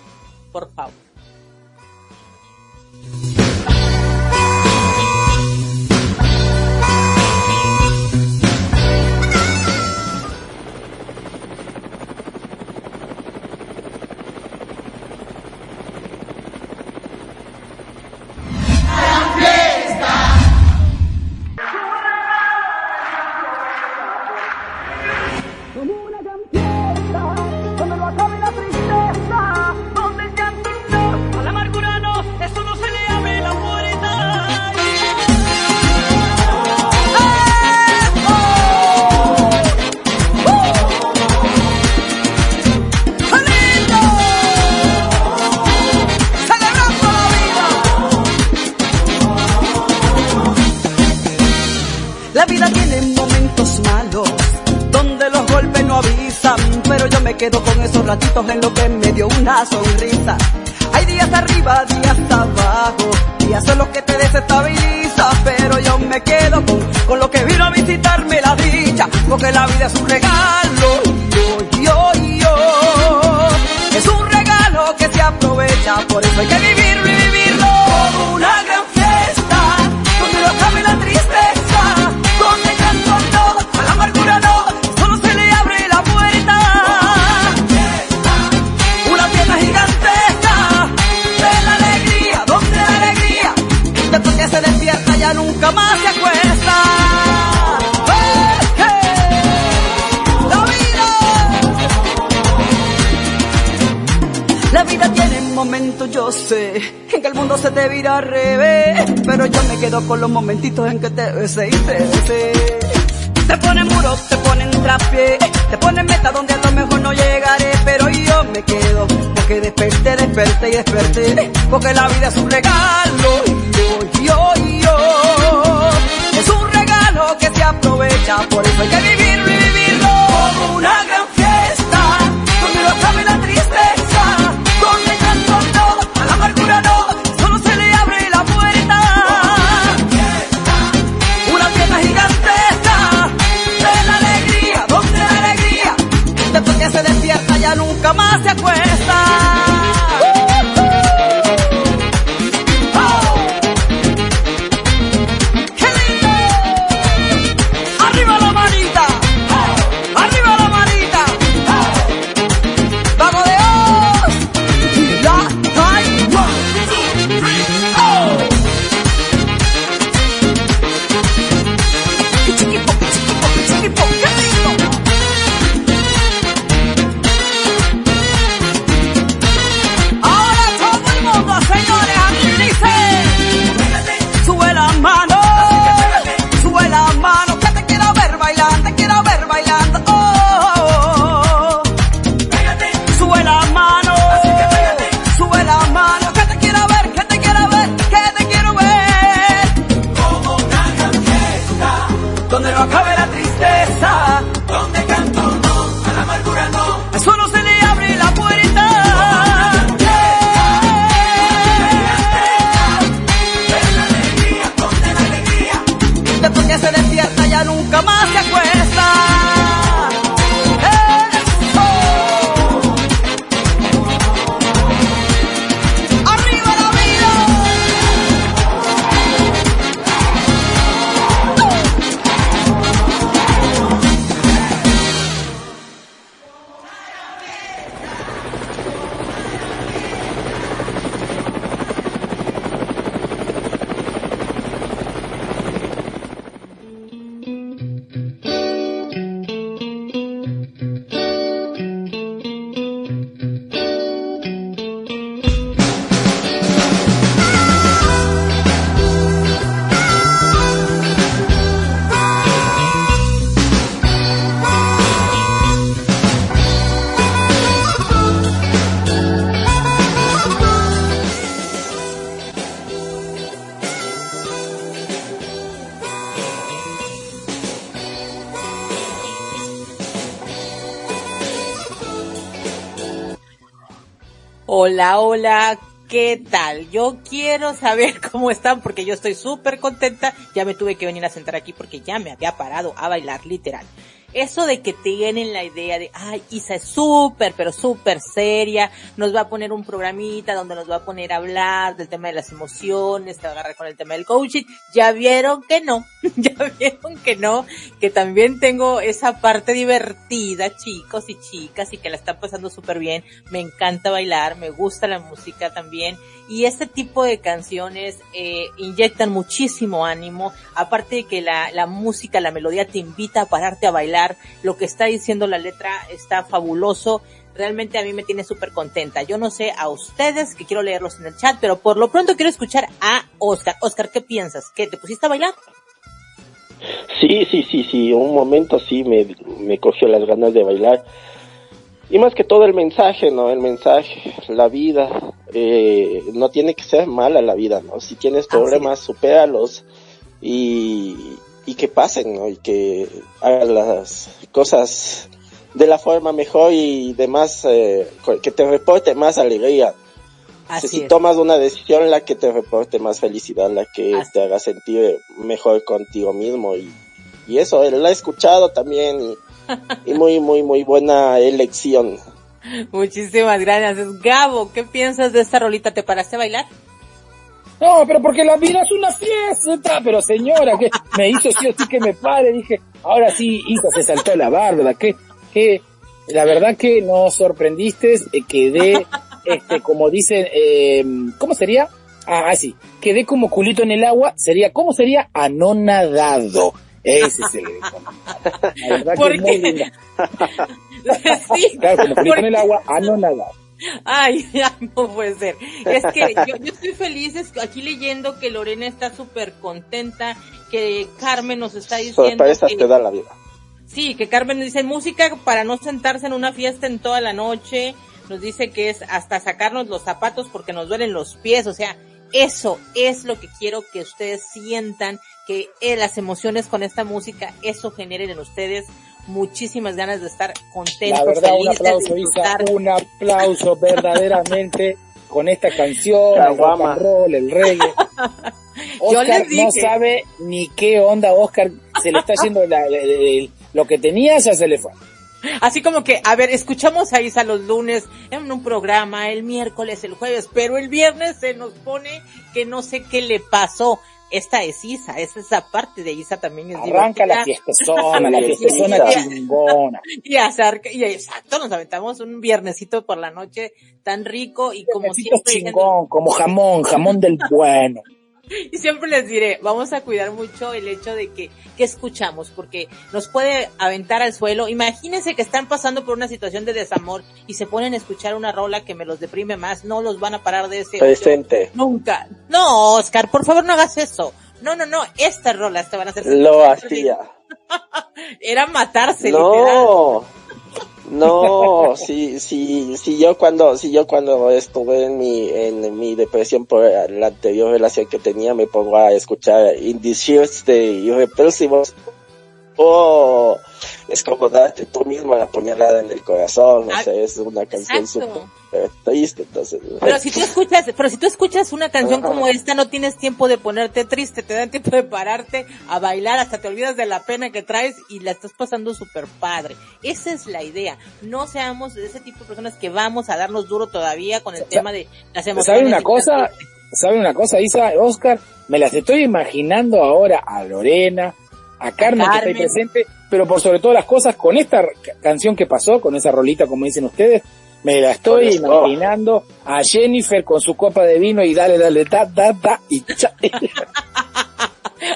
Por 0.52 0.72
favor. 0.72 0.94
Ratitos 58.14 58.48
en 58.48 58.60
lo 58.60 58.72
que 58.72 58.88
me 58.88 59.12
dio 59.12 59.26
una 59.26 59.66
sonrisa. 59.66 60.36
Hay 60.92 61.04
días 61.06 61.28
arriba, 61.32 61.84
días 61.84 62.16
abajo, 62.30 63.10
días 63.40 63.64
son 63.64 63.78
los 63.78 63.88
que 63.88 64.02
te 64.02 64.16
desestabilizan, 64.16 65.36
pero 65.42 65.80
yo 65.80 65.98
me 65.98 66.20
quedo 66.22 66.64
con, 66.64 66.78
con 67.08 67.18
lo 67.18 67.28
que 67.28 67.44
vino 67.44 67.64
a 67.64 67.70
visitarme 67.70 68.40
la 68.40 68.54
dicha, 68.54 69.08
porque 69.28 69.50
la 69.50 69.66
vida 69.66 69.86
es 69.86 69.94
un 69.96 70.08
regalo, 70.08 71.02
yo, 71.34 71.80
yo, 71.82 72.12
yo, 72.42 73.48
es 73.98 74.06
un 74.06 74.26
regalo 74.30 74.94
que 74.96 75.08
se 75.08 75.20
aprovecha, 75.20 75.94
por 76.08 76.24
eso 76.24 76.40
hay 76.40 76.46
que 76.46 76.58
vivirlo 76.58 76.93
en 106.52 107.22
que 107.22 107.28
el 107.28 107.34
mundo 107.34 107.56
se 107.56 107.70
te 107.70 107.88
vira 107.88 108.18
al 108.18 108.24
revés, 108.24 109.02
pero 109.24 109.46
yo 109.46 109.62
me 109.62 109.78
quedo 109.78 110.06
con 110.06 110.20
los 110.20 110.28
momentitos 110.28 110.90
en 110.90 111.00
que 111.00 111.08
te 111.08 111.32
besé 111.32 111.68
y 111.68 111.70
te 111.70 111.92
besé. 111.92 112.52
Te 113.46 113.56
ponen 113.56 113.88
muros, 113.88 114.28
te 114.28 114.36
ponen 114.36 114.70
trapié, 114.70 115.38
te 115.70 115.78
ponen 115.78 116.04
meta 116.04 116.32
donde 116.32 116.52
a 116.52 116.58
lo 116.58 116.72
mejor 116.72 117.00
no 117.00 117.12
llegaré, 117.12 117.70
pero 117.86 118.10
yo 118.10 118.44
me 118.52 118.62
quedo, 118.62 119.06
porque 119.34 119.60
desperté, 119.60 120.16
desperté 120.16 120.68
y 120.68 120.72
desperté, 120.72 121.52
porque 121.70 121.94
la 121.94 122.08
vida 122.08 122.28
es 122.28 122.36
un 122.36 122.50
regalo, 122.50 123.44
yo, 123.72 124.22
yo, 124.22 124.54
yo, 124.82 125.90
es 126.38 126.48
un 126.48 126.72
regalo 126.72 127.38
que 127.38 127.48
se 127.54 127.62
aprovecha, 127.62 128.36
por 128.50 128.66
eso 128.66 128.82
hay 128.82 128.88
que 128.88 129.00
vivirlo 129.00 129.48
y 129.48 129.56
vivirlo 129.56 130.08
como 130.58 130.76
una 130.76 131.03
donde 202.54 202.70
no 202.70 202.82
acabe 202.82 203.16
la 203.16 203.26
tristeza, 203.26 204.33
Hola, 284.94 285.18
hola, 285.18 285.78
¿qué 286.08 286.40
tal? 286.48 286.88
Yo 286.92 287.16
quiero 287.28 287.74
saber 287.74 288.20
cómo 288.30 288.52
están 288.52 288.80
porque 288.80 289.04
yo 289.04 289.12
estoy 289.12 289.34
súper 289.34 289.80
contenta. 289.80 290.32
Ya 290.54 290.64
me 290.64 290.74
tuve 290.74 290.94
que 290.94 291.04
venir 291.04 291.24
a 291.24 291.30
sentar 291.30 291.56
aquí 291.56 291.72
porque 291.72 291.98
ya 291.98 292.20
me 292.20 292.30
había 292.30 292.56
parado 292.56 292.94
a 292.96 293.08
bailar 293.08 293.44
literal 293.44 293.84
eso 294.34 294.66
de 294.66 294.80
que 294.80 294.92
tienen 294.92 295.52
la 295.52 295.64
idea 295.64 295.98
de, 295.98 296.10
ay, 296.12 296.42
Isa 296.50 296.74
es 296.74 296.82
súper, 296.82 297.54
pero 297.56 297.72
súper 297.72 298.20
seria, 298.20 298.90
nos 299.16 299.34
va 299.34 299.42
a 299.42 299.48
poner 299.48 299.72
un 299.72 299.84
programita 299.84 300.54
donde 300.54 300.74
nos 300.74 300.90
va 300.90 300.96
a 300.96 301.04
poner 301.04 301.32
a 301.32 301.36
hablar 301.36 301.96
del 301.96 302.08
tema 302.08 302.28
de 302.28 302.34
las 302.34 302.50
emociones, 302.50 303.38
te 303.38 303.42
va 303.44 303.50
a 303.50 303.52
agarrar 303.52 303.76
con 303.76 303.86
el 303.86 303.96
tema 303.96 304.14
del 304.14 304.26
coaching, 304.26 304.64
ya 304.92 305.12
vieron 305.12 305.62
que 305.62 305.80
no, 305.80 306.04
ya 306.36 306.54
vieron 306.78 307.16
que 307.18 307.36
no, 307.36 307.66
que 308.00 308.10
también 308.10 308.60
tengo 308.60 309.00
esa 309.00 309.40
parte 309.40 309.72
divertida, 309.72 310.76
chicos 310.76 311.24
y 311.28 311.38
chicas, 311.38 311.92
y 311.92 311.98
que 311.98 312.10
la 312.10 312.16
están 312.16 312.40
pasando 312.40 312.70
súper 312.70 312.98
bien, 312.98 313.24
me 313.50 313.60
encanta 313.60 314.10
bailar, 314.10 314.56
me 314.56 314.70
gusta 314.70 315.06
la 315.06 315.20
música 315.20 315.72
también, 315.72 316.18
y 316.48 316.64
este 316.66 316.86
tipo 316.86 317.24
de 317.24 317.38
canciones 317.38 318.18
eh, 318.34 318.66
inyectan 318.76 319.30
muchísimo 319.30 320.04
ánimo, 320.04 320.52
aparte 320.74 321.16
de 321.16 321.24
que 321.24 321.40
la, 321.40 321.70
la 321.72 321.86
música, 321.86 322.40
la 322.40 322.50
melodía 322.50 322.86
te 322.86 322.98
invita 322.98 323.42
a 323.42 323.46
pararte 323.46 323.86
a 323.86 323.90
bailar, 323.90 324.23
lo 324.62 324.76
que 324.76 324.84
está 324.84 325.06
diciendo 325.06 325.46
la 325.46 325.58
letra 325.58 325.90
está 326.10 326.44
fabuloso, 326.44 327.22
realmente 327.54 327.98
a 327.98 328.02
mí 328.02 328.12
me 328.12 328.22
tiene 328.22 328.44
súper 328.44 328.72
contenta. 328.72 329.22
Yo 329.22 329.38
no 329.38 329.50
sé 329.50 329.72
a 329.76 329.88
ustedes, 329.88 330.54
que 330.54 330.64
quiero 330.64 330.82
leerlos 330.82 331.18
en 331.20 331.26
el 331.26 331.36
chat, 331.36 331.58
pero 331.60 331.78
por 331.78 331.96
lo 331.96 332.10
pronto 332.10 332.36
quiero 332.36 332.50
escuchar 332.50 332.88
a 333.00 333.26
Oscar. 333.38 333.76
Oscar, 333.80 334.10
¿qué 334.10 334.20
piensas? 334.20 334.70
¿Qué, 334.74 334.86
te 334.86 334.96
pusiste 334.96 335.26
a 335.26 335.28
bailar? 335.28 335.54
Sí, 337.20 337.46
sí, 337.50 337.62
sí, 337.70 337.84
sí, 337.90 338.12
un 338.12 338.34
momento 338.34 338.78
sí 338.78 339.04
me, 339.04 339.34
me 339.58 339.78
cogió 339.78 340.08
las 340.08 340.26
ganas 340.26 340.52
de 340.52 340.64
bailar 340.64 341.04
y 342.10 342.18
más 342.18 342.34
que 342.34 342.44
todo 342.44 342.64
el 342.64 342.74
mensaje, 342.74 343.30
¿no? 343.30 343.50
El 343.50 343.60
mensaje, 343.60 344.34
la 344.48 344.68
vida, 344.68 345.34
eh, 345.52 346.22
no 346.34 346.50
tiene 346.50 346.74
que 346.74 346.84
ser 346.84 347.06
mala 347.06 347.40
la 347.40 347.54
vida, 347.54 347.80
¿no? 347.80 348.00
Si 348.00 348.14
tienes 348.14 348.46
problemas, 348.46 349.00
supéralos 349.00 349.84
y, 350.40 351.16
y 351.66 351.74
que 351.74 351.88
pasen, 351.88 352.34
¿no? 352.34 352.48
Y 352.48 352.56
que 352.56 353.08
hagan 353.40 353.74
las 353.74 354.28
cosas 354.52 355.28
de 355.74 355.86
la 355.86 355.98
forma 355.98 356.32
mejor 356.32 356.72
y 356.72 357.12
demás, 357.14 357.64
eh, 357.64 358.08
que 358.42 358.50
te 358.50 358.68
reporte 358.68 359.14
más 359.14 359.38
alegría. 359.38 359.94
Así 360.68 360.88
si 360.88 361.02
es. 361.02 361.08
tomas 361.08 361.36
una 361.36 361.58
decisión, 361.58 362.10
la 362.10 362.20
que 362.20 362.34
te 362.34 362.50
reporte 362.50 362.98
más 362.98 363.20
felicidad, 363.20 363.70
la 363.70 363.84
que 363.84 364.14
Así 364.14 364.32
te 364.32 364.42
haga 364.42 364.58
sentir 364.58 365.18
mejor 365.36 365.84
contigo 365.84 366.32
mismo 366.32 366.76
y, 366.76 366.90
y 367.46 367.58
eso, 367.58 367.82
él 367.82 368.02
la 368.02 368.08
he 368.08 368.12
escuchado 368.12 368.70
también 368.70 369.20
y, 369.20 369.36
y 370.10 370.14
muy, 370.18 370.40
muy, 370.40 370.62
muy 370.62 370.84
buena 370.84 371.38
elección. 371.38 372.18
Muchísimas 372.92 373.60
gracias. 373.60 374.22
Gabo, 374.22 374.72
¿qué 374.72 374.84
piensas 374.84 375.32
de 375.32 375.40
esta 375.40 375.58
rolita? 375.58 375.92
¿Te 375.92 376.02
paraste 376.02 376.36
a 376.36 376.38
bailar? 376.38 376.64
No, 377.80 378.04
pero 378.06 378.22
porque 378.22 378.44
la 378.44 378.56
vida 378.56 378.82
es 378.82 378.92
una 378.92 379.10
fiesta, 379.10 380.00
pero 380.02 380.22
señora, 380.22 380.78
que 380.78 380.90
me 381.18 381.30
hizo 381.30 381.50
sí 381.50 381.68
o 381.68 381.72
sí 381.76 381.88
que 381.88 382.00
me 382.00 382.14
pare, 382.14 382.52
dije, 382.52 382.80
ahora 383.02 383.30
sí, 383.30 383.62
Isa 383.66 383.88
se 383.94 384.02
saltó 384.02 384.34
la 384.36 384.48
barda, 384.48 384.94
que, 384.94 385.14
que, 385.52 385.82
la 386.28 386.44
verdad 386.44 386.76
que 386.76 387.02
nos 387.02 387.34
sorprendiste, 387.34 388.14
eh, 388.14 388.42
quedé, 388.48 389.06
este, 389.44 389.80
como 389.80 390.08
dicen, 390.08 390.46
eh, 390.52 391.04
¿cómo 391.38 391.54
sería? 391.54 391.88
Ah, 392.26 392.54
sí, 392.56 392.74
quedé 393.00 393.26
como 393.26 393.50
culito 393.50 393.82
en 393.82 393.90
el 393.90 394.04
agua, 394.04 394.32
sería, 394.36 394.72
¿cómo 394.72 394.92
sería? 394.92 395.28
Anonadado. 395.32 396.72
Ese 397.02 397.42
es 397.42 397.54
el 397.56 397.64
La 398.88 398.88
verdad 398.88 399.12
que 399.12 399.18
¿Por 399.18 399.34
es 399.34 399.42
muy 399.42 399.58
linda. 399.58 399.92
sí. 401.54 401.76
Claro, 401.78 402.02
como 402.02 402.14
culito 402.14 402.36
en 402.36 402.44
el 402.46 402.56
agua, 402.56 402.82
anonadado. 402.86 403.63
Ay, 404.04 404.48
no 404.96 405.08
puede 405.14 405.34
ser. 405.38 405.56
Es 405.84 406.04
que 406.12 406.34
yo, 406.48 406.56
yo 406.56 406.72
estoy 406.72 406.92
feliz 406.92 407.36
es- 407.36 407.56
aquí 407.58 407.82
leyendo 407.82 408.38
que 408.38 408.50
Lorena 408.50 408.86
está 408.86 409.14
súper 409.14 409.52
contenta, 409.54 410.36
que 410.70 411.06
Carmen 411.20 411.58
nos 411.58 411.74
está 411.74 411.96
diciendo 411.96 412.30
Sorpresas 412.44 412.70
que, 412.70 412.76
te 412.76 412.86
da 412.86 412.98
la 412.98 413.10
vida. 413.10 413.30
sí, 413.86 414.14
que 414.14 414.28
Carmen 414.28 414.60
dice 414.60 414.82
música 414.82 415.34
para 415.44 415.64
no 415.64 415.76
sentarse 415.78 416.26
en 416.26 416.32
una 416.32 416.52
fiesta 416.52 416.86
en 416.86 416.98
toda 416.98 417.20
la 417.20 417.32
noche, 417.32 417.94
nos 418.28 418.40
dice 418.40 418.70
que 418.70 418.90
es 418.90 419.02
hasta 419.08 419.38
sacarnos 419.40 419.86
los 419.88 420.02
zapatos 420.02 420.48
porque 420.50 420.72
nos 420.72 420.88
duelen 420.88 421.12
los 421.12 421.36
pies, 421.36 421.66
o 421.66 421.74
sea, 421.74 421.96
eso 422.32 422.78
es 422.96 423.24
lo 423.24 423.38
que 423.38 423.48
quiero 423.60 423.84
que 423.92 424.00
ustedes 424.00 424.42
sientan, 424.52 425.20
que 425.46 425.68
eh, 425.80 425.94
las 425.96 426.18
emociones 426.18 426.66
con 426.66 426.82
esta 426.82 427.04
música, 427.04 427.52
eso 427.62 427.90
generen 427.92 428.30
en 428.30 428.38
ustedes 428.40 428.86
muchísimas 429.26 429.96
ganas 429.96 430.20
de 430.20 430.26
estar 430.26 430.52
contentos, 430.72 431.18
La 431.18 431.24
verdad, 431.24 431.52
un 431.58 431.68
aplauso, 431.68 432.16
Isa, 432.16 432.56
un 432.72 432.88
aplauso 432.88 433.76
verdaderamente 433.80 434.96
con 435.28 435.48
esta 435.48 435.68
canción, 435.74 436.40
el 436.40 436.56
rock 436.58 436.80
and 436.82 437.02
roll, 437.02 437.34
el 437.34 437.50
reggae. 437.50 437.78
Yo 439.00 439.20
Oscar 439.20 439.40
les 439.40 439.48
dije. 439.48 439.64
no 439.64 439.70
sabe 439.70 440.24
ni 440.40 440.68
qué 440.68 441.00
onda, 441.00 441.32
Oscar, 441.32 441.70
se 442.02 442.10
le 442.12 442.18
está 442.18 442.34
la- 442.44 442.66
la- 442.66 442.88
la- 442.88 443.48
lo 443.72 443.84
que 443.86 443.98
tenía, 443.98 444.38
ya 444.38 444.54
se 444.54 444.66
le 444.66 444.78
fue. 444.78 444.92
Así 445.60 445.82
como 445.82 446.02
que, 446.04 446.20
a 446.24 446.36
ver, 446.36 446.50
escuchamos 446.50 447.12
a 447.12 447.20
Isa 447.20 447.44
los 447.44 447.60
lunes 447.60 448.04
en 448.30 448.50
un 448.50 448.62
programa, 448.64 449.30
el 449.30 449.42
miércoles, 449.42 450.02
el 450.04 450.14
jueves, 450.14 450.48
pero 450.52 450.78
el 450.78 450.88
viernes 450.88 451.36
se 451.38 451.54
nos 451.54 451.72
pone 451.74 452.22
que 452.54 452.64
no 452.64 452.82
sé 452.82 453.02
qué 453.02 453.20
le 453.22 453.40
pasó. 453.40 454.00
Esta 454.34 454.64
es 454.64 454.84
Isa, 454.84 455.12
es 455.20 455.36
esa 455.36 455.70
parte 455.70 456.02
de 456.02 456.10
Isa 456.10 456.40
también 456.40 456.72
es 456.72 456.76
Arranca 456.76 457.24
la 457.24 457.44
divertida. 457.44 457.44
fiestezona, 457.44 458.30
la 458.30 458.38
fiestezona 458.46 458.98
chingona. 459.10 460.02
Y, 460.24 460.36
hacer, 460.36 460.80
y 460.92 461.04
exacto, 461.04 461.60
nos 461.60 461.70
aventamos 461.70 462.18
un 462.18 462.40
viernesito 462.40 463.06
por 463.06 463.18
la 463.18 463.30
noche 463.30 463.74
tan 464.02 464.24
rico 464.24 464.72
y 464.72 464.86
como 464.86 465.14
siempre, 465.14 465.40
chingón, 465.44 466.08
como 466.08 466.32
jamón, 466.32 466.82
jamón 466.82 467.20
del 467.20 467.38
bueno. 467.48 468.02
Y 468.72 468.78
siempre 468.78 469.08
les 469.08 469.26
diré, 469.26 469.58
vamos 469.62 469.92
a 469.92 470.00
cuidar 470.02 470.30
mucho 470.30 470.72
el 470.72 470.88
hecho 470.88 471.14
de 471.14 471.32
que, 471.32 471.50
que 471.76 471.84
escuchamos, 471.84 472.50
porque 472.50 472.88
nos 473.12 473.28
puede 473.28 473.70
aventar 473.78 474.22
al 474.22 474.32
suelo. 474.32 474.68
Imagínense 474.68 475.34
que 475.34 475.42
están 475.42 475.68
pasando 475.68 476.04
por 476.04 476.16
una 476.16 476.28
situación 476.28 476.64
de 476.64 476.72
desamor 476.72 477.22
y 477.46 477.54
se 477.54 477.66
ponen 477.66 477.94
a 477.94 477.96
escuchar 477.96 478.34
una 478.34 478.52
rola 478.52 478.84
que 478.84 478.94
me 478.94 479.04
los 479.04 479.20
deprime 479.20 479.56
más, 479.56 479.84
no 479.84 480.02
los 480.02 480.20
van 480.20 480.34
a 480.34 480.42
parar 480.42 480.68
de 480.68 480.80
ese 480.80 480.98
Presente. 480.98 481.70
nunca. 481.74 482.28
No, 482.48 482.94
Oscar, 482.94 483.30
por 483.30 483.44
favor 483.44 483.64
no 483.64 483.72
hagas 483.72 483.96
eso. 483.98 484.32
No, 484.62 484.76
no, 484.76 484.86
no, 484.86 485.02
estas 485.18 485.58
rolas 485.58 485.90
te 485.90 485.96
van 485.96 486.08
a 486.08 486.10
hacer 486.12 486.24
Lo 486.26 486.64
hacía. 486.64 487.18
Era 488.40 488.66
matarse, 488.66 489.26
literal. 489.30 490.22
No, 491.10 491.94
si, 491.96 492.40
si, 492.40 492.96
si 492.96 493.18
yo 493.18 493.36
cuando, 493.36 493.76
si 493.76 493.92
yo 493.92 494.06
cuando 494.06 494.50
estuve 494.50 495.04
en 495.04 495.18
mi, 495.18 495.48
en 495.50 495.98
mi 495.98 496.14
depresión 496.14 496.64
por 496.66 496.84
la 497.10 497.26
anterior 497.26 497.70
relación 497.70 498.06
que 498.06 498.18
tenía, 498.18 498.54
me 498.54 498.66
pongo 498.66 498.96
a 498.96 499.12
escuchar 499.12 499.76
In 499.76 500.00
the 500.00 500.14
Shears 500.14 500.64
de. 500.64 501.02
Oh, 502.76 503.56
es 504.08 504.22
como 504.24 504.48
darte 504.48 504.86
tú 504.86 505.04
mismo 505.04 505.34
la 505.36 505.46
puñalada 505.46 506.00
en 506.00 506.10
el 506.10 506.22
corazón, 506.22 506.88
o 506.88 506.92
Ah, 506.92 507.02
sea, 507.02 507.14
es 507.14 507.36
una 507.38 507.64
canción 507.66 508.06
súper 508.06 508.30
triste, 509.04 509.42
entonces. 509.42 509.80
Pero 510.00 510.18
si 510.18 510.30
tú 510.30 510.40
escuchas, 510.40 510.84
pero 510.96 511.08
si 511.08 511.16
tú 511.16 511.26
escuchas 511.26 511.72
una 511.72 511.90
canción 511.90 512.20
Ajá. 512.20 512.28
como 512.28 512.48
esta, 512.48 512.74
no 512.74 512.88
tienes 512.88 513.16
tiempo 513.16 513.46
de 513.48 513.58
ponerte 513.58 514.04
triste, 514.04 514.42
te 514.42 514.54
dan 514.54 514.70
tiempo 514.70 514.90
de 514.90 515.04
pararte 515.04 515.66
a 515.88 515.98
bailar, 516.00 516.38
hasta 516.38 516.58
te 516.58 516.68
olvidas 516.68 516.96
de 516.96 517.06
la 517.06 517.22
pena 517.24 517.50
que 517.50 517.62
traes 517.62 517.94
y 518.08 518.20
la 518.20 518.32
estás 518.32 518.52
pasando 518.56 518.92
súper 518.94 519.26
padre. 519.40 519.76
Esa 520.02 520.32
es 520.32 520.46
la 520.46 520.62
idea. 520.62 520.98
No 521.22 521.46
seamos 521.46 521.94
de 521.94 522.06
ese 522.06 522.20
tipo 522.20 522.40
de 522.40 522.44
personas 522.46 522.74
que 522.74 522.88
vamos 522.90 523.30
a 523.30 523.36
darnos 523.36 523.68
duro 523.68 523.86
todavía 523.86 524.42
con 524.42 524.54
el 524.56 524.64
tema 524.64 524.90
de 524.92 525.06
las 525.32 525.46
emociones. 525.46 525.66
¿Saben 525.66 525.86
una 525.86 526.02
cosa? 526.02 526.50
¿Saben 526.92 527.20
una 527.20 527.34
cosa, 527.34 527.60
Isa? 527.60 527.92
Oscar, 527.98 528.38
me 528.68 528.78
las 528.78 528.94
estoy 528.94 529.22
imaginando 529.24 530.02
ahora 530.02 530.42
a 530.46 530.62
Lorena, 530.64 531.34
a 531.86 531.92
Carmen, 531.92 532.26
que 532.28 532.34
está 532.36 532.46
ahí 532.48 532.54
presente, 532.54 533.06
pero 533.30 533.46
por 533.46 533.60
sobre 533.60 533.78
todas 533.80 533.94
las 533.94 534.04
cosas, 534.04 534.36
con 534.36 534.56
esta 534.56 534.82
ca- 534.82 535.14
canción 535.22 535.54
que 535.56 535.66
pasó, 535.66 536.00
con 536.00 536.14
esa 536.16 536.30
rolita, 536.30 536.66
como 536.66 536.84
dicen 536.84 537.04
ustedes, 537.04 537.42
me 537.82 538.00
la 538.00 538.12
estoy 538.12 538.54
imaginando 538.54 539.44
a 539.64 539.82
Jennifer 539.84 540.42
con 540.44 540.60
su 540.60 540.74
copa 540.74 541.02
de 541.04 541.18
vino 541.18 541.42
y 541.44 541.52
dale, 541.54 541.76
dale, 541.78 542.04
da, 542.04 542.24
da, 542.24 542.52
da, 542.52 542.80
y 542.88 543.02
cha. 543.02 543.34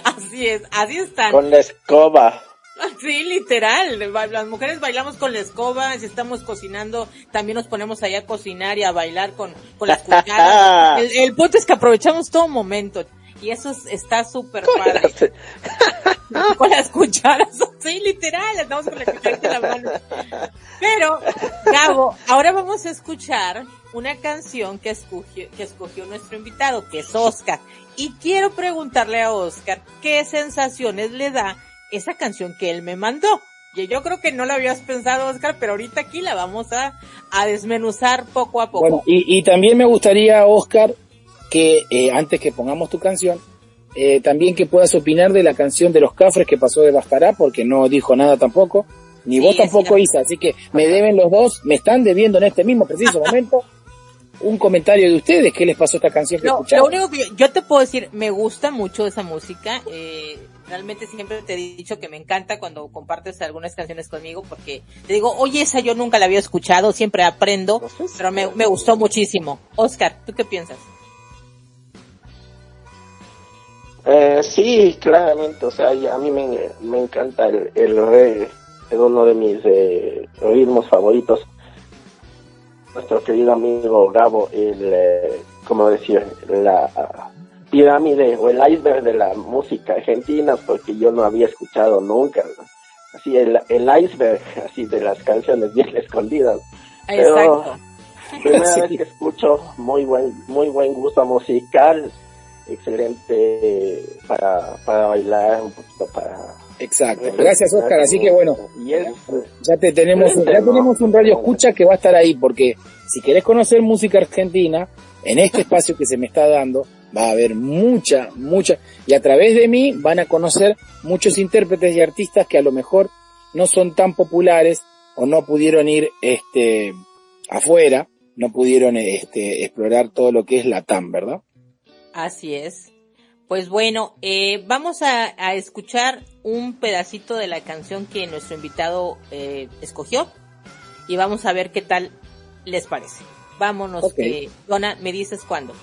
Así 0.05 0.47
es, 0.47 0.63
así 0.71 0.99
están. 0.99 1.33
Con 1.33 1.51
la 1.51 1.59
escoba. 1.59 2.43
Sí, 3.01 3.25
literal. 3.25 3.99
Las 4.31 4.47
mujeres 4.47 4.79
bailamos 4.79 5.17
con 5.17 5.33
la 5.33 5.41
escoba, 5.41 5.99
si 5.99 6.07
estamos 6.07 6.43
cocinando, 6.43 7.09
también 7.33 7.57
nos 7.57 7.67
ponemos 7.67 8.05
allá 8.05 8.21
a 8.21 8.25
cocinar 8.25 8.79
y 8.79 8.85
a 8.85 8.93
bailar 8.93 9.33
con, 9.33 9.53
con 9.79 9.89
las 9.89 9.99
cucharas. 10.03 11.01
El, 11.03 11.11
el 11.25 11.35
punto 11.35 11.59
es 11.59 11.67
que 11.67 11.73
aprovechamos 11.73 12.31
todo 12.31 12.47
momento. 12.47 13.05
Y 13.41 13.51
eso 13.51 13.71
es- 13.71 13.87
está 13.87 14.25
súper 14.25 14.65
padre. 14.77 15.33
con 16.57 16.71
las 16.71 16.89
cucharas, 16.91 17.49
sí, 17.79 18.01
literal, 18.05 18.59
estamos 18.59 18.85
con 18.87 18.99
la 18.99 19.05
cucharita 19.05 19.47
en 19.47 19.53
la 19.53 19.61
mano. 19.69 19.91
Pero, 20.81 21.21
Gabo, 21.65 22.17
ahora 22.29 22.53
vamos 22.53 22.85
a 22.87 22.91
escuchar 22.91 23.65
una 23.95 24.17
canción 24.17 24.79
que 24.79 24.91
escogió, 24.91 25.49
que 25.57 25.63
escogió 25.63 26.05
nuestro 26.07 26.37
invitado, 26.37 26.89
que 26.91 27.01
es 27.01 27.15
Oscar. 27.15 27.59
Y 27.97 28.13
quiero 28.21 28.51
preguntarle 28.51 29.23
a 29.23 29.33
Oscar 29.33 29.83
qué 30.03 30.25
sensaciones 30.25 31.11
le 31.13 31.31
da 31.31 31.57
esa 31.91 32.15
canción 32.15 32.55
que 32.59 32.71
él 32.71 32.83
me 32.83 32.97
mandó. 32.97 33.41
Y 33.75 33.87
yo 33.87 34.03
creo 34.03 34.21
que 34.21 34.33
no 34.33 34.45
la 34.45 34.55
habías 34.55 34.81
pensado, 34.81 35.29
Oscar, 35.29 35.57
pero 35.61 35.73
ahorita 35.73 36.01
aquí 36.03 36.21
la 36.21 36.35
vamos 36.35 36.73
a, 36.73 36.99
a 37.31 37.47
desmenuzar 37.47 38.25
poco 38.27 38.61
a 38.61 38.67
poco. 38.71 38.81
Bueno, 38.81 39.03
y, 39.07 39.39
y 39.39 39.43
también 39.43 39.77
me 39.79 39.85
gustaría, 39.85 40.47
Oscar, 40.47 40.95
que 41.51 41.85
eh, 41.91 42.11
antes 42.11 42.41
que 42.41 42.53
pongamos 42.53 42.91
tu 42.91 42.99
canción, 42.99 43.39
eh, 43.95 44.21
también 44.21 44.55
que 44.55 44.67
puedas 44.67 44.95
opinar 44.95 45.33
de 45.33 45.43
la 45.43 45.55
canción 45.55 45.93
de 45.93 46.01
los 46.01 46.13
Cafres 46.15 46.47
que 46.47 46.59
pasó 46.59 46.83
de 46.83 46.93
Bastará, 46.93 47.33
porque 47.33 47.65
no 47.65 47.89
dijo 47.89 48.15
nada 48.15 48.37
tampoco, 48.37 48.87
ni 49.25 49.37
Sí, 49.37 49.41
vos 49.41 49.57
tampoco, 49.57 49.99
Isa, 49.99 50.21
así 50.21 50.37
que 50.37 50.55
me 50.73 50.87
deben 50.87 51.17
los 51.17 51.31
dos, 51.31 51.61
me 51.65 51.75
están 51.75 52.05
debiendo 52.05 52.39
en 52.39 52.45
este 52.45 52.65
mismo 52.65 52.87
preciso 52.87 53.21
momento 53.21 53.65
un 54.41 54.57
comentario 54.57 55.11
de 55.11 55.17
ustedes, 55.17 55.53
qué 55.53 55.67
les 55.67 55.77
pasó 55.77 55.97
a 55.97 55.99
esta 55.99 56.11
canción 56.11 56.41
que 56.41 56.47
Lo, 56.47 56.55
escucharon. 56.55 56.91
lo 56.91 56.97
único 56.97 57.11
que 57.11 57.19
yo, 57.19 57.35
yo 57.37 57.51
te 57.51 57.63
puedo 57.63 57.81
decir, 57.81 58.09
me 58.13 58.31
gusta 58.31 58.71
mucho 58.71 59.07
esa 59.07 59.23
música. 59.23 59.83
Eh, 59.91 60.39
realmente 60.69 61.07
siempre 61.07 61.43
te 61.43 61.55
he 61.55 61.57
dicho 61.57 61.99
que 61.99 62.09
me 62.09 62.17
encanta 62.17 62.59
cuando 62.59 62.89
compartes 62.89 63.41
algunas 63.43 63.75
canciones 63.75 64.09
conmigo 64.09 64.43
porque 64.49 64.83
te 65.07 65.15
digo, 65.15 65.35
oye, 65.39 65.63
esa 65.63 65.81
yo 65.81 65.95
nunca 65.95 66.19
la 66.19 66.27
había 66.27 66.39
escuchado, 66.39 66.93
siempre 66.93 67.25
aprendo, 67.25 67.83
pero 68.17 68.31
me, 68.31 68.47
me 68.55 68.67
gustó 68.67 68.97
muchísimo. 68.97 69.59
Oscar, 69.77 70.17
¿tú 70.25 70.33
qué 70.35 70.45
piensas? 70.45 70.77
Eh, 74.05 74.41
sí, 74.43 74.97
claramente, 75.01 75.67
o 75.67 75.71
sea, 75.71 75.91
a 75.91 76.19
mí 76.19 76.31
me, 76.31 76.71
me 76.81 76.99
encanta 77.03 77.47
el, 77.49 77.71
el 77.75 77.97
reggae, 77.97 78.49
es 78.91 78.99
uno 78.99 79.25
de 79.25 79.35
mis 79.35 79.59
eh, 79.65 80.29
ritmos 80.41 80.89
favoritos. 80.89 81.41
Nuestro 82.95 83.23
querido 83.23 83.53
amigo 83.53 84.11
Gabo, 84.11 84.49
el, 84.53 84.77
eh, 84.81 85.43
como 85.67 85.89
decir, 85.91 86.25
la 86.49 86.91
pirámide 87.71 88.37
o 88.37 88.49
el 88.49 88.61
iceberg 88.73 89.03
de 89.03 89.15
la 89.15 89.35
música 89.35 89.93
argentina, 89.95 90.57
porque 90.57 90.97
yo 90.97 91.13
no 91.13 91.23
había 91.23 91.47
escuchado 91.47 92.01
nunca, 92.01 92.43
¿no? 92.57 92.65
así 93.15 93.37
el, 93.37 93.59
el 93.69 94.05
iceberg, 94.05 94.41
así 94.65 94.87
de 94.87 95.01
las 95.01 95.23
canciones 95.23 95.73
bien 95.75 95.95
escondidas. 95.97 96.61
Pero 97.07 97.65
primera 98.43 98.65
Sí. 98.75 98.81
vez 98.81 98.91
que 98.99 99.03
escucho, 99.05 99.61
muy 99.79 100.05
buen, 100.05 100.33
muy 100.49 100.69
buen 100.69 100.93
gusto 100.95 101.25
musical, 101.25 102.11
excelente 102.69 104.05
para, 104.27 104.77
para 104.85 105.07
bailar, 105.07 105.63
un 105.63 105.73
poquito 105.73 106.07
para... 106.13 106.37
Exacto. 106.79 107.33
Gracias, 107.37 107.73
Oscar. 107.75 108.01
Así 108.01 108.21
que 108.21 108.31
bueno, 108.31 108.57
ya 109.63 109.77
te 109.77 109.93
tenemos, 109.93 110.35
ya 110.35 110.61
tenemos 110.61 111.01
un 111.01 111.13
radio 111.13 111.39
escucha 111.39 111.73
que 111.73 111.85
va 111.85 111.93
a 111.93 111.97
estar 111.97 112.15
ahí, 112.15 112.35
porque 112.35 112.77
si 113.09 113.21
querés 113.21 113.43
conocer 113.43 113.83
música 113.83 114.19
argentina, 114.19 114.89
en 115.25 115.39
este 115.39 115.63
espacio 115.63 115.97
que 115.97 116.07
se 116.07 116.17
me 116.17 116.27
está 116.27 116.47
dando, 116.47 116.87
va 117.17 117.27
a 117.27 117.31
haber 117.31 117.55
mucha, 117.55 118.29
mucha, 118.37 118.79
y 119.07 119.15
a 119.15 119.21
través 119.21 119.55
de 119.55 119.69
mí 119.69 119.93
van 119.93 120.19
a 120.19 120.27
conocer 120.27 120.77
muchos 121.03 121.39
intérpretes 121.39 121.97
y 121.97 122.01
artistas 122.01 122.47
que 122.47 122.59
a 122.59 122.63
lo 122.63 122.73
mejor 122.73 123.11
no 123.55 123.67
son 123.67 123.95
tan 123.95 124.15
populares 124.15 124.83
o 125.17 125.27
no 125.27 125.45
pudieron 125.45 125.89
ir, 125.89 126.11
este, 126.23 126.95
afuera, 127.49 128.09
no 128.37 128.53
pudieron, 128.53 128.97
este, 128.97 129.65
explorar 129.65 130.11
todo 130.11 130.31
lo 130.31 130.45
que 130.45 130.59
es 130.59 130.67
la 130.67 130.83
TAM, 130.83 131.11
¿verdad? 131.11 131.41
Así 132.19 132.53
es. 132.55 132.91
Pues 133.47 133.69
bueno, 133.69 134.17
eh, 134.23 134.65
vamos 134.67 135.03
a, 135.03 135.35
a 135.39 135.55
escuchar 135.55 136.23
un 136.43 136.75
pedacito 136.75 137.37
de 137.37 137.47
la 137.47 137.61
canción 137.61 138.07
que 138.07 138.27
nuestro 138.27 138.57
invitado 138.57 139.19
eh, 139.31 139.69
escogió 139.81 140.29
y 141.07 141.17
vamos 141.17 141.47
a 141.47 141.53
ver 141.53 141.71
qué 141.71 141.81
tal 141.81 142.11
les 142.65 142.89
parece. 142.89 143.23
Vámonos, 143.61 144.03
Ok. 144.03 144.15
que, 144.17 144.51
Donna, 144.67 144.97
me 145.01 145.13
dices 145.13 145.43
cuándo. 145.47 145.75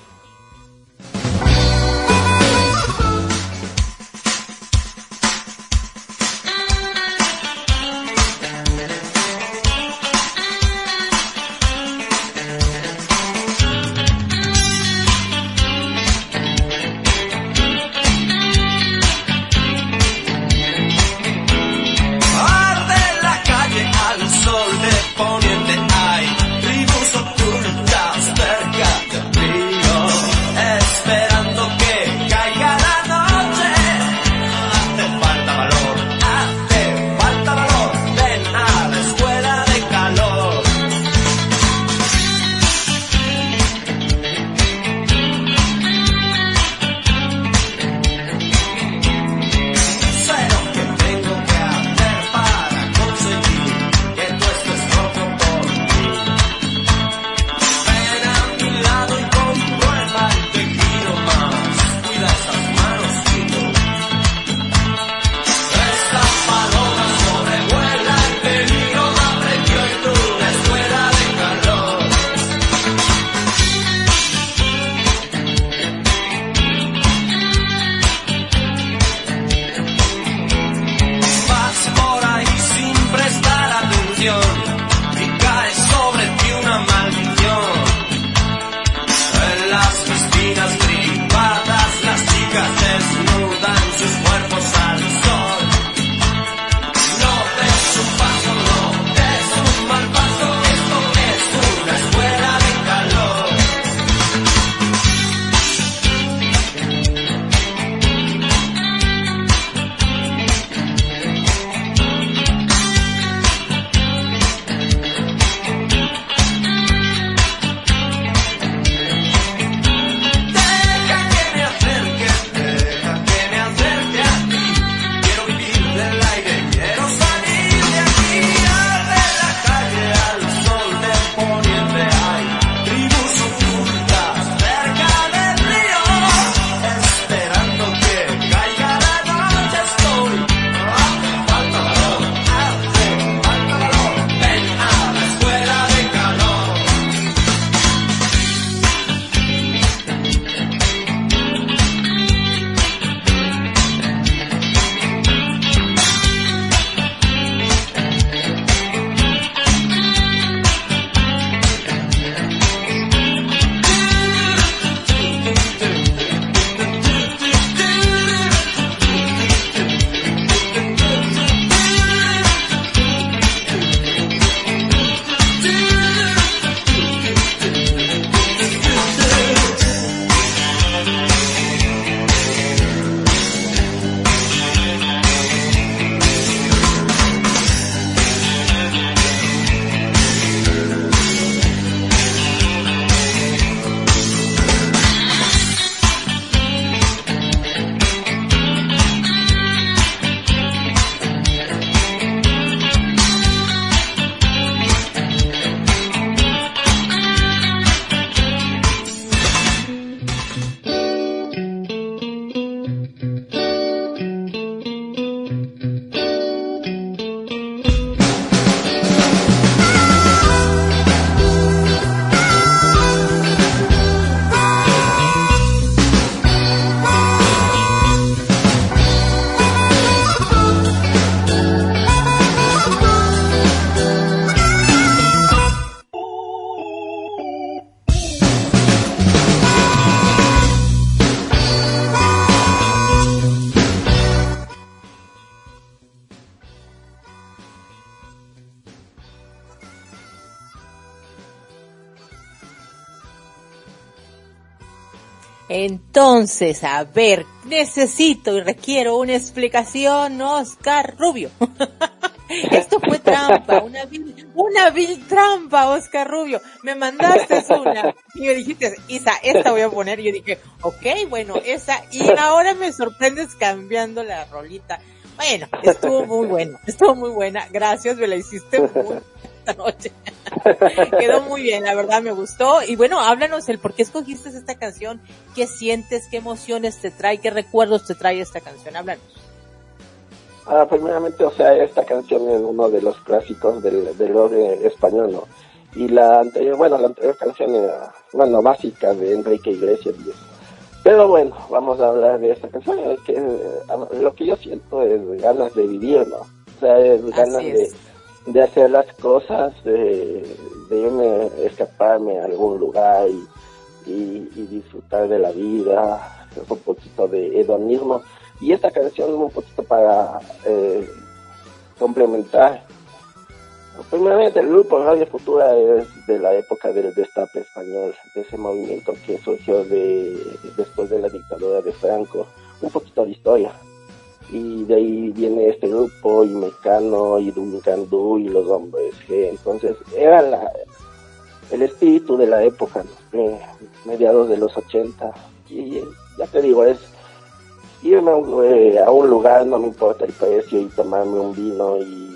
Entonces, 256.36 256.84
a 256.84 257.02
ver, 257.06 257.46
necesito 257.64 258.58
y 258.58 258.60
requiero 258.60 259.16
una 259.16 259.36
explicación, 259.38 260.42
Oscar 260.42 261.16
Rubio. 261.18 261.50
Esto 262.72 263.00
fue 263.00 263.20
trampa, 263.20 263.82
una 263.82 264.04
vil, 264.04 264.46
una 264.54 264.90
vil 264.90 265.26
trampa, 265.30 265.88
Oscar 265.88 266.30
Rubio. 266.30 266.60
Me 266.84 266.94
mandaste 266.94 267.64
una 267.74 268.14
y 268.34 268.42
me 268.42 268.54
dijiste, 268.54 268.98
Isa, 269.08 269.32
esta 269.44 269.72
voy 269.72 269.80
a 269.80 269.90
poner. 269.90 270.20
Y 270.20 270.26
yo 270.26 270.34
dije, 270.34 270.60
ok, 270.82 271.30
bueno, 271.30 271.56
esa. 271.64 272.04
Y 272.12 272.30
ahora 272.38 272.74
me 272.74 272.92
sorprendes 272.92 273.56
cambiando 273.56 274.22
la 274.22 274.44
rolita. 274.44 275.00
Bueno, 275.38 275.70
estuvo 275.84 276.26
muy 276.26 276.48
bueno, 276.48 276.78
estuvo 276.86 277.16
muy 277.16 277.30
buena. 277.30 277.66
Gracias, 277.72 278.18
me 278.18 278.28
la 278.28 278.36
hiciste 278.36 278.82
muy 278.82 279.22
esta 279.66 279.74
noche. 279.74 280.12
Quedó 281.20 281.42
muy 281.42 281.62
bien, 281.62 281.84
la 281.84 281.96
verdad 281.96 282.22
me 282.22 282.32
gustó. 282.32 282.84
Y 282.84 282.96
bueno, 282.96 283.20
háblanos 283.20 283.68
el 283.70 283.80
por 283.80 283.94
qué 283.94 284.04
escogiste 284.04 284.50
esta 284.50 284.76
canción, 284.76 285.22
qué 285.56 285.68
sientes, 285.68 286.28
qué 286.30 286.38
emociones 286.38 287.02
te 287.02 287.12
trae, 287.12 287.40
qué 287.40 287.50
recuerdos 287.50 288.06
te 288.06 288.16
trae 288.16 288.40
esta 288.40 288.62
canción. 288.62 288.96
Háblanos. 288.96 289.24
Ah, 290.68 290.88
primeramente, 290.90 291.44
o 291.44 291.52
sea, 291.52 291.76
esta 291.76 292.04
canción 292.06 292.50
es 292.50 292.60
uno 292.62 292.90
de 292.90 293.02
los 293.02 293.18
clásicos 293.22 293.84
del, 293.84 294.18
del 294.18 294.34
rock 294.34 294.54
español, 294.84 295.32
¿no? 295.32 295.44
Y 295.96 296.10
la 296.10 296.40
anterior, 296.40 296.76
bueno, 296.76 296.98
la 296.98 297.08
anterior 297.08 297.38
canción 297.38 297.74
era, 297.76 298.14
bueno, 298.34 298.62
básica 298.62 299.14
de 299.14 299.34
Enrique 299.34 299.72
Iglesias. 299.72 300.16
Pero 301.04 301.28
bueno, 301.28 301.56
vamos 301.70 302.00
a 302.00 302.08
hablar 302.08 302.40
de 302.40 302.52
esta 302.52 302.68
canción, 302.68 302.98
que 303.26 303.34
eh, 303.34 304.20
lo 304.20 304.34
que 304.34 304.48
yo 304.48 304.56
siento 304.56 305.04
es 305.04 305.22
ganas 305.40 305.74
de 305.76 305.86
vivir, 305.86 306.28
¿no? 306.28 306.38
O 306.38 306.80
sea, 306.80 307.00
es 307.00 307.24
ganas 307.28 307.64
de, 307.64 307.92
de 308.46 308.62
hacer 308.62 308.92
las 308.92 309.12
cosas, 309.16 309.74
de, 309.84 310.46
de 310.90 311.00
irme, 311.00 311.50
escaparme 311.64 312.40
a 312.40 312.46
algún 312.46 312.80
lugar 312.80 313.28
y, 313.30 314.12
y, 314.12 314.50
y 314.56 314.68
disfrutar 314.68 315.28
de 315.28 315.40
la 315.40 315.52
vida, 315.52 316.48
un 316.70 316.78
poquito 316.80 317.28
de 317.28 317.60
hedonismo 317.60 318.22
y 318.62 318.72
esta 318.72 318.92
canción 318.92 319.34
un 319.34 319.50
poquito 319.50 319.84
para 319.84 320.40
eh, 320.66 321.08
complementar. 322.00 322.86
Primeramente, 324.10 324.60
el 324.60 324.68
grupo 324.68 325.04
Radio 325.04 325.26
Futura 325.28 325.76
es 325.76 326.08
de 326.28 326.40
la 326.40 326.54
época 326.54 326.92
del 326.92 327.14
destape 327.14 327.62
español, 327.62 328.14
de 328.34 328.42
ese 328.42 328.58
movimiento 328.58 329.14
que 329.26 329.38
surgió 329.38 329.86
de, 329.86 330.38
después 330.76 331.10
de 331.10 331.20
la 331.20 331.30
dictadura 331.30 331.82
de 331.82 331.94
Franco, 331.94 332.46
un 332.82 332.90
poquito 332.90 333.26
de 333.26 333.32
historia. 333.32 333.72
Y 334.52 334.84
de 334.84 334.96
ahí 334.96 335.32
viene 335.32 335.70
este 335.70 335.88
grupo, 335.88 336.44
y 336.44 336.50
Mecano, 336.50 337.40
y 337.40 337.52
Duncandú, 337.52 338.38
y 338.38 338.48
los 338.48 338.68
hombres 338.68 339.14
G. 339.28 339.50
Entonces, 339.50 339.96
era 340.16 340.42
la, 340.42 340.72
el 341.72 341.82
espíritu 341.82 342.38
de 342.38 342.48
la 342.48 342.64
época, 342.64 343.04
mediados 344.06 344.50
de 344.50 344.58
los 344.58 344.76
80. 344.78 345.34
Y 345.70 346.02
ya 346.38 346.48
te 346.52 346.62
digo, 346.62 346.86
es 346.86 347.00
irme 348.04 348.32
a 348.32 349.12
un 349.12 349.30
lugar, 349.30 349.66
no 349.66 349.80
me 349.80 349.88
importa 349.88 350.26
el 350.26 350.34
precio, 350.34 350.80
y 350.80 350.86
tomarme 350.86 351.40
un 351.40 351.56
vino 351.56 351.98
y 351.98 352.36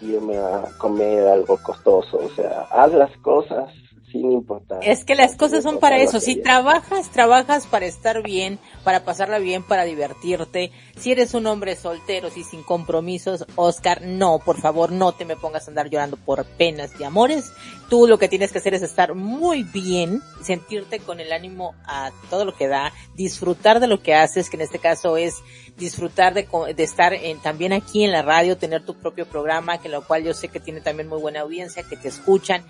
irme 0.00 0.38
a 0.38 0.64
comer 0.78 1.26
algo 1.26 1.56
costoso. 1.58 2.18
O 2.18 2.28
sea, 2.36 2.66
haz 2.70 2.92
las 2.92 3.16
cosas 3.18 3.68
sin 4.12 4.30
importar. 4.30 4.78
Es 4.82 5.04
que 5.04 5.14
las 5.14 5.36
cosas 5.36 5.62
son 5.62 5.78
para 5.78 5.96
eso. 5.96 6.20
Si 6.20 6.36
trabajas, 6.36 7.10
trabajas 7.10 7.66
para 7.66 7.86
estar 7.86 8.22
bien, 8.22 8.58
para 8.84 9.04
pasarla 9.04 9.38
bien, 9.38 9.62
para 9.62 9.84
divertirte. 9.84 10.70
Si 10.96 11.12
eres 11.12 11.34
un 11.34 11.46
hombre 11.46 11.74
soltero 11.74 12.28
y 12.36 12.44
sin 12.44 12.62
compromisos, 12.62 13.46
Oscar, 13.56 14.02
no, 14.02 14.38
por 14.38 14.60
favor, 14.60 14.92
no 14.92 15.12
te 15.12 15.24
me 15.24 15.36
pongas 15.36 15.66
a 15.66 15.70
andar 15.70 15.88
llorando 15.88 16.18
por 16.18 16.44
penas 16.44 16.92
y 17.00 17.04
amores. 17.04 17.52
Tú 17.88 18.06
lo 18.06 18.18
que 18.18 18.28
tienes 18.28 18.52
que 18.52 18.58
hacer 18.58 18.74
es 18.74 18.82
estar 18.82 19.14
muy 19.14 19.64
bien, 19.64 20.20
sentirte 20.42 21.00
con 21.00 21.18
el 21.18 21.32
ánimo 21.32 21.74
a 21.84 22.10
todo 22.30 22.44
lo 22.44 22.54
que 22.54 22.68
da, 22.68 22.92
disfrutar 23.14 23.80
de 23.80 23.86
lo 23.86 24.02
que 24.02 24.14
haces, 24.14 24.50
que 24.50 24.56
en 24.56 24.62
este 24.62 24.78
caso 24.78 25.16
es 25.16 25.34
disfrutar 25.76 26.34
de, 26.34 26.46
de 26.74 26.82
estar 26.82 27.14
en, 27.14 27.40
también 27.40 27.72
aquí 27.72 28.04
en 28.04 28.12
la 28.12 28.22
radio, 28.22 28.58
tener 28.58 28.84
tu 28.84 28.94
propio 28.94 29.26
programa, 29.26 29.78
que 29.78 29.88
lo 29.88 30.06
cual 30.06 30.24
yo 30.24 30.34
sé 30.34 30.48
que 30.48 30.60
tiene 30.60 30.80
también 30.80 31.08
muy 31.08 31.20
buena 31.20 31.40
audiencia, 31.40 31.82
que 31.82 31.96
te 31.96 32.08
escuchan 32.08 32.62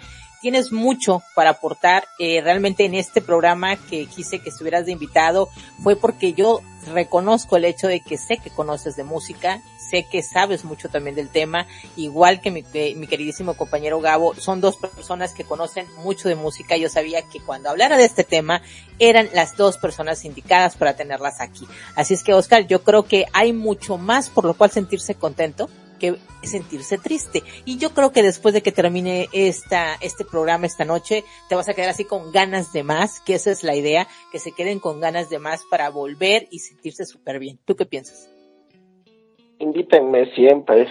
tienes 0.42 0.72
mucho 0.72 1.22
para 1.34 1.50
aportar. 1.50 2.04
Eh, 2.18 2.42
realmente 2.42 2.84
en 2.84 2.94
este 2.94 3.22
programa 3.22 3.76
que 3.76 4.06
quise 4.06 4.40
que 4.40 4.50
estuvieras 4.50 4.84
de 4.84 4.92
invitado 4.92 5.48
fue 5.82 5.96
porque 5.96 6.34
yo 6.34 6.60
reconozco 6.92 7.56
el 7.56 7.64
hecho 7.64 7.86
de 7.86 8.00
que 8.00 8.18
sé 8.18 8.38
que 8.38 8.50
conoces 8.50 8.96
de 8.96 9.04
música, 9.04 9.62
sé 9.78 10.04
que 10.10 10.20
sabes 10.20 10.64
mucho 10.64 10.88
también 10.88 11.14
del 11.14 11.28
tema, 11.28 11.68
igual 11.96 12.40
que 12.40 12.50
mi, 12.50 12.64
eh, 12.74 12.94
mi 12.96 13.06
queridísimo 13.06 13.54
compañero 13.54 14.00
Gabo, 14.00 14.34
son 14.34 14.60
dos 14.60 14.76
personas 14.76 15.32
que 15.32 15.44
conocen 15.44 15.86
mucho 15.98 16.28
de 16.28 16.34
música. 16.34 16.76
Yo 16.76 16.88
sabía 16.88 17.22
que 17.22 17.38
cuando 17.38 17.70
hablara 17.70 17.96
de 17.96 18.04
este 18.04 18.24
tema 18.24 18.62
eran 18.98 19.28
las 19.32 19.56
dos 19.56 19.78
personas 19.78 20.24
indicadas 20.24 20.74
para 20.76 20.96
tenerlas 20.96 21.40
aquí. 21.40 21.68
Así 21.94 22.14
es 22.14 22.24
que 22.24 22.34
Oscar, 22.34 22.66
yo 22.66 22.82
creo 22.82 23.04
que 23.04 23.26
hay 23.32 23.52
mucho 23.52 23.96
más 23.96 24.28
por 24.28 24.44
lo 24.44 24.54
cual 24.54 24.72
sentirse 24.72 25.14
contento 25.14 25.70
que 26.02 26.16
sentirse 26.42 26.98
triste. 26.98 27.44
Y 27.64 27.78
yo 27.78 27.90
creo 27.90 28.10
que 28.10 28.24
después 28.24 28.52
de 28.52 28.60
que 28.60 28.72
termine 28.72 29.28
esta, 29.32 29.94
este 30.00 30.24
programa 30.24 30.66
esta 30.66 30.84
noche, 30.84 31.22
te 31.48 31.54
vas 31.54 31.68
a 31.68 31.74
quedar 31.74 31.90
así 31.90 32.04
con 32.04 32.32
ganas 32.32 32.72
de 32.72 32.82
más, 32.82 33.20
que 33.20 33.34
esa 33.34 33.52
es 33.52 33.62
la 33.62 33.76
idea, 33.76 34.08
que 34.32 34.40
se 34.40 34.50
queden 34.50 34.80
con 34.80 35.00
ganas 35.00 35.30
de 35.30 35.38
más 35.38 35.62
para 35.70 35.90
volver 35.90 36.48
y 36.50 36.58
sentirse 36.58 37.06
súper 37.06 37.38
bien. 37.38 37.60
¿Tú 37.64 37.76
qué 37.76 37.86
piensas? 37.86 38.28
Invítenme 39.60 40.34
siempre, 40.34 40.88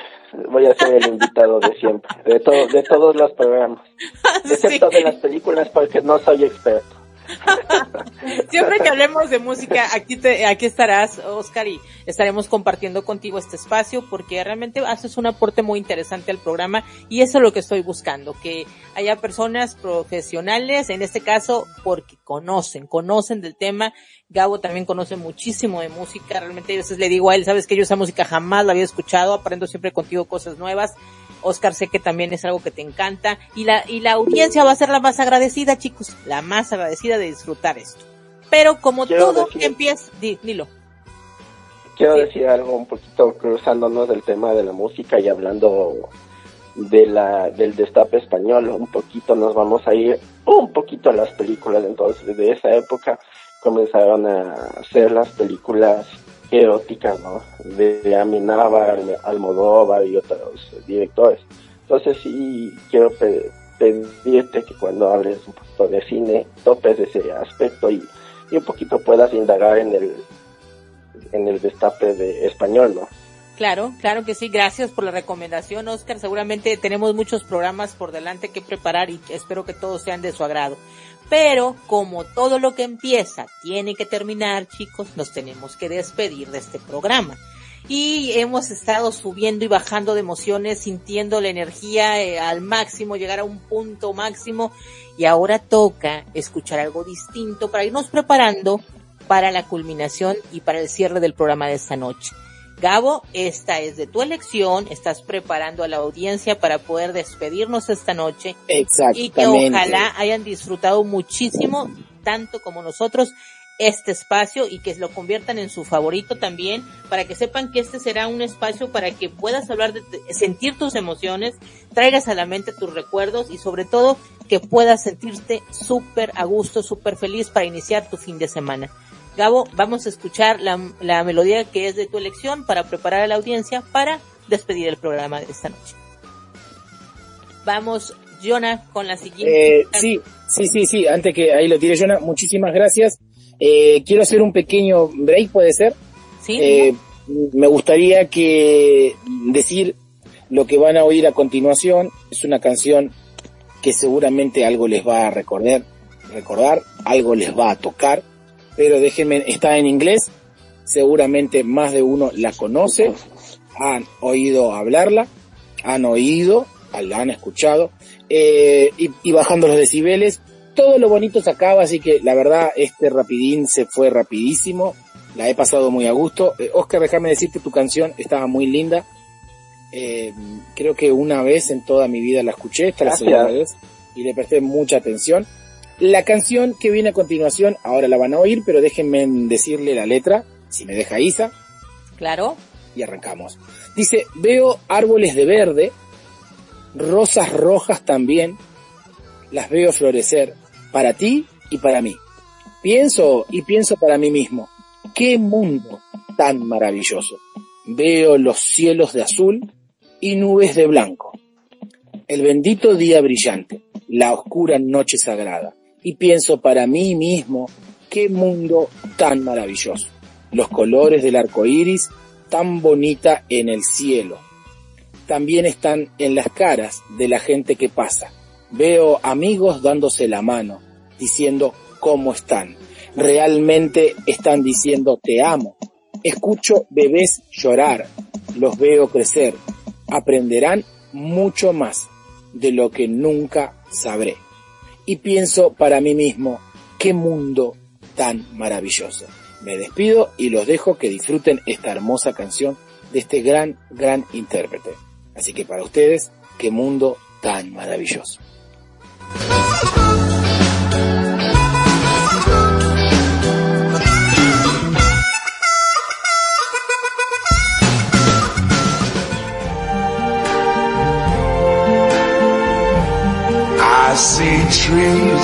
voy 0.50 0.66
a 0.66 0.74
ser 0.76 0.94
el 0.94 1.06
invitado 1.06 1.60
de 1.60 1.74
siempre, 1.76 2.10
de, 2.24 2.40
todo, 2.40 2.68
de 2.68 2.84
todos 2.84 3.14
los 3.14 3.34
programas, 3.34 3.82
excepto 4.46 4.90
de 4.90 5.02
las 5.02 5.16
películas 5.16 5.68
porque 5.70 6.02
no 6.02 6.20
soy 6.20 6.46
experto. 6.46 7.01
Siempre 8.50 8.80
que 8.80 8.90
hablemos 8.90 9.30
de 9.30 9.40
música, 9.40 9.88
aquí 9.94 10.16
te, 10.16 10.46
aquí 10.46 10.66
estarás, 10.66 11.20
Oscar, 11.20 11.68
y 11.68 11.80
estaremos 12.06 12.48
compartiendo 12.48 13.04
contigo 13.04 13.38
este 13.38 13.56
espacio 13.56 14.08
porque 14.10 14.44
realmente 14.44 14.80
haces 14.82 15.18
un 15.18 15.28
aporte 15.28 15.62
muy 15.62 15.80
interesante 15.80 16.32
al 16.32 16.38
programa 16.38 16.84
y 17.10 17.22
eso 17.22 17.38
es 17.38 17.44
lo 17.44 17.54
que 17.54 17.60
estoy 17.60 17.82
buscando, 17.82 18.36
que 18.42 18.66
haya 18.96 19.16
personas 19.18 19.76
profesionales, 19.76 20.90
en 20.90 21.02
este 21.02 21.22
caso, 21.22 21.68
porque 21.84 22.18
conocen, 22.24 22.88
conocen 22.88 23.42
del 23.42 23.56
tema. 23.56 23.94
Gabo 24.30 24.60
también 24.60 24.86
conoce 24.86 25.16
muchísimo 25.16 25.82
de 25.82 25.90
música, 25.90 26.40
realmente 26.40 26.74
a 26.74 26.78
veces 26.78 26.98
le 26.98 27.10
digo 27.10 27.30
a 27.30 27.36
él, 27.36 27.46
sabes 27.46 27.68
que 27.68 27.76
yo 27.76 27.84
esa 27.84 27.96
música 27.96 28.24
jamás 28.26 28.66
la 28.66 28.72
había 28.72 28.84
escuchado, 28.84 29.34
aprendo 29.34 29.68
siempre 29.68 29.92
contigo 29.92 30.26
cosas 30.26 30.58
nuevas. 30.58 30.94
Oscar 31.42 31.74
sé 31.74 31.88
que 31.88 32.00
también 32.00 32.34
es 32.34 32.46
algo 32.46 32.62
que 32.62 32.72
te 32.72 32.82
encanta 32.82 33.38
y 33.56 33.64
la, 33.66 33.84
y 33.88 34.00
la 34.02 34.14
audiencia 34.14 34.64
va 34.64 34.72
a 34.72 34.76
ser 34.76 34.90
la 34.90 35.00
más 35.00 35.20
agradecida, 35.20 35.78
chicos, 35.78 36.16
la 36.26 36.42
más 36.42 36.72
agradecida 36.74 37.18
de 37.18 37.26
disfrutar 37.28 37.78
esto. 37.78 38.06
Pero 38.50 38.80
como 38.82 39.06
Quiero 39.08 39.32
todo 39.34 39.46
decir- 39.46 39.64
empieza, 39.64 40.12
di- 40.20 40.38
dilo. 40.44 40.68
Quiero 41.98 42.16
decir 42.16 42.48
algo 42.48 42.74
un 42.76 42.86
poquito 42.88 43.34
cruzándonos 43.38 44.08
del 44.10 44.24
tema 44.24 44.54
de 44.54 44.64
la 44.64 44.72
música 44.72 45.20
y 45.20 45.30
hablando 45.30 46.10
de 46.76 47.06
la 47.06 47.50
del 47.50 47.76
destape 47.76 48.18
español, 48.18 48.70
un 48.70 48.88
poquito 48.88 49.36
nos 49.36 49.54
vamos 49.54 49.86
a 49.88 49.94
ir 49.94 50.20
un 50.46 50.72
poquito 50.72 51.10
a 51.10 51.14
las 51.14 51.30
películas 51.32 51.84
entonces 51.86 52.36
de 52.38 52.52
esa 52.52 52.74
época 52.76 53.20
comenzaron 53.62 54.26
a 54.26 54.54
hacer 54.80 55.12
las 55.12 55.30
películas 55.30 56.08
eróticas, 56.52 57.20
¿no? 57.22 57.42
De, 57.64 58.16
Amenábar, 58.16 59.00
Almodóvar 59.24 60.06
y 60.06 60.18
otros 60.18 60.72
directores. 60.86 61.40
Entonces 61.84 62.18
sí 62.22 62.72
quiero 62.90 63.10
pe- 63.12 63.50
pedirte 63.80 64.64
que 64.64 64.76
cuando 64.76 65.10
hables 65.10 65.40
un 65.48 65.54
poquito 65.54 65.88
de 65.88 66.02
cine 66.04 66.48
topes 66.64 67.00
ese 67.00 67.32
aspecto 67.32 67.90
y, 67.90 68.04
y 68.52 68.58
un 68.58 68.64
poquito 68.64 69.00
puedas 69.00 69.34
indagar 69.34 69.78
en 69.80 69.94
el 69.94 70.16
en 71.34 71.48
el 71.48 71.60
destape 71.62 72.14
de 72.14 72.46
español, 72.46 72.94
¿no? 72.96 73.08
Claro, 73.58 73.94
claro 74.02 74.26
que 74.26 74.36
sí. 74.36 74.50
Gracias 74.50 74.92
por 74.92 75.04
la 75.04 75.12
recomendación, 75.12 75.88
Oscar. 75.88 76.20
Seguramente 76.20 76.78
tenemos 76.78 77.14
muchos 77.14 77.44
programas 77.44 77.94
por 77.94 78.12
delante 78.12 78.50
que 78.50 78.62
preparar 78.62 79.10
y 79.10 79.20
espero 79.30 79.66
que 79.66 79.74
todos 79.74 80.02
sean 80.04 80.22
de 80.22 80.32
su 80.32 80.44
agrado. 80.44 80.78
Pero 81.30 81.76
como 81.88 82.26
todo 82.26 82.60
lo 82.60 82.76
que 82.76 82.84
empieza 82.84 83.46
tiene 83.62 83.96
que 83.96 84.06
terminar, 84.06 84.68
chicos, 84.68 85.10
nos 85.16 85.32
tenemos 85.32 85.78
que 85.78 85.90
despedir 85.90 86.50
de 86.50 86.58
este 86.58 86.80
programa. 86.80 87.38
Y 87.88 88.34
hemos 88.34 88.70
estado 88.70 89.12
subiendo 89.12 89.66
y 89.66 89.68
bajando 89.68 90.14
de 90.14 90.20
emociones, 90.20 90.80
sintiendo 90.80 91.42
la 91.42 91.50
energía 91.50 92.22
eh, 92.22 92.40
al 92.40 92.62
máximo, 92.62 93.16
llegar 93.16 93.40
a 93.40 93.44
un 93.44 93.60
punto 93.60 94.14
máximo. 94.14 94.72
Y 95.18 95.26
ahora 95.26 95.60
toca 95.60 96.26
escuchar 96.34 96.80
algo 96.80 97.04
distinto 97.04 97.72
para 97.72 97.86
irnos 97.86 98.08
preparando 98.08 98.82
para 99.28 99.52
la 99.52 99.68
culminación 99.68 100.36
y 100.52 100.62
para 100.62 100.80
el 100.80 100.90
cierre 100.90 101.20
del 101.20 101.34
programa 101.34 101.68
de 101.68 101.76
esta 101.76 101.96
noche. 101.96 102.32
Gabo, 102.82 103.24
esta 103.34 103.80
es 103.80 103.96
de 103.96 104.08
tu 104.08 104.22
elección, 104.22 104.88
estás 104.90 105.22
preparando 105.22 105.84
a 105.84 105.88
la 105.88 105.98
audiencia 105.98 106.60
para 106.60 106.80
poder 106.80 107.14
despedirnos 107.14 107.90
esta 107.90 108.14
noche 108.16 108.50
y 108.50 108.66
que 108.66 108.80
Exactamente. 108.80 109.70
ojalá 109.70 110.14
hayan 110.18 110.44
disfrutado 110.44 111.04
muchísimo, 111.04 111.90
tanto 112.24 112.60
como 112.62 112.82
nosotros, 112.82 113.30
este 113.78 114.12
espacio 114.12 114.68
y 114.68 114.80
que 114.80 114.94
lo 114.96 115.10
conviertan 115.10 115.58
en 115.60 115.70
su 115.70 115.84
favorito 115.86 116.38
también, 116.38 116.84
para 117.10 117.26
que 117.26 117.36
sepan 117.36 117.72
que 117.72 117.80
este 117.80 118.00
será 118.00 118.28
un 118.28 118.42
espacio 118.42 118.92
para 118.92 119.12
que 119.12 119.30
puedas 119.30 119.70
hablar 119.70 119.94
de- 119.94 120.02
sentir 120.34 120.78
tus 120.78 120.94
emociones, 120.96 121.56
traigas 121.94 122.28
a 122.28 122.36
la 122.36 122.46
mente 122.46 122.74
tus 122.74 122.94
recuerdos 122.94 123.50
y 123.52 123.58
sobre 123.58 123.86
todo 123.86 124.18
que 124.50 124.60
puedas 124.60 125.04
sentirte 125.04 125.62
súper 125.72 126.32
a 126.36 126.44
gusto, 126.46 126.84
súper 126.84 127.16
feliz 127.16 127.50
para 127.50 127.66
iniciar 127.66 128.10
tu 128.10 128.18
fin 128.18 128.38
de 128.38 128.48
semana. 128.48 128.92
Gabo, 129.38 129.68
vamos 129.74 130.06
a 130.06 130.10
escuchar 130.10 130.60
la, 130.60 130.80
la 131.00 131.24
melodía 131.24 131.64
que 131.64 131.88
es 131.88 131.96
de 131.96 132.08
tu 132.08 132.18
elección 132.18 132.66
para 132.66 132.84
preparar 132.84 133.22
a 133.22 133.28
la 133.28 133.36
audiencia 133.36 133.82
para 133.92 134.20
despedir 134.48 134.88
el 134.88 134.98
programa 134.98 135.40
de 135.40 135.52
esta 135.52 135.70
noche. 135.70 135.96
Vamos, 137.66 138.16
Jonah, 138.44 138.84
con 138.92 139.08
la 139.08 139.18
siguiente. 139.18 139.80
Eh, 139.80 139.86
sí, 139.94 140.20
sí, 140.48 140.68
sí, 140.68 140.86
sí, 140.86 141.08
antes 141.08 141.34
que 141.34 141.54
ahí 141.54 141.68
lo 141.68 141.80
tire 141.80 141.98
Jonah, 141.98 142.20
muchísimas 142.20 142.74
gracias. 142.74 143.20
Eh, 143.60 144.04
quiero 144.06 144.24
hacer 144.24 144.42
un 144.42 144.52
pequeño 144.52 145.08
break, 145.08 145.52
¿puede 145.52 145.72
ser? 145.74 145.94
Sí. 146.42 146.58
Eh, 146.60 146.96
me 147.54 147.68
gustaría 147.68 148.28
que 148.28 149.16
decir 149.48 149.96
lo 150.50 150.66
que 150.66 150.78
van 150.78 150.98
a 150.98 151.06
oír 151.06 151.28
a 151.28 151.32
continuación 151.32 152.10
es 152.30 152.44
una 152.44 152.60
canción 152.60 153.12
que 153.82 153.94
seguramente 153.94 154.66
algo 154.66 154.88
les 154.88 155.08
va 155.08 155.28
a 155.28 155.32
recordar, 155.32 155.84
recordar, 156.34 156.82
algo 157.06 157.36
les 157.36 157.58
va 157.58 157.72
a 157.72 157.76
tocar, 157.78 158.24
pero 158.76 159.00
déjenme, 159.00 159.44
está 159.48 159.78
en 159.78 159.86
inglés, 159.86 160.32
seguramente 160.84 161.64
más 161.64 161.92
de 161.92 162.02
uno 162.02 162.32
la 162.34 162.52
conoce, 162.52 163.14
han 163.78 164.06
oído 164.20 164.74
hablarla, 164.74 165.28
han 165.84 166.06
oído, 166.06 166.66
la 167.02 167.20
han 167.20 167.30
escuchado, 167.30 167.92
eh, 168.30 168.92
y, 168.98 169.12
y 169.24 169.32
bajando 169.32 169.68
los 169.68 169.78
decibeles, 169.78 170.42
todo 170.76 170.98
lo 170.98 171.10
bonito 171.10 171.42
se 171.42 171.50
acaba, 171.50 171.84
así 171.84 172.00
que 172.00 172.20
la 172.22 172.34
verdad 172.34 172.72
este 172.76 173.10
rapidín 173.10 173.68
se 173.68 173.86
fue 173.86 174.10
rapidísimo, 174.10 174.96
la 175.36 175.50
he 175.50 175.56
pasado 175.56 175.92
muy 175.92 176.08
a 176.08 176.12
gusto. 176.12 176.54
Eh, 176.60 176.72
Oscar, 176.74 177.02
déjame 177.02 177.30
decirte, 177.30 177.60
tu 177.60 177.72
canción 177.72 178.14
estaba 178.18 178.48
muy 178.48 178.66
linda. 178.66 179.06
Eh, 179.92 180.34
creo 180.76 180.96
que 180.96 181.12
una 181.12 181.44
vez 181.44 181.70
en 181.70 181.86
toda 181.86 182.08
mi 182.08 182.22
vida 182.22 182.44
la 182.44 182.52
escuché, 182.52 182.90
esta 182.90 183.04
es 183.04 183.10
la 183.12 183.18
segunda 183.18 183.48
vez, 183.48 183.76
y 184.16 184.24
le 184.24 184.34
presté 184.34 184.62
mucha 184.62 184.98
atención. 184.98 185.46
La 186.02 186.26
canción 186.26 186.74
que 186.80 186.90
viene 186.90 187.10
a 187.10 187.14
continuación, 187.14 187.78
ahora 187.84 188.08
la 188.08 188.18
van 188.18 188.34
a 188.34 188.40
oír, 188.40 188.64
pero 188.66 188.82
déjenme 188.82 189.26
decirle 189.48 189.94
la 189.94 190.08
letra, 190.08 190.44
si 190.68 190.84
me 190.84 190.96
deja 190.96 191.20
Isa, 191.20 191.52
Claro. 192.18 192.58
y 192.96 193.04
arrancamos. 193.04 193.60
Dice, 193.96 194.26
veo 194.36 194.80
árboles 194.88 195.36
de 195.36 195.46
verde, 195.46 195.92
rosas 196.96 197.54
rojas 197.54 198.04
también, 198.04 198.58
las 199.52 199.70
veo 199.70 199.94
florecer, 199.94 200.56
para 200.92 201.14
ti 201.14 201.46
y 201.70 201.78
para 201.78 202.02
mí. 202.02 202.16
Pienso 202.82 203.46
y 203.52 203.62
pienso 203.62 203.96
para 203.96 204.18
mí 204.18 204.32
mismo, 204.32 204.70
qué 205.14 205.38
mundo 205.38 206.00
tan 206.36 206.68
maravilloso. 206.68 207.38
Veo 207.86 208.40
los 208.40 208.58
cielos 208.58 209.14
de 209.14 209.22
azul 209.22 209.72
y 210.20 210.36
nubes 210.36 210.76
de 210.76 210.88
blanco. 210.88 211.32
El 212.28 212.42
bendito 212.42 212.96
día 212.96 213.22
brillante, 213.22 213.82
la 214.08 214.34
oscura 214.34 214.80
noche 214.80 215.18
sagrada. 215.20 215.76
Y 216.04 216.16
pienso 216.16 216.62
para 216.62 216.88
mí 216.88 217.16
mismo, 217.16 217.68
qué 218.10 218.28
mundo 218.28 218.90
tan 219.18 219.44
maravilloso. 219.44 220.08
Los 220.52 220.68
colores 220.68 221.24
del 221.24 221.36
arco 221.36 221.66
iris 221.66 222.10
tan 222.50 222.82
bonita 222.82 223.46
en 223.50 223.70
el 223.70 223.84
cielo. 223.84 224.38
También 225.28 225.66
están 225.66 226.10
en 226.18 226.36
las 226.36 226.50
caras 226.52 227.02
de 227.18 227.28
la 227.28 227.40
gente 227.40 227.76
que 227.76 227.88
pasa. 227.88 228.32
Veo 228.72 229.20
amigos 229.24 229.82
dándose 229.82 230.28
la 230.28 230.42
mano, 230.42 230.82
diciendo 231.20 231.74
cómo 232.00 232.34
están. 232.34 232.76
Realmente 233.16 234.16
están 234.26 234.64
diciendo 234.64 235.20
te 235.22 235.42
amo. 235.42 235.78
Escucho 236.24 236.86
bebés 236.90 237.44
llorar, 237.52 238.08
los 238.58 238.78
veo 238.78 239.08
crecer. 239.08 239.54
Aprenderán 240.10 240.84
mucho 241.14 241.74
más 241.74 242.08
de 242.54 242.72
lo 242.72 242.92
que 242.92 243.08
nunca 243.08 243.84
sabré. 243.90 244.36
Y 245.06 245.18
pienso 245.18 245.74
para 245.74 246.02
mí 246.02 246.16
mismo, 246.16 246.60
qué 246.98 247.14
mundo 247.14 247.76
tan 248.16 248.46
maravilloso. 248.56 249.26
Me 249.62 249.78
despido 249.78 250.32
y 250.38 250.50
los 250.50 250.68
dejo 250.68 250.98
que 250.98 251.10
disfruten 251.10 251.62
esta 251.66 251.92
hermosa 251.92 252.34
canción 252.34 252.78
de 253.12 253.20
este 253.20 253.42
gran, 253.42 253.80
gran 253.90 254.26
intérprete. 254.34 254.92
Así 255.36 255.54
que 255.54 255.66
para 255.66 255.84
ustedes, 255.84 256.32
qué 256.58 256.72
mundo 256.72 257.18
tan 257.42 257.74
maravilloso. 257.74 258.40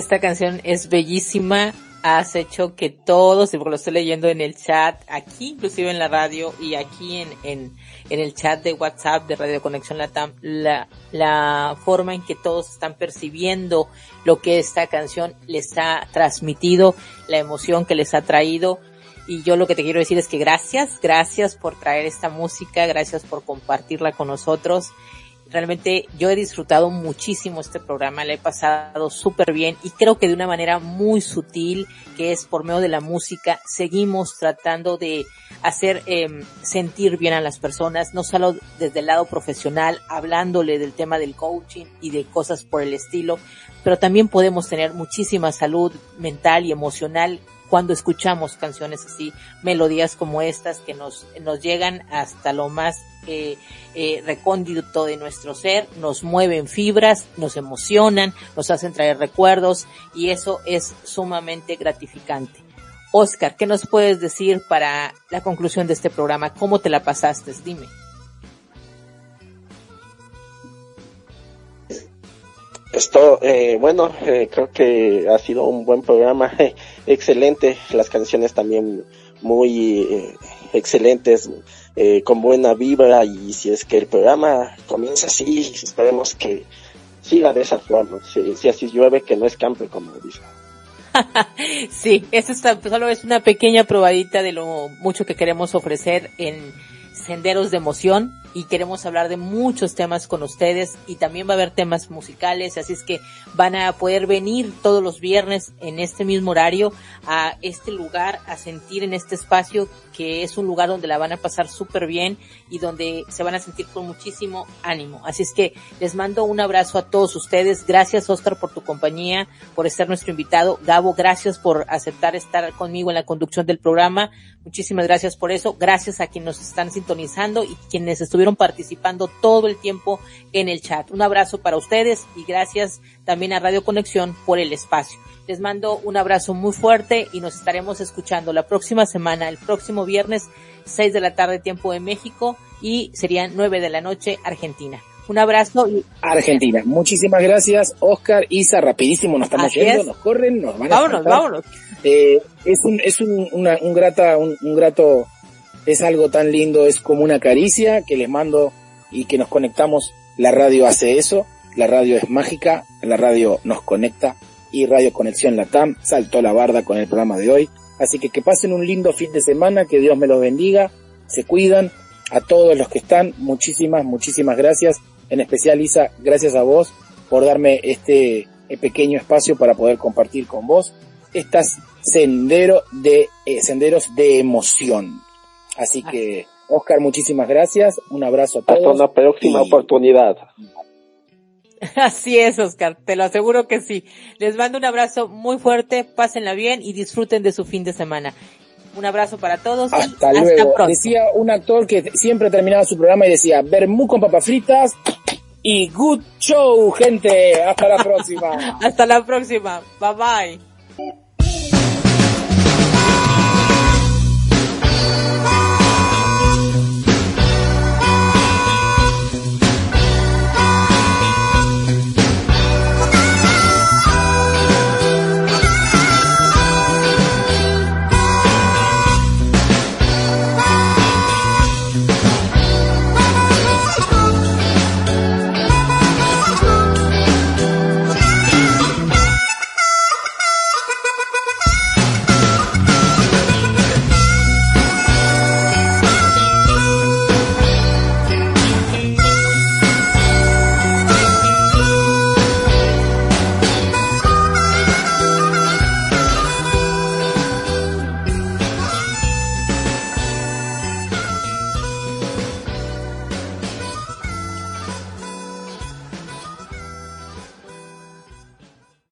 esta 0.00 0.18
canción 0.18 0.60
es 0.64 0.88
bellísima. 0.88 1.74
Has 2.02 2.34
hecho 2.34 2.74
que 2.74 2.88
todos, 2.88 3.50
porque 3.50 3.68
lo 3.68 3.76
estoy 3.76 3.92
leyendo 3.92 4.28
en 4.28 4.40
el 4.40 4.56
chat, 4.56 5.02
aquí 5.06 5.50
inclusive 5.50 5.90
en 5.90 5.98
la 5.98 6.08
radio 6.08 6.54
y 6.58 6.74
aquí 6.74 7.18
en, 7.18 7.28
en, 7.44 7.76
en 8.08 8.20
el 8.20 8.34
chat 8.34 8.62
de 8.62 8.72
WhatsApp 8.72 9.28
de 9.28 9.36
Radio 9.36 9.60
Conexión 9.60 9.98
Latam, 9.98 10.32
la, 10.40 10.88
la 11.12 11.76
forma 11.84 12.14
en 12.14 12.22
que 12.22 12.34
todos 12.34 12.70
están 12.70 12.94
percibiendo 12.94 13.88
lo 14.24 14.40
que 14.40 14.58
esta 14.58 14.86
canción 14.86 15.34
les 15.46 15.76
ha 15.76 16.08
transmitido, 16.10 16.94
la 17.28 17.36
emoción 17.36 17.84
que 17.84 17.94
les 17.94 18.14
ha 18.14 18.22
traído. 18.22 18.80
Y 19.28 19.42
yo 19.42 19.56
lo 19.56 19.66
que 19.66 19.74
te 19.74 19.82
quiero 19.82 19.98
decir 19.98 20.16
es 20.16 20.26
que 20.26 20.38
gracias, 20.38 20.98
gracias 21.02 21.54
por 21.54 21.78
traer 21.78 22.06
esta 22.06 22.30
música, 22.30 22.86
gracias 22.86 23.24
por 23.24 23.44
compartirla 23.44 24.12
con 24.12 24.28
nosotros 24.28 24.92
realmente 25.50 26.06
yo 26.18 26.30
he 26.30 26.36
disfrutado 26.36 26.90
muchísimo 26.90 27.60
este 27.60 27.80
programa, 27.80 28.24
le 28.24 28.34
he 28.34 28.38
pasado 28.38 29.10
súper 29.10 29.52
bien 29.52 29.76
y 29.82 29.90
creo 29.90 30.18
que 30.18 30.28
de 30.28 30.34
una 30.34 30.46
manera 30.46 30.78
muy 30.78 31.20
sutil, 31.20 31.86
que 32.16 32.32
es 32.32 32.44
por 32.44 32.64
medio 32.64 32.80
de 32.80 32.88
la 32.88 33.00
música, 33.00 33.60
seguimos 33.66 34.36
tratando 34.38 34.96
de 34.96 35.26
hacer 35.62 36.02
eh, 36.06 36.28
sentir 36.62 37.18
bien 37.18 37.34
a 37.34 37.40
las 37.40 37.58
personas, 37.58 38.14
no 38.14 38.22
solo 38.22 38.56
desde 38.78 39.00
el 39.00 39.06
lado 39.06 39.26
profesional, 39.26 40.00
hablándole 40.08 40.78
del 40.78 40.92
tema 40.92 41.18
del 41.18 41.34
coaching 41.34 41.86
y 42.00 42.10
de 42.10 42.24
cosas 42.24 42.64
por 42.64 42.82
el 42.82 42.94
estilo, 42.94 43.38
pero 43.82 43.98
también 43.98 44.28
podemos 44.28 44.68
tener 44.68 44.94
muchísima 44.94 45.52
salud 45.52 45.92
mental 46.18 46.64
y 46.66 46.72
emocional 46.72 47.40
cuando 47.70 47.92
escuchamos 47.92 48.56
canciones 48.56 49.06
así, 49.06 49.32
melodías 49.62 50.16
como 50.16 50.42
estas 50.42 50.80
que 50.80 50.92
nos, 50.92 51.26
nos 51.40 51.60
llegan 51.60 52.02
hasta 52.10 52.52
lo 52.52 52.68
más 52.68 52.96
eh, 53.26 53.56
eh, 53.94 54.22
recóndito 54.26 55.04
de 55.04 55.16
nuestro 55.16 55.54
ser, 55.54 55.86
nos 55.98 56.24
mueven 56.24 56.66
fibras, 56.66 57.26
nos 57.36 57.56
emocionan, 57.56 58.34
nos 58.56 58.70
hacen 58.70 58.92
traer 58.92 59.18
recuerdos 59.18 59.86
y 60.14 60.30
eso 60.30 60.58
es 60.66 60.94
sumamente 61.04 61.76
gratificante. 61.76 62.60
Oscar, 63.12 63.56
¿qué 63.56 63.66
nos 63.66 63.86
puedes 63.86 64.20
decir 64.20 64.62
para 64.68 65.14
la 65.30 65.42
conclusión 65.42 65.86
de 65.86 65.94
este 65.94 66.10
programa? 66.10 66.52
¿Cómo 66.54 66.80
te 66.80 66.90
la 66.90 67.02
pasaste? 67.02 67.54
Dime. 67.64 67.86
Esto, 72.92 73.38
eh, 73.40 73.76
bueno, 73.80 74.10
eh, 74.22 74.48
creo 74.52 74.70
que 74.72 75.28
ha 75.28 75.38
sido 75.38 75.64
un 75.64 75.84
buen 75.84 76.02
programa, 76.02 76.52
excelente, 77.12 77.76
las 77.90 78.08
canciones 78.08 78.52
también 78.54 79.04
muy 79.42 80.02
eh, 80.02 80.34
excelentes, 80.72 81.50
eh, 81.96 82.22
con 82.22 82.40
buena 82.40 82.74
vibra 82.74 83.24
y 83.24 83.52
si 83.52 83.70
es 83.70 83.84
que 83.84 83.98
el 83.98 84.06
programa 84.06 84.76
comienza 84.86 85.26
así, 85.26 85.60
esperemos 85.60 86.34
que 86.34 86.64
siga 87.20 87.52
de 87.52 87.62
esa 87.62 87.78
forma, 87.78 88.20
si, 88.24 88.54
si 88.56 88.68
así 88.68 88.88
llueve 88.88 89.22
que 89.22 89.36
no 89.36 89.46
escampe 89.46 89.88
como 89.88 90.12
dice. 90.20 90.40
sí, 91.90 92.24
esto 92.30 92.52
está, 92.52 92.80
solo 92.80 93.08
es 93.08 93.24
una 93.24 93.40
pequeña 93.40 93.84
probadita 93.84 94.42
de 94.42 94.52
lo 94.52 94.88
mucho 95.00 95.26
que 95.26 95.34
queremos 95.34 95.74
ofrecer 95.74 96.30
en 96.38 96.72
Senderos 97.12 97.72
de 97.72 97.78
Emoción 97.78 98.39
y 98.54 98.64
queremos 98.64 99.06
hablar 99.06 99.28
de 99.28 99.36
muchos 99.36 99.94
temas 99.94 100.26
con 100.26 100.42
ustedes 100.42 100.96
y 101.06 101.16
también 101.16 101.48
va 101.48 101.52
a 101.52 101.56
haber 101.56 101.70
temas 101.70 102.10
musicales, 102.10 102.78
así 102.78 102.92
es 102.92 103.02
que 103.02 103.20
van 103.54 103.76
a 103.76 103.92
poder 103.92 104.26
venir 104.26 104.72
todos 104.82 105.02
los 105.02 105.20
viernes 105.20 105.72
en 105.80 105.98
este 105.98 106.24
mismo 106.24 106.50
horario 106.50 106.92
a 107.26 107.56
este 107.62 107.92
lugar, 107.92 108.40
a 108.46 108.56
sentir 108.56 109.04
en 109.04 109.14
este 109.14 109.34
espacio 109.34 109.88
que 110.20 110.42
es 110.42 110.58
un 110.58 110.66
lugar 110.66 110.88
donde 110.88 111.06
la 111.06 111.18
van 111.18 111.32
a 111.32 111.36
pasar 111.36 111.68
súper 111.68 112.06
bien 112.06 112.36
y 112.68 112.78
donde 112.78 113.24
se 113.28 113.42
van 113.42 113.54
a 113.54 113.58
sentir 113.58 113.86
con 113.86 114.06
muchísimo 114.06 114.66
ánimo. 114.82 115.22
Así 115.24 115.42
es 115.42 115.52
que 115.54 115.72
les 115.98 116.14
mando 116.14 116.44
un 116.44 116.60
abrazo 116.60 116.98
a 116.98 117.10
todos 117.10 117.34
ustedes. 117.36 117.86
Gracias 117.86 118.28
Oscar 118.28 118.58
por 118.58 118.72
tu 118.74 118.82
compañía, 118.82 119.48
por 119.74 119.88
ser 119.88 120.08
nuestro 120.08 120.30
invitado. 120.30 120.78
Gabo, 120.84 121.14
gracias 121.14 121.58
por 121.58 121.86
aceptar 121.88 122.36
estar 122.36 122.70
conmigo 122.74 123.10
en 123.10 123.14
la 123.14 123.24
conducción 123.24 123.64
del 123.64 123.78
programa. 123.78 124.30
Muchísimas 124.64 125.06
gracias 125.06 125.36
por 125.36 125.52
eso. 125.52 125.76
Gracias 125.78 126.20
a 126.20 126.26
quienes 126.26 126.58
nos 126.58 126.68
están 126.68 126.90
sintonizando 126.90 127.64
y 127.64 127.76
quienes 127.90 128.20
estuvieron 128.20 128.56
participando 128.56 129.30
todo 129.40 129.68
el 129.68 129.76
tiempo 129.76 130.20
en 130.52 130.68
el 130.68 130.82
chat. 130.82 131.10
Un 131.10 131.22
abrazo 131.22 131.58
para 131.58 131.78
ustedes 131.78 132.26
y 132.36 132.44
gracias 132.44 133.00
también 133.24 133.54
a 133.54 133.58
Radio 133.58 133.84
Conexión 133.84 134.36
por 134.44 134.58
el 134.58 134.72
espacio. 134.72 135.18
Les 135.48 135.60
mando 135.60 135.96
un 135.98 136.16
abrazo 136.16 136.52
muy 136.52 136.72
fuerte 136.72 137.26
y 137.32 137.40
nos 137.40 137.56
estaremos 137.56 138.00
escuchando 138.00 138.52
la 138.52 138.66
próxima 138.66 139.06
semana, 139.06 139.48
el 139.48 139.56
próximo 139.56 140.04
viernes, 140.04 140.48
6 140.84 141.12
de 141.12 141.20
la 141.20 141.34
tarde 141.34 141.58
tiempo 141.58 141.92
de 141.92 142.00
México 142.00 142.56
y 142.82 143.10
serían 143.14 143.52
9 143.56 143.80
de 143.80 143.90
la 143.90 144.02
noche 144.02 144.38
Argentina. 144.44 145.02
Un 145.28 145.38
abrazo 145.38 145.88
y... 145.88 146.04
Argentina. 146.22 146.82
Muchísimas 146.84 147.42
gracias, 147.42 147.94
Oscar, 148.00 148.44
Isa, 148.48 148.80
rapidísimo, 148.80 149.38
nos 149.38 149.46
estamos 149.46 149.66
Así 149.66 149.80
yendo, 149.80 150.00
es. 150.00 150.06
nos 150.08 150.16
corren, 150.16 150.60
nos 150.60 150.78
van 150.78 150.92
a 150.92 150.96
Vámonos, 150.96 151.24
vámonos. 151.24 151.64
Eh, 152.02 152.40
es 152.64 152.80
un, 152.84 153.00
es 153.00 153.20
un, 153.20 153.48
una- 153.52 153.78
un 153.80 153.94
grata, 153.94 154.36
un, 154.38 154.56
un 154.60 154.74
grato, 154.74 155.26
es 155.86 156.02
algo 156.02 156.30
tan 156.30 156.50
lindo, 156.50 156.86
es 156.86 157.00
como 157.00 157.22
una 157.22 157.38
caricia 157.38 158.02
que 158.02 158.16
les 158.16 158.28
mando 158.28 158.72
y 159.12 159.26
que 159.26 159.38
nos 159.38 159.48
conectamos. 159.48 160.12
La 160.36 160.50
radio 160.50 160.86
hace 160.86 161.18
eso, 161.18 161.46
la 161.76 161.86
radio 161.86 162.16
es 162.16 162.28
mágica, 162.28 162.84
la 163.02 163.16
radio 163.16 163.60
nos 163.64 163.82
conecta 163.82 164.36
y 164.72 164.86
Radio 164.86 165.12
Conexión 165.12 165.56
Latam 165.56 165.96
saltó 166.02 166.42
la 166.42 166.52
barda 166.52 166.84
con 166.84 166.96
el 166.96 167.06
programa 167.06 167.36
de 167.36 167.50
hoy. 167.50 167.68
Así 167.98 168.18
que 168.18 168.30
que 168.30 168.40
pasen 168.42 168.72
un 168.72 168.86
lindo 168.86 169.12
fin 169.12 169.32
de 169.32 169.40
semana, 169.42 169.84
que 169.84 169.98
Dios 170.00 170.16
me 170.16 170.26
los 170.26 170.40
bendiga, 170.40 170.90
se 171.26 171.44
cuidan. 171.44 171.92
A 172.32 172.40
todos 172.40 172.78
los 172.78 172.88
que 172.88 172.98
están, 172.98 173.34
muchísimas, 173.38 174.04
muchísimas 174.04 174.56
gracias. 174.56 174.98
En 175.30 175.40
especial, 175.40 175.80
Isa, 175.80 176.10
gracias 176.18 176.54
a 176.54 176.62
vos 176.62 176.92
por 177.28 177.44
darme 177.44 177.80
este 177.82 178.48
eh, 178.68 178.76
pequeño 178.78 179.18
espacio 179.18 179.56
para 179.56 179.74
poder 179.74 179.96
compartir 179.98 180.46
con 180.46 180.66
vos 180.66 180.92
estas 181.32 181.78
sendero 182.02 182.82
de, 182.92 183.28
eh, 183.46 183.60
senderos 183.62 184.14
de 184.16 184.38
emoción. 184.40 185.20
Así 185.76 186.02
que, 186.02 186.46
Oscar, 186.68 187.00
muchísimas 187.00 187.48
gracias. 187.48 188.00
Un 188.10 188.24
abrazo 188.24 188.58
a 188.60 188.62
todos. 188.62 188.78
Hasta 188.78 188.90
una 188.90 189.12
próxima 189.12 189.62
Y- 189.62 189.66
oportunidad. 189.66 190.36
Así 191.94 192.38
es, 192.38 192.58
Oscar, 192.58 192.98
te 193.04 193.16
lo 193.16 193.24
aseguro 193.24 193.66
que 193.66 193.80
sí. 193.80 194.04
Les 194.38 194.56
mando 194.56 194.76
un 194.78 194.84
abrazo 194.84 195.28
muy 195.28 195.58
fuerte, 195.58 196.04
pásenla 196.04 196.54
bien 196.54 196.82
y 196.82 196.92
disfruten 196.92 197.42
de 197.42 197.52
su 197.52 197.64
fin 197.64 197.84
de 197.84 197.92
semana. 197.92 198.34
Un 198.96 199.04
abrazo 199.04 199.38
para 199.38 199.58
todos 199.58 199.92
y 199.92 199.94
Hasta 199.94 200.28
hasta 200.28 200.32
luego. 200.32 200.74
pronto. 200.74 200.88
Decía 200.88 201.24
un 201.34 201.50
actor 201.50 201.86
que 201.86 202.10
siempre 202.14 202.50
terminaba 202.50 202.84
su 202.84 202.96
programa 202.96 203.26
y 203.26 203.30
decía, 203.30 203.62
Bermú 203.62 204.06
con 204.06 204.20
papas 204.20 204.44
fritas 204.44 204.92
y 205.62 205.88
good 205.90 206.20
show, 206.38 206.90
gente. 206.92 207.62
Hasta 207.62 207.88
la 207.88 207.98
próxima. 208.02 208.78
Hasta 208.82 209.06
la 209.06 209.24
próxima. 209.24 209.80
Bye 210.00 210.58
bye. 210.96 211.20